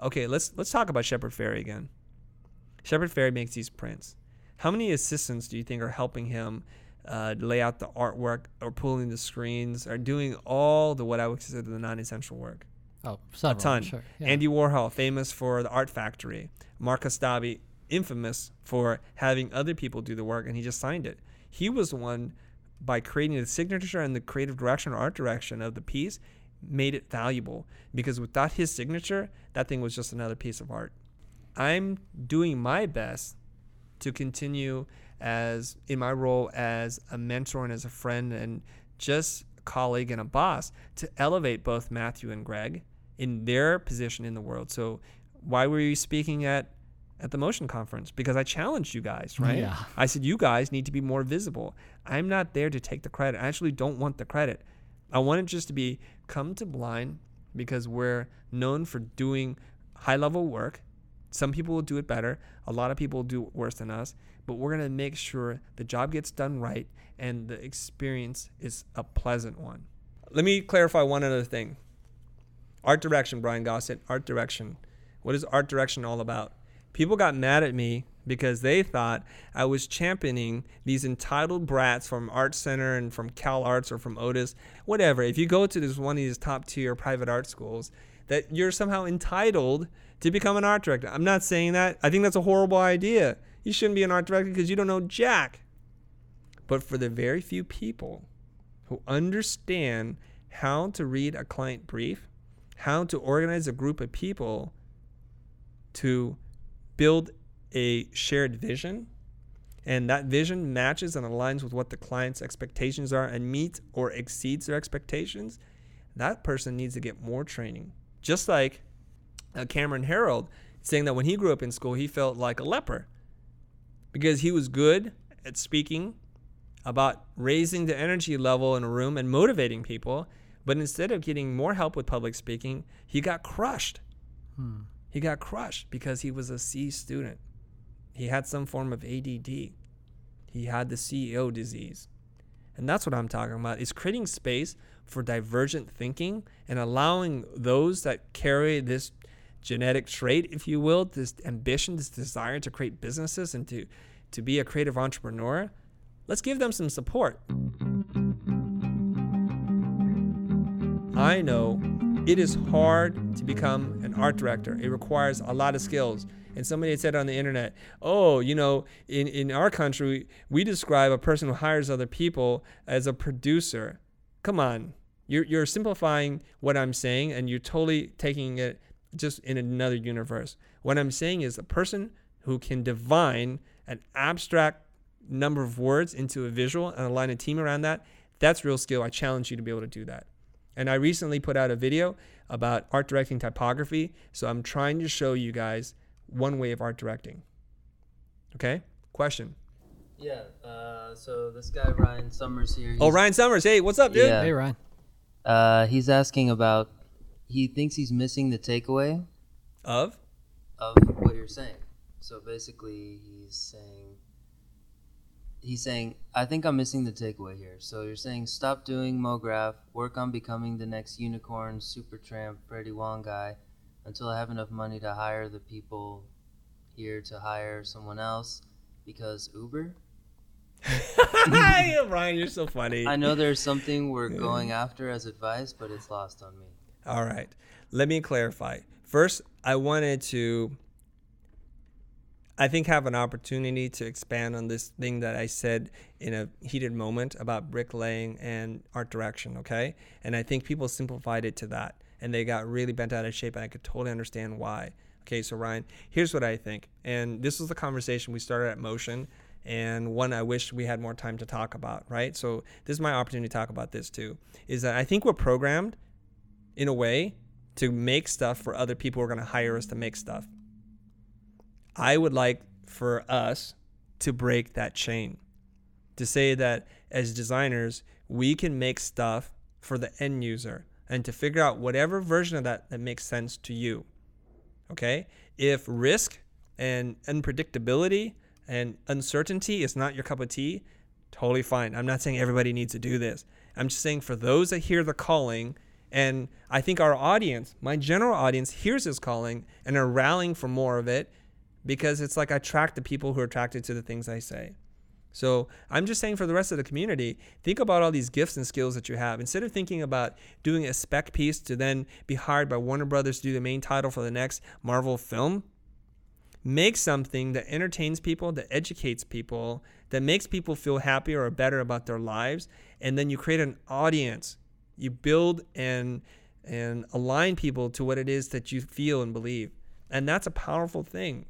Okay, 0.02 0.28
let's 0.28 0.52
let's 0.56 0.72
talk 0.72 0.90
about 0.90 1.06
Shepard 1.06 1.32
Fairey 1.32 1.60
again. 1.60 1.90
Shepard 2.84 3.12
Fairey 3.12 3.34
makes 3.34 3.54
these 3.54 3.70
prints. 3.70 4.16
How 4.58 4.72
many 4.72 4.92
assistants 4.92 5.48
do 5.48 5.58
you 5.58 5.64
think 5.64 5.82
are 5.82 5.90
helping 5.90 6.28
him 6.28 6.64
uh, 7.06 7.36
lay 7.38 7.62
out 7.62 7.80
the 7.80 7.88
artwork 7.90 8.46
or 8.62 8.72
pulling 8.72 9.10
the 9.10 9.18
screens 9.18 9.88
or 9.88 9.98
doing 9.98 10.36
all 10.46 10.96
the 10.96 11.06
what 11.06 11.20
I 11.20 11.28
would 11.28 11.40
consider 11.40 11.70
the 11.70 11.80
non-essential 11.80 12.38
work? 12.38 12.66
Oh, 13.04 13.20
several, 13.34 13.60
a 13.60 13.64
ton. 13.64 13.84
Sure. 13.84 14.04
Yeah. 14.20 14.28
Andy 14.28 14.48
Warhol, 14.48 14.92
famous 14.92 15.32
for 15.32 15.64
the 15.64 15.70
Art 15.70 15.90
Factory. 15.90 16.50
Mark 16.80 17.02
Kostabi, 17.02 17.60
infamous 17.90 18.52
for 18.64 19.00
having 19.16 19.54
other 19.54 19.76
people 19.76 20.02
do 20.02 20.16
the 20.16 20.24
work, 20.24 20.48
and 20.48 20.56
he 20.56 20.62
just 20.62 20.80
signed 20.80 21.06
it. 21.06 21.20
He 21.50 21.70
was 21.70 21.92
the 21.92 21.96
one 21.96 22.34
by 22.80 23.00
creating 23.00 23.38
the 23.38 23.46
signature 23.46 24.02
and 24.02 24.16
the 24.16 24.22
creative 24.22 24.58
direction 24.58 24.94
or 24.94 24.98
art 24.98 25.16
direction 25.16 25.62
of 25.62 25.74
the 25.74 25.82
piece 25.82 26.20
made 26.62 26.96
it 26.96 27.10
valuable 27.10 27.68
because 27.94 28.20
without 28.20 28.54
his 28.54 28.74
signature, 28.74 29.30
that 29.54 29.68
thing 29.68 29.82
was 29.82 29.96
just 29.96 30.14
another 30.14 30.36
piece 30.36 30.62
of 30.62 30.72
art. 30.72 30.94
I'm 31.56 31.98
doing 32.28 32.58
my 32.60 32.86
best 32.86 33.36
to 34.00 34.12
continue 34.12 34.86
as 35.20 35.76
in 35.88 36.00
my 36.00 36.12
role 36.12 36.52
as 36.54 37.00
a 37.12 37.18
mentor 37.18 37.64
and 37.64 37.74
as 37.74 37.86
a 37.86 37.90
friend 37.90 38.32
and 38.32 38.62
just 38.98 39.46
colleague 39.66 40.12
and 40.12 40.22
a 40.22 40.26
boss 40.26 40.72
to 40.96 41.10
elevate 41.18 41.64
both 41.64 41.92
Matthew 41.92 42.32
and 42.32 42.46
Greg 42.46 42.84
in 43.18 43.46
their 43.46 43.80
position 43.80 44.24
in 44.26 44.34
the 44.34 44.42
world. 44.42 44.72
So 44.72 45.00
why 45.42 45.68
were 45.68 45.80
you 45.80 45.96
speaking 45.96 46.46
at 46.46 46.72
at 47.20 47.32
the 47.32 47.38
motion 47.38 47.68
conference 47.68 48.12
because 48.12 48.36
I 48.36 48.44
challenged 48.44 48.94
you 48.94 49.02
guys, 49.02 49.40
right? 49.40 49.58
Yeah. 49.58 49.76
I 49.96 50.06
said 50.06 50.24
you 50.24 50.38
guys 50.38 50.72
need 50.72 50.86
to 50.86 50.92
be 50.92 51.02
more 51.02 51.24
visible. 51.24 51.76
I'm 52.06 52.30
not 52.30 52.54
there 52.54 52.70
to 52.70 52.80
take 52.80 53.02
the 53.02 53.10
credit. 53.10 53.42
I 53.42 53.48
actually 53.48 53.72
don't 53.72 53.98
want 53.98 54.20
the 54.20 54.26
credit. 54.26 54.62
I 55.12 55.20
want 55.20 55.40
it 55.40 55.46
just 55.46 55.68
to 55.68 55.74
be 55.74 56.00
come 56.28 56.54
to 56.56 56.66
Blind 56.66 57.20
because 57.56 57.88
we're 57.88 58.28
known 58.52 58.86
for 58.86 59.00
doing 59.00 59.58
high 59.94 60.16
level 60.16 60.48
work. 60.48 60.82
Some 61.32 61.52
people 61.52 61.76
will 61.76 61.82
do 61.82 61.98
it 61.98 62.08
better. 62.08 62.40
A 62.66 62.74
lot 62.74 62.92
of 62.92 62.98
people 62.98 63.20
will 63.20 63.24
do 63.24 63.52
worse 63.54 63.76
than 63.76 63.90
us, 63.90 64.16
but 64.46 64.56
we're 64.56 64.72
going 64.72 64.84
to 64.84 64.90
make 64.90 65.16
sure 65.16 65.62
the 65.76 65.84
job 65.84 66.12
gets 66.12 66.32
done 66.32 66.60
right 66.60 66.88
and 67.20 67.48
the 67.48 67.64
experience 67.64 68.50
is 68.60 68.86
a 68.96 69.04
pleasant 69.04 69.60
one. 69.60 69.86
Let 70.32 70.46
me 70.46 70.62
clarify 70.62 71.02
one 71.02 71.24
other 71.24 71.44
thing. 71.44 71.78
Art 72.84 73.02
direction, 73.02 73.42
Brian 73.42 73.64
Gossett, 73.64 74.02
art 74.08 74.26
direction. 74.26 74.78
What 75.22 75.36
is 75.36 75.44
art 75.46 75.68
direction 75.68 76.06
all 76.06 76.22
about? 76.22 76.54
People 76.94 77.16
got 77.16 77.36
mad 77.36 77.64
at 77.64 77.74
me 77.74 78.06
because 78.28 78.62
they 78.62 78.84
thought 78.84 79.24
I 79.56 79.66
was 79.66 79.88
championing 79.88 80.66
these 80.86 81.06
entitled 81.06 81.66
brats 81.66 82.08
from 82.08 82.30
Art 82.30 82.54
Center 82.54 82.96
and 82.96 83.14
from 83.14 83.30
Cal 83.30 83.64
Arts 83.64 83.92
or 83.92 83.98
from 83.98 84.18
Otis, 84.18 84.56
whatever. 84.86 85.24
If 85.24 85.38
you 85.38 85.46
go 85.46 85.66
to 85.66 85.80
this 85.80 85.98
one 85.98 86.18
of 86.18 86.18
these 86.18 86.38
top 86.38 86.66
tier 86.66 86.96
private 86.96 87.30
art 87.30 87.48
schools, 87.48 87.92
that 88.28 88.54
you're 88.54 88.72
somehow 88.72 89.06
entitled 89.06 89.88
to 90.20 90.32
become 90.32 90.58
an 90.58 90.64
art 90.64 90.84
director. 90.84 91.10
I'm 91.10 91.24
not 91.24 91.44
saying 91.44 91.74
that. 91.74 91.98
I 92.04 92.10
think 92.10 92.24
that's 92.24 92.36
a 92.36 92.42
horrible 92.42 92.78
idea. 92.78 93.38
You 93.64 93.72
shouldn't 93.72 93.96
be 93.96 94.04
an 94.04 94.12
art 94.12 94.26
director 94.26 94.52
because 94.52 94.70
you 94.70 94.76
don't 94.76 94.88
know 94.88 95.02
jack. 95.02 95.62
But 96.68 96.84
for 96.84 96.98
the 96.98 97.10
very 97.10 97.42
few 97.42 97.64
people 97.64 98.28
who 98.86 99.02
understand 99.08 100.18
how 100.50 100.90
to 100.92 101.06
read 101.06 101.36
a 101.36 101.46
client 101.46 101.88
brief, 101.88 102.28
how 102.78 103.06
to 103.06 103.18
organize 103.18 103.68
a 103.68 103.72
group 103.72 104.02
of 104.02 104.12
people 104.12 104.74
to 105.94 106.38
build 106.96 107.32
a 107.74 108.10
shared 108.14 108.56
vision 108.56 109.08
and 109.88 110.10
that 110.10 110.26
vision 110.26 110.74
matches 110.74 111.16
and 111.16 111.26
aligns 111.26 111.64
with 111.64 111.74
what 111.74 111.90
the 111.90 111.98
client's 111.98 112.42
expectations 112.42 113.14
are 113.14 113.24
and 113.24 113.50
meets 113.50 113.80
or 113.94 114.12
exceeds 114.12 114.66
their 114.66 114.76
expectations, 114.76 115.60
that 116.18 116.44
person 116.44 116.76
needs 116.76 116.94
to 116.96 117.00
get 117.00 117.22
more 117.22 117.46
training. 117.46 117.94
Just 118.22 118.50
like 118.50 118.82
uh, 119.56 119.64
Cameron 119.66 120.04
Herold 120.04 120.48
saying 120.82 121.06
that 121.06 121.14
when 121.14 121.26
he 121.26 121.38
grew 121.38 121.54
up 121.54 121.64
in 121.64 121.72
school, 121.72 121.94
he 121.94 122.06
felt 122.06 122.36
like 122.36 122.60
a 122.60 122.66
leper 122.66 123.08
because 124.12 124.42
he 124.42 124.52
was 124.52 124.68
good 124.68 125.14
at 125.46 125.56
speaking 125.56 126.16
about 126.84 127.24
raising 127.38 127.86
the 127.86 127.98
energy 127.98 128.38
level 128.38 128.76
in 128.76 128.84
a 128.84 128.90
room 128.90 129.18
and 129.18 129.30
motivating 129.30 129.84
people. 129.84 130.28
But 130.66 130.78
instead 130.78 131.12
of 131.12 131.22
getting 131.22 131.56
more 131.56 131.76
help 131.76 131.96
with 131.96 132.06
public 132.06 132.36
speaking, 132.36 132.84
he 133.06 133.22
got 133.22 133.42
crushed. 133.42 134.02
Hmm. 134.58 134.82
He 135.10 135.22
got 135.22 135.40
crushed 135.40 135.90
because 135.90 136.22
he 136.22 136.32
was 136.32 136.50
a 136.50 136.60
C 136.60 136.92
student. 136.92 137.40
He 138.18 138.30
had 138.30 138.48
some 138.48 138.66
form 138.66 138.92
of 138.92 139.04
ADD. 139.04 139.48
He 139.48 140.66
had 140.66 140.90
the 140.90 140.96
CEO 140.96 141.54
disease. 141.54 142.08
And 142.76 142.90
that's 142.90 143.06
what 143.06 143.14
I'm 143.14 143.28
talking 143.28 143.54
about 143.54 143.80
is 143.80 143.94
creating 143.94 144.26
space 144.26 144.76
for 145.06 145.22
divergent 145.22 145.92
thinking 145.92 146.44
and 146.68 146.80
allowing 146.80 147.46
those 147.56 148.02
that 148.04 148.34
carry 148.34 148.80
this 148.80 149.12
genetic 149.62 150.08
trait, 150.08 150.48
if 150.52 150.68
you 150.68 150.82
will, 150.82 151.06
this 151.06 151.36
ambition, 151.46 151.98
this 151.98 152.10
desire 152.10 152.60
to 152.60 152.72
create 152.72 153.00
businesses 153.00 153.54
and 153.54 153.68
to, 153.68 153.86
to 154.32 154.42
be 154.42 154.58
a 154.58 154.64
creative 154.64 154.98
entrepreneur, 154.98 155.72
let's 156.26 156.42
give 156.42 156.58
them 156.58 156.72
some 156.72 156.90
support. 156.90 157.40
I 161.16 161.44
know 161.44 161.80
it 162.26 162.40
is 162.40 162.58
hard 162.72 163.36
to 163.38 163.44
become 163.44 164.00
an 164.04 164.16
art 164.16 164.38
director. 164.38 164.76
It 164.82 164.90
requires 164.90 165.40
a 165.40 165.54
lot 165.54 165.76
of 165.76 165.82
skills. 165.82 166.26
And 166.58 166.66
somebody 166.66 166.90
had 166.92 167.00
said 167.00 167.16
on 167.16 167.28
the 167.28 167.38
internet, 167.38 167.76
oh, 168.02 168.40
you 168.40 168.56
know, 168.56 168.86
in, 169.08 169.28
in 169.28 169.52
our 169.52 169.70
country, 169.70 170.28
we 170.50 170.64
describe 170.64 171.12
a 171.12 171.18
person 171.20 171.48
who 171.48 171.54
hires 171.54 171.88
other 171.88 172.08
people 172.08 172.66
as 172.88 173.06
a 173.06 173.14
producer. 173.14 174.00
Come 174.42 174.60
on. 174.60 174.96
You're, 175.28 175.46
you're 175.46 175.68
simplifying 175.68 176.42
what 176.60 176.76
I'm 176.76 176.94
saying 176.94 177.32
and 177.32 177.48
you're 177.48 177.60
totally 177.60 178.08
taking 178.18 178.58
it 178.58 178.82
just 179.16 179.38
in 179.40 179.58
another 179.58 179.94
universe. 179.94 180.58
What 180.82 180.98
I'm 180.98 181.12
saying 181.12 181.42
is 181.42 181.60
a 181.60 181.64
person 181.64 182.10
who 182.40 182.58
can 182.58 182.82
divine 182.82 183.60
an 183.86 184.00
abstract 184.16 184.82
number 185.30 185.62
of 185.62 185.78
words 185.78 186.16
into 186.16 186.46
a 186.46 186.50
visual 186.50 186.90
and 186.90 187.02
align 187.02 187.30
a 187.30 187.36
team 187.36 187.60
around 187.60 187.82
that, 187.82 188.04
that's 188.40 188.66
real 188.66 188.80
skill. 188.80 189.04
I 189.04 189.10
challenge 189.10 189.52
you 189.52 189.58
to 189.58 189.64
be 189.64 189.70
able 189.70 189.82
to 189.82 189.88
do 189.88 190.06
that. 190.06 190.26
And 190.76 190.90
I 190.90 190.96
recently 190.96 191.40
put 191.40 191.56
out 191.56 191.70
a 191.70 191.76
video 191.76 192.16
about 192.50 192.88
art 192.92 193.08
directing 193.08 193.38
typography. 193.38 194.16
So 194.32 194.48
I'm 194.48 194.64
trying 194.64 194.98
to 195.00 195.08
show 195.08 195.34
you 195.34 195.52
guys 195.52 195.94
one 196.28 196.60
way 196.60 196.72
of 196.72 196.82
art 196.82 196.98
directing. 196.98 197.42
Okay? 198.56 198.82
Question. 199.14 199.56
Yeah. 200.18 200.44
Uh, 200.64 201.16
so 201.16 201.52
this 201.52 201.70
guy 201.70 201.92
Ryan 201.92 202.32
Summers 202.32 202.76
here. 202.76 202.98
Oh, 203.00 203.10
Ryan 203.10 203.34
Summers. 203.34 203.64
Hey, 203.64 203.82
what's 203.82 204.00
up, 204.00 204.14
dude? 204.14 204.28
Yeah. 204.28 204.42
Hey, 204.42 204.52
Ryan. 204.52 204.76
Uh, 205.46 205.88
he's 205.88 206.10
asking 206.10 206.50
about. 206.50 206.92
He 207.48 207.68
thinks 207.68 207.96
he's 207.96 208.12
missing 208.12 208.50
the 208.50 208.60
takeaway 208.60 209.26
Of? 209.86 210.18
of 210.80 210.98
what 211.20 211.34
you're 211.34 211.48
saying. 211.48 211.78
So 212.20 212.42
basically, 212.46 213.20
he's 213.24 213.56
saying. 213.56 214.16
He's 215.60 215.82
saying, 215.82 216.16
I 216.36 216.46
think 216.46 216.66
I'm 216.66 216.76
missing 216.78 217.04
the 217.04 217.12
takeaway 217.12 217.58
here. 217.58 217.78
So 217.80 218.04
you're 218.04 218.16
saying 218.16 218.48
stop 218.48 218.86
doing 218.86 219.20
MoGraph, 219.20 219.76
work 219.94 220.18
on 220.18 220.30
becoming 220.32 220.78
the 220.78 220.86
next 220.86 221.20
unicorn, 221.20 221.82
super 221.82 222.18
tramp, 222.18 222.60
Freddie 222.68 222.92
Wong 222.92 223.22
guy, 223.22 223.56
until 224.08 224.30
I 224.30 224.40
have 224.40 224.50
enough 224.50 224.72
money 224.72 225.00
to 225.02 225.14
hire 225.14 225.50
the 225.50 225.60
people 225.60 226.24
here 226.96 227.22
to 227.22 227.40
hire 227.40 227.84
someone 227.84 228.20
else 228.20 228.62
because 229.06 229.50
Uber. 229.54 229.94
Ryan, 232.08 232.38
you're 232.38 232.48
so 232.48 232.66
funny. 232.66 233.06
I 233.06 233.18
know 233.18 233.36
there's 233.36 233.60
something 233.60 234.10
we're 234.10 234.30
going 234.30 234.72
after 234.72 235.10
as 235.10 235.26
advice, 235.26 235.74
but 235.74 235.92
it's 235.92 236.10
lost 236.10 236.42
on 236.42 236.58
me. 236.58 236.66
All 237.06 237.26
right. 237.26 237.50
Let 237.92 238.08
me 238.08 238.22
clarify. 238.22 238.80
First, 239.04 239.42
I 239.64 239.76
wanted 239.76 240.22
to, 240.24 240.72
I 242.58 242.70
think, 242.70 242.88
have 242.88 243.08
an 243.08 243.16
opportunity 243.16 243.90
to 243.90 244.06
expand 244.06 244.56
on 244.56 244.70
this 244.70 244.90
thing 245.00 245.20
that 245.20 245.36
I 245.36 245.48
said 245.48 245.90
in 246.20 246.34
a 246.34 246.48
heated 246.62 246.94
moment 246.94 247.36
about 247.40 247.72
bricklaying 247.72 248.38
and 248.40 248.84
art 248.94 249.10
direction, 249.10 249.58
okay? 249.58 249.96
And 250.24 250.36
I 250.36 250.44
think 250.44 250.64
people 250.64 250.88
simplified 250.88 251.44
it 251.44 251.58
to 251.58 251.68
that 251.68 251.96
and 252.22 252.34
they 252.34 252.44
got 252.46 252.68
really 252.68 252.94
bent 252.94 253.14
out 253.14 253.26
of 253.26 253.34
shape, 253.34 253.56
and 253.56 253.64
I 253.64 253.68
could 253.68 253.84
totally 253.84 254.12
understand 254.12 254.58
why. 254.58 254.92
Okay, 255.22 255.42
so 255.42 255.58
Ryan, 255.58 255.86
here's 256.10 256.34
what 256.34 256.44
I 256.44 256.56
think. 256.56 256.90
And 257.04 257.42
this 257.42 257.60
was 257.60 257.68
the 257.70 257.76
conversation 257.76 258.34
we 258.34 258.40
started 258.40 258.70
at 258.70 258.80
Motion 258.80 259.28
and 259.68 260.14
one 260.14 260.32
I 260.32 260.42
wish 260.42 260.72
we 260.72 260.86
had 260.86 261.02
more 261.02 261.14
time 261.14 261.38
to 261.40 261.46
talk 261.46 261.76
about, 261.76 262.06
right? 262.08 262.36
So 262.36 262.64
this 262.86 262.96
is 262.96 263.02
my 263.02 263.12
opportunity 263.12 263.50
to 263.50 263.54
talk 263.54 263.70
about 263.70 263.92
this 263.92 264.10
too. 264.10 264.38
Is 264.70 264.82
that 264.84 264.96
I 264.96 265.04
think 265.04 265.26
we're 265.26 265.34
programmed 265.34 265.98
in 266.78 266.88
a 266.88 266.94
way 266.94 267.36
to 267.76 267.92
make 267.92 268.30
stuff 268.30 268.58
for 268.58 268.74
other 268.76 268.96
people 268.96 269.20
who 269.20 269.26
are 269.26 269.28
going 269.28 269.40
to 269.40 269.46
hire 269.46 269.78
us 269.78 269.86
to 269.88 269.96
make 269.96 270.16
stuff. 270.16 270.48
I 271.96 272.18
would 272.18 272.34
like 272.34 272.62
for 272.86 273.24
us 273.30 273.76
to 274.20 274.32
break 274.32 274.74
that 274.74 274.96
chain, 274.96 275.38
to 276.16 276.26
say 276.26 276.56
that 276.56 276.88
as 277.12 277.34
designers, 277.34 278.04
we 278.30 278.56
can 278.56 278.80
make 278.80 279.00
stuff 279.00 279.52
for 279.80 279.98
the 279.98 280.12
end 280.20 280.44
user 280.44 280.86
and 281.10 281.24
to 281.26 281.32
figure 281.32 281.62
out 281.62 281.78
whatever 281.78 282.22
version 282.22 282.58
of 282.58 282.64
that 282.64 282.90
that 282.90 283.00
makes 283.00 283.26
sense 283.26 283.58
to 283.58 283.74
you. 283.74 284.06
Okay? 284.92 285.28
If 285.58 285.84
risk 285.88 286.40
and 286.78 287.22
unpredictability 287.24 288.34
and 288.68 288.98
uncertainty 289.08 289.84
is 289.84 289.96
not 289.96 290.16
your 290.16 290.24
cup 290.24 290.40
of 290.40 290.50
tea, 290.50 290.84
totally 291.32 291.64
fine. 291.64 291.96
I'm 291.96 292.06
not 292.06 292.22
saying 292.22 292.38
everybody 292.38 292.74
needs 292.74 292.94
to 292.94 293.00
do 293.00 293.18
this. 293.18 293.46
I'm 293.76 293.88
just 293.88 294.02
saying 294.02 294.22
for 294.22 294.36
those 294.36 294.72
that 294.72 294.80
hear 294.80 295.04
the 295.04 295.14
calling, 295.14 295.78
and 296.12 296.48
I 296.70 296.82
think 296.82 297.00
our 297.00 297.16
audience, 297.16 297.76
my 297.82 297.96
general 297.96 298.34
audience, 298.34 298.72
hears 298.72 299.04
this 299.04 299.20
calling 299.20 299.66
and 299.86 299.98
are 299.98 300.08
rallying 300.08 300.56
for 300.56 300.68
more 300.68 300.98
of 300.98 301.08
it 301.08 301.32
because 301.86 302.22
it's 302.22 302.38
like 302.38 302.52
I 302.52 302.56
attract 302.56 302.96
the 302.96 303.02
people 303.02 303.34
who 303.34 303.42
are 303.42 303.46
attracted 303.46 303.84
to 303.86 303.94
the 303.94 304.02
things 304.02 304.28
I 304.28 304.40
say. 304.40 304.76
So 305.38 305.68
I'm 305.92 306.08
just 306.08 306.20
saying 306.20 306.38
for 306.38 306.48
the 306.48 306.54
rest 306.56 306.72
of 306.72 306.80
the 306.80 306.84
community, 306.84 307.38
think 307.62 307.78
about 307.78 308.02
all 308.02 308.10
these 308.10 308.32
gifts 308.32 308.58
and 308.58 308.66
skills 308.66 308.96
that 308.96 309.08
you 309.08 309.18
have. 309.18 309.40
Instead 309.40 309.62
of 309.62 309.72
thinking 309.72 310.02
about 310.02 310.36
doing 310.64 310.88
a 310.88 310.96
spec 310.96 311.32
piece 311.32 311.60
to 311.60 311.76
then 311.76 312.08
be 312.26 312.34
hired 312.34 312.68
by 312.68 312.78
Warner 312.78 313.06
Brothers 313.06 313.38
to 313.38 313.44
do 313.44 313.54
the 313.54 313.62
main 313.62 313.80
title 313.80 314.10
for 314.10 314.24
the 314.24 314.32
next 314.32 314.64
Marvel 314.82 315.16
film, 315.16 315.62
make 316.64 316.98
something 316.98 317.54
that 317.54 317.66
entertains 317.68 318.20
people, 318.20 318.52
that 318.54 318.66
educates 318.72 319.24
people, 319.24 319.84
that 320.10 320.24
makes 320.24 320.48
people 320.48 320.74
feel 320.74 320.98
happier 320.98 321.44
or 321.44 321.52
better 321.52 321.82
about 321.82 322.08
their 322.08 322.18
lives, 322.18 322.68
and 323.00 323.16
then 323.16 323.30
you 323.30 323.38
create 323.38 323.60
an 323.60 323.78
audience. 323.88 324.58
You 324.98 325.12
build 325.12 325.62
and 325.76 326.24
and 326.64 327.06
align 327.14 327.56
people 327.56 327.92
to 327.92 328.04
what 328.04 328.18
it 328.18 328.28
is 328.28 328.48
that 328.50 328.72
you 328.72 328.82
feel 328.82 329.22
and 329.22 329.34
believe. 329.34 329.70
And 330.10 330.28
that's 330.28 330.48
a 330.48 330.52
powerful 330.52 331.04
thing. 331.04 331.46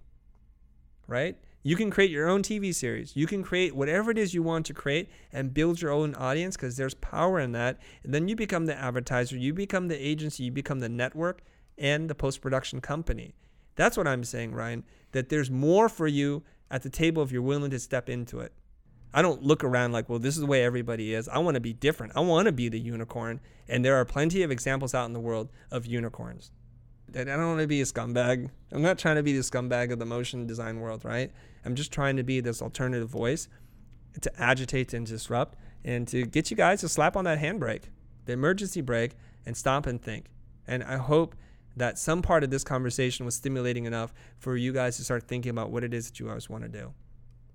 Right? 1.08 1.38
You 1.64 1.76
can 1.76 1.90
create 1.90 2.12
your 2.12 2.30
own 2.30 2.44
TV 2.44 2.74
series. 2.74 3.16
You 3.16 3.28
can 3.28 3.44
create 3.44 3.76
whatever 3.76 4.12
it 4.12 4.18
is 4.18 4.34
you 4.34 4.44
want 4.44 4.66
to 4.68 4.74
create 4.74 5.10
and 5.34 5.54
build 5.54 5.82
your 5.82 5.92
own 5.92 6.16
audience 6.16 6.56
because 6.56 6.78
there's 6.78 6.94
power 6.94 7.40
in 7.40 7.52
that. 7.54 7.80
And 8.04 8.14
then 8.14 8.28
you 8.28 8.36
become 8.36 8.68
the 8.68 8.78
advertiser, 8.78 9.38
you 9.38 9.54
become 9.54 9.88
the 9.88 9.98
agency, 9.98 10.44
you 10.44 10.52
become 10.52 10.80
the 10.80 10.90
network 10.90 11.42
and 11.78 12.10
the 12.10 12.16
post 12.16 12.42
production 12.42 12.80
company. 12.80 13.36
That's 13.76 13.98
what 13.98 14.08
I'm 14.08 14.24
saying, 14.24 14.54
Ryan, 14.54 14.84
that 15.12 15.30
there's 15.30 15.52
more 15.52 15.90
for 15.90 16.08
you 16.08 16.44
at 16.72 16.84
the 16.84 16.90
table 16.90 17.24
if 17.24 17.32
you're 17.32 17.42
willing 17.42 17.72
to 17.72 17.80
step 17.80 18.10
into 18.10 18.40
it. 18.40 18.54
I 19.14 19.22
don't 19.22 19.44
look 19.44 19.64
around 19.64 19.94
like, 19.94 20.10
well, 20.10 20.20
this 20.20 20.36
is 20.36 20.42
the 20.42 20.48
way 20.48 20.64
everybody 20.64 21.14
is. 21.14 21.28
I 21.28 21.38
want 21.40 21.56
to 21.56 21.62
be 21.62 21.74
different. 21.74 22.14
I 22.16 22.20
want 22.20 22.46
to 22.48 22.52
be 22.52 22.70
the 22.70 22.80
unicorn. 22.80 23.40
And 23.68 23.84
there 23.84 23.96
are 23.96 24.06
plenty 24.06 24.44
of 24.44 24.52
examples 24.52 24.94
out 24.94 25.06
in 25.06 25.14
the 25.14 25.20
world 25.20 25.50
of 25.72 25.86
unicorns. 25.86 26.52
I 27.16 27.24
don't 27.24 27.48
want 27.48 27.62
to 27.62 27.68
be 27.68 27.82
a 27.82 27.86
scumbag. 27.86 28.50
I'm 28.72 28.82
not 28.82 28.98
trying 28.98 29.16
to 29.16 29.24
be 29.24 29.34
the 29.34 29.42
scumbag 29.42 29.92
of 29.92 30.00
the 30.00 30.06
motion 30.06 30.46
design 30.46 30.80
world, 30.80 31.06
right? 31.06 31.32
I'm 31.66 31.76
just 31.76 31.92
trying 31.92 32.18
to 32.18 32.24
be 32.24 32.42
this 32.42 32.62
alternative 32.62 33.10
voice 33.10 33.48
to 34.22 34.42
agitate 34.42 34.94
and 34.94 35.06
disrupt 35.06 35.58
and 35.86 36.08
to 36.10 36.26
get 36.26 36.52
you 36.52 36.58
guys 36.58 36.82
to 36.82 36.90
slap 36.90 37.16
on 37.16 37.24
that 37.26 37.40
handbrake, 37.40 37.84
the 38.26 38.34
emergency 38.34 38.82
brake, 38.82 39.16
and 39.46 39.56
stop 39.56 39.86
and 39.86 40.02
think. 40.02 40.26
And 40.68 40.84
I 40.84 40.98
hope 40.98 41.36
that 41.78 41.98
some 41.98 42.22
part 42.22 42.44
of 42.44 42.50
this 42.50 42.64
conversation 42.64 43.26
was 43.26 43.36
stimulating 43.36 43.86
enough 43.86 44.14
for 44.40 44.58
you 44.58 44.74
guys 44.74 44.98
to 44.98 45.04
start 45.04 45.28
thinking 45.28 45.52
about 45.52 45.72
what 45.72 45.84
it 45.84 45.94
is 45.94 46.08
that 46.08 46.20
you 46.20 46.28
guys 46.28 46.50
want 46.50 46.64
to 46.64 46.70
do. 46.70 46.94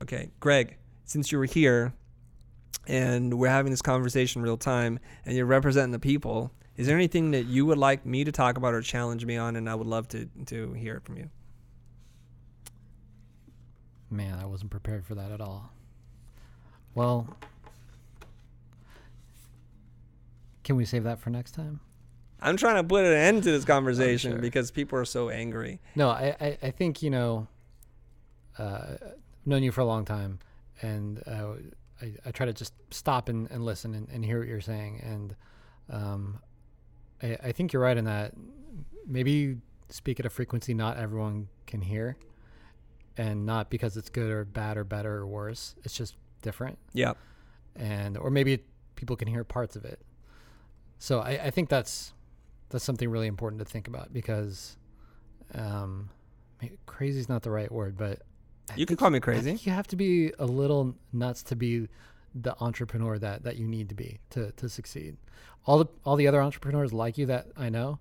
Okay, 0.01 0.31
Greg, 0.41 0.79
since 1.05 1.31
you 1.31 1.39
were 1.39 1.45
here 1.45 1.93
and 2.87 3.35
we're 3.35 3.49
having 3.49 3.71
this 3.71 3.83
conversation 3.83 4.43
real 4.43 4.57
time 4.57 4.99
and 5.25 5.37
you're 5.37 5.47
representing 5.47 5.93
the 5.93 5.99
people, 5.99 6.53
is 6.77 6.87
there 6.87 6.97
anything 6.97 7.33
that 7.33 7.47
you 7.47 7.67
would 7.67 7.79
like 7.79 8.07
me 8.07 8.25
to 8.25 8.33
talk 8.33 8.57
about 8.57 8.75
or 8.75 8.81
challenge 8.81 9.25
me 9.25 9.37
on? 9.37 9.57
And 9.57 9.69
I 9.69 9.75
would 9.75 9.87
love 9.87 10.09
to, 10.09 10.29
to 10.47 10.73
hear 10.73 10.97
it 10.97 11.05
from 11.05 11.17
you. 11.19 11.31
Man, 14.11 14.39
I 14.39 14.47
wasn't 14.47 14.71
prepared 14.71 15.05
for 15.05 15.15
that 15.15 15.31
at 15.31 15.41
all. 15.41 15.73
Well, 16.95 17.37
can 20.65 20.77
we 20.77 20.85
save 20.85 21.05
that 21.05 21.19
for 21.19 21.31
next 21.31 21.53
time? 21.53 21.81
I'm 22.41 22.57
trying 22.57 22.77
to 22.77 22.85
put 22.85 23.05
an 23.05 23.13
end 23.13 23.45
to 23.45 23.53
this 23.53 23.65
conversation 23.65 24.33
sure. 24.33 24.41
because 24.41 24.71
people 24.71 24.99
are 24.99 25.05
so 25.05 25.31
angry. 25.31 25.81
No, 25.95 26.11
I, 26.11 26.37
I, 26.41 26.59
I 26.63 26.71
think, 26.71 27.03
you 27.03 27.11
know, 27.11 27.47
uh, 28.59 28.97
I've 29.01 29.47
known 29.47 29.63
you 29.63 29.73
for 29.73 29.81
a 29.81 29.87
long 29.87 30.05
time, 30.05 30.41
and 30.83 31.23
uh, 31.27 31.53
I, 32.03 32.13
I 32.27 32.31
try 32.33 32.47
to 32.47 32.53
just 32.53 32.75
stop 32.91 33.29
and, 33.29 33.51
and 33.51 33.65
listen 33.65 33.95
and, 33.95 34.09
and 34.11 34.25
hear 34.25 34.41
what 34.41 34.49
you're 34.49 34.61
saying. 34.61 35.01
And 35.03 35.37
um, 35.89 36.41
I, 37.23 37.39
I 37.43 37.53
think 37.53 37.73
you're 37.73 37.83
right 37.83 37.97
in 37.97 38.05
that 38.05 38.33
maybe 39.07 39.31
you 39.31 39.61
speak 39.89 40.19
at 40.21 40.27
a 40.27 40.31
frequency 40.31 40.75
not 40.75 40.97
everyone 40.97 41.49
can 41.67 41.81
hear, 41.81 42.17
and 43.17 43.47
not 43.47 43.71
because 43.71 43.97
it's 43.97 44.09
good 44.09 44.31
or 44.31 44.45
bad 44.45 44.77
or 44.77 44.85
better 44.85 45.17
or 45.17 45.27
worse. 45.27 45.75
It's 45.85 45.95
just 45.95 46.17
different. 46.43 46.79
Yeah. 46.93 47.15
And 47.77 48.17
or 48.19 48.31
maybe 48.31 48.61
people 48.97 49.17
can 49.17 49.29
hear 49.29 49.45
parts 49.45 49.77
of 49.77 49.85
it. 49.85 50.01
So 50.99 51.21
I, 51.21 51.31
I 51.45 51.51
think 51.51 51.69
that's 51.69 52.13
that's 52.69 52.85
something 52.85 53.09
really 53.09 53.27
important 53.27 53.61
to 53.61 53.65
think 53.65 53.89
about 53.89 54.13
because 54.13 54.77
um, 55.55 56.09
crazy 56.87 57.21
is 57.21 57.29
not 57.29 57.43
the 57.43 57.51
right 57.51 57.71
word, 57.71 57.97
but 57.97 58.23
I 58.71 58.77
you 58.77 58.87
can 58.87 58.97
call 58.97 59.11
me 59.11 59.21
crazy. 59.21 59.59
you 59.63 59.73
have 59.73 59.87
to 59.89 59.97
be 59.97 60.33
a 60.39 60.47
little 60.47 60.95
nuts 61.13 61.43
to 61.45 61.57
be 61.57 61.89
the 62.35 62.57
entrepreneur 62.61 63.19
that, 63.19 63.43
that 63.45 63.57
you 63.57 63.67
need 63.67 63.89
to 63.89 63.95
be 63.95 64.19
to, 64.31 64.53
to 64.53 64.69
succeed. 64.69 65.17
All 65.67 65.79
the 65.79 65.87
all 66.05 66.17
the 66.17 66.27
other 66.27 66.43
entrepreneurs 66.43 66.93
like 66.93 67.19
you 67.19 67.27
that 67.27 67.47
I 67.57 67.69
know 67.69 67.99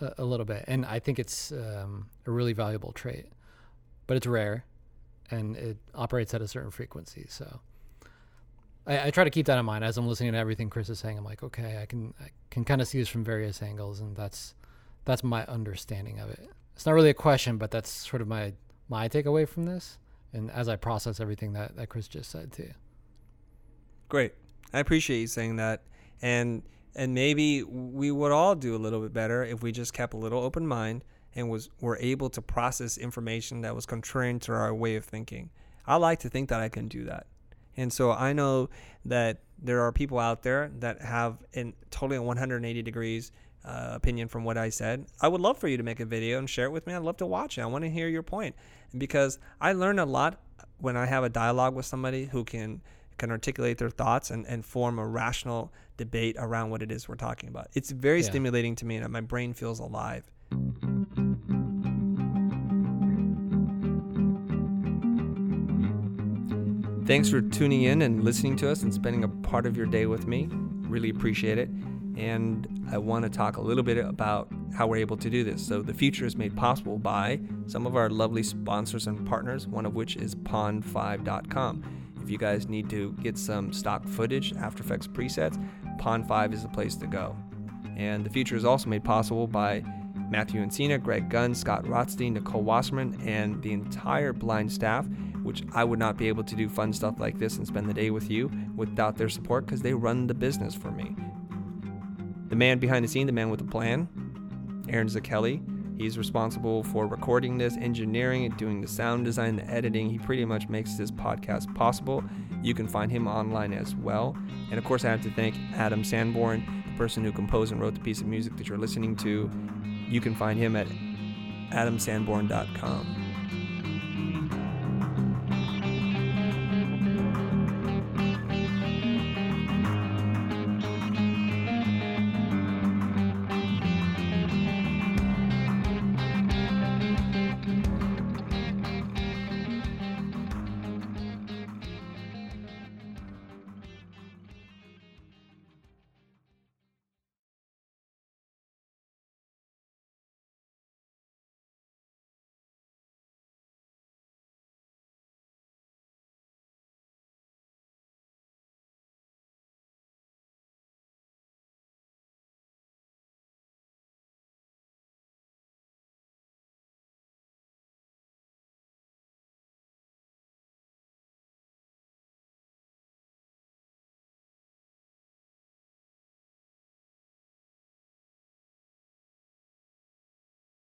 a, 0.00 0.14
a 0.18 0.24
little 0.24 0.46
bit, 0.46 0.64
and 0.66 0.84
I 0.84 0.98
think 0.98 1.18
it's 1.18 1.52
um, 1.52 2.08
a 2.26 2.30
really 2.30 2.52
valuable 2.52 2.92
trait, 2.92 3.26
but 4.06 4.16
it's 4.16 4.26
rare, 4.26 4.64
and 5.30 5.56
it 5.56 5.76
operates 5.94 6.34
at 6.34 6.42
a 6.42 6.48
certain 6.48 6.70
frequency. 6.70 7.26
So 7.28 7.60
I, 8.86 9.08
I, 9.08 9.10
try 9.10 9.24
to 9.24 9.30
keep 9.30 9.46
that 9.46 9.58
in 9.58 9.64
mind 9.64 9.84
as 9.84 9.96
I'm 9.96 10.06
listening 10.06 10.32
to 10.32 10.38
everything 10.38 10.70
Chris 10.70 10.88
is 10.88 10.98
saying. 10.98 11.18
I'm 11.18 11.24
like, 11.24 11.42
okay, 11.42 11.78
I 11.80 11.86
can 11.86 12.14
I 12.20 12.30
can 12.50 12.64
kind 12.64 12.80
of 12.80 12.88
see 12.88 12.98
this 12.98 13.08
from 13.08 13.24
various 13.24 13.62
angles, 13.62 14.00
and 14.00 14.16
that's 14.16 14.54
that's 15.04 15.22
my 15.22 15.44
understanding 15.46 16.20
of 16.20 16.30
it. 16.30 16.48
It's 16.74 16.86
not 16.86 16.92
really 16.92 17.10
a 17.10 17.14
question, 17.14 17.58
but 17.58 17.70
that's 17.70 17.90
sort 17.90 18.22
of 18.22 18.28
my 18.28 18.52
my 18.88 19.08
takeaway 19.08 19.48
from 19.48 19.64
this, 19.64 19.98
and 20.32 20.50
as 20.50 20.68
I 20.68 20.76
process 20.76 21.20
everything 21.20 21.52
that 21.52 21.76
that 21.76 21.88
Chris 21.88 22.08
just 22.08 22.30
said 22.30 22.52
too. 22.52 22.70
Great, 24.08 24.34
I 24.72 24.80
appreciate 24.80 25.20
you 25.20 25.26
saying 25.26 25.56
that, 25.56 25.82
and 26.22 26.62
and 26.96 27.14
maybe 27.14 27.62
we 27.62 28.10
would 28.10 28.32
all 28.32 28.54
do 28.54 28.76
a 28.76 28.78
little 28.78 29.00
bit 29.00 29.12
better 29.12 29.44
if 29.44 29.62
we 29.62 29.72
just 29.72 29.92
kept 29.92 30.14
a 30.14 30.16
little 30.16 30.40
open 30.40 30.66
mind 30.66 31.04
and 31.34 31.50
was 31.50 31.70
were 31.80 31.98
able 32.00 32.30
to 32.30 32.42
process 32.42 32.96
information 32.96 33.62
that 33.62 33.74
was 33.74 33.86
contrary 33.86 34.38
to 34.38 34.52
our 34.52 34.74
way 34.74 34.96
of 34.96 35.04
thinking. 35.04 35.50
I 35.86 35.96
like 35.96 36.20
to 36.20 36.28
think 36.28 36.48
that 36.48 36.60
I 36.60 36.68
can 36.68 36.88
do 36.88 37.04
that. 37.04 37.26
And 37.76 37.92
so 37.92 38.12
I 38.12 38.32
know 38.32 38.70
that 39.04 39.40
there 39.60 39.82
are 39.82 39.92
people 39.92 40.18
out 40.18 40.42
there 40.42 40.70
that 40.78 41.02
have 41.02 41.38
in 41.52 41.74
totally 41.90 42.18
180 42.18 42.82
degrees 42.82 43.32
uh, 43.64 43.90
opinion 43.92 44.28
from 44.28 44.44
what 44.44 44.58
I 44.58 44.68
said. 44.68 45.06
I 45.20 45.28
would 45.28 45.40
love 45.40 45.58
for 45.58 45.68
you 45.68 45.76
to 45.76 45.82
make 45.82 46.00
a 46.00 46.04
video 46.04 46.38
and 46.38 46.48
share 46.48 46.66
it 46.66 46.70
with 46.70 46.86
me. 46.86 46.94
I'd 46.94 47.02
love 47.02 47.16
to 47.18 47.26
watch 47.26 47.58
it. 47.58 47.62
I 47.62 47.66
want 47.66 47.84
to 47.84 47.90
hear 47.90 48.08
your 48.08 48.22
point 48.22 48.54
because 48.96 49.38
I 49.60 49.72
learn 49.72 49.98
a 49.98 50.06
lot 50.06 50.40
when 50.78 50.96
I 50.96 51.06
have 51.06 51.24
a 51.24 51.28
dialogue 51.28 51.74
with 51.74 51.86
somebody 51.86 52.26
who 52.26 52.44
can 52.44 52.82
can 53.18 53.30
articulate 53.30 53.78
their 53.78 53.90
thoughts 53.90 54.30
and, 54.30 54.46
and 54.46 54.64
form 54.64 54.98
a 54.98 55.06
rational 55.06 55.72
debate 55.96 56.36
around 56.38 56.70
what 56.70 56.82
it 56.82 56.90
is 56.90 57.08
we're 57.08 57.14
talking 57.14 57.48
about. 57.48 57.68
It's 57.74 57.90
very 57.90 58.20
yeah. 58.20 58.26
stimulating 58.26 58.74
to 58.76 58.86
me 58.86 58.96
and 58.96 59.12
my 59.12 59.20
brain 59.20 59.54
feels 59.54 59.78
alive. 59.78 60.24
Thanks 67.06 67.28
for 67.28 67.42
tuning 67.42 67.82
in 67.82 68.00
and 68.00 68.24
listening 68.24 68.56
to 68.56 68.70
us 68.70 68.82
and 68.82 68.92
spending 68.92 69.24
a 69.24 69.28
part 69.28 69.66
of 69.66 69.76
your 69.76 69.84
day 69.84 70.06
with 70.06 70.26
me. 70.26 70.48
Really 70.50 71.10
appreciate 71.10 71.58
it. 71.58 71.68
And 72.16 72.66
I 72.90 72.96
want 72.96 73.24
to 73.24 73.28
talk 73.28 73.58
a 73.58 73.60
little 73.60 73.82
bit 73.82 73.98
about 73.98 74.48
how 74.74 74.86
we're 74.86 74.96
able 74.96 75.18
to 75.18 75.28
do 75.28 75.44
this. 75.44 75.66
So, 75.66 75.82
the 75.82 75.92
Futur 75.92 76.24
is 76.24 76.34
made 76.34 76.56
possible 76.56 76.96
by 76.96 77.40
some 77.66 77.86
of 77.86 77.94
our 77.94 78.08
lovely 78.08 78.42
sponsors 78.42 79.06
and 79.06 79.26
partners, 79.26 79.66
one 79.66 79.84
of 79.84 79.94
which 79.94 80.16
is 80.16 80.34
pond5.com. 80.34 82.03
If 82.24 82.30
you 82.30 82.38
guys 82.38 82.68
need 82.68 82.90
to 82.90 83.12
get 83.22 83.38
some 83.38 83.72
stock 83.72 84.08
footage, 84.08 84.52
After 84.56 84.82
Effects 84.82 85.06
presets, 85.06 85.62
Pond5 86.00 86.54
is 86.54 86.62
the 86.62 86.68
place 86.68 86.96
to 86.96 87.06
go. 87.06 87.36
And 87.96 88.24
the 88.24 88.30
Futur 88.30 88.56
is 88.56 88.64
also 88.64 88.88
made 88.88 89.04
possible 89.04 89.46
by 89.46 89.84
Matthew 90.30 90.64
Encina, 90.64 91.00
Greg 91.00 91.28
Gunn, 91.28 91.54
Scott 91.54 91.86
Rothstein, 91.86 92.34
Nicole 92.34 92.62
Wasserman, 92.62 93.20
and 93.24 93.62
the 93.62 93.72
entire 93.72 94.32
Blind 94.32 94.72
staff 94.72 95.06
which 95.44 95.62
I 95.74 95.84
would 95.84 95.98
not 95.98 96.16
be 96.16 96.26
able 96.28 96.42
to 96.42 96.56
do 96.56 96.68
fun 96.68 96.92
stuff 96.92 97.20
like 97.20 97.38
this 97.38 97.58
and 97.58 97.66
spend 97.66 97.88
the 97.88 97.94
day 97.94 98.10
with 98.10 98.30
you 98.30 98.50
without 98.76 99.16
their 99.16 99.28
support 99.28 99.66
because 99.66 99.82
they 99.82 99.92
run 99.92 100.26
the 100.26 100.34
business 100.34 100.74
for 100.74 100.90
me. 100.90 101.14
The 102.48 102.56
man 102.56 102.78
behind 102.78 103.04
the 103.04 103.08
scene, 103.08 103.26
the 103.26 103.32
man 103.32 103.50
with 103.50 103.60
the 103.60 103.66
plan, 103.66 104.08
Aaron 104.88 105.06
Zakelli, 105.06 105.62
he's 105.98 106.18
responsible 106.18 106.82
for 106.82 107.06
recording 107.06 107.58
this, 107.58 107.76
engineering 107.76 108.44
it, 108.44 108.56
doing 108.56 108.80
the 108.80 108.88
sound 108.88 109.24
design, 109.24 109.56
the 109.56 109.68
editing. 109.70 110.10
He 110.10 110.18
pretty 110.18 110.44
much 110.44 110.68
makes 110.68 110.94
this 110.94 111.10
podcast 111.10 111.74
possible. 111.74 112.24
You 112.62 112.74
can 112.74 112.88
find 112.88 113.10
him 113.10 113.26
online 113.26 113.72
as 113.72 113.94
well. 113.94 114.36
And 114.70 114.78
of 114.78 114.84
course, 114.84 115.04
I 115.04 115.10
have 115.10 115.22
to 115.22 115.30
thank 115.30 115.56
Adam 115.74 116.04
Sanborn, 116.04 116.64
the 116.90 116.98
person 116.98 117.24
who 117.24 117.32
composed 117.32 117.72
and 117.72 117.80
wrote 117.80 117.94
the 117.94 118.00
piece 118.00 118.20
of 118.20 118.26
music 118.26 118.56
that 118.56 118.68
you're 118.68 118.78
listening 118.78 119.16
to. 119.16 119.50
You 120.08 120.20
can 120.20 120.34
find 120.34 120.58
him 120.58 120.76
at 120.76 120.86
adamsanborn.com. 121.70 123.23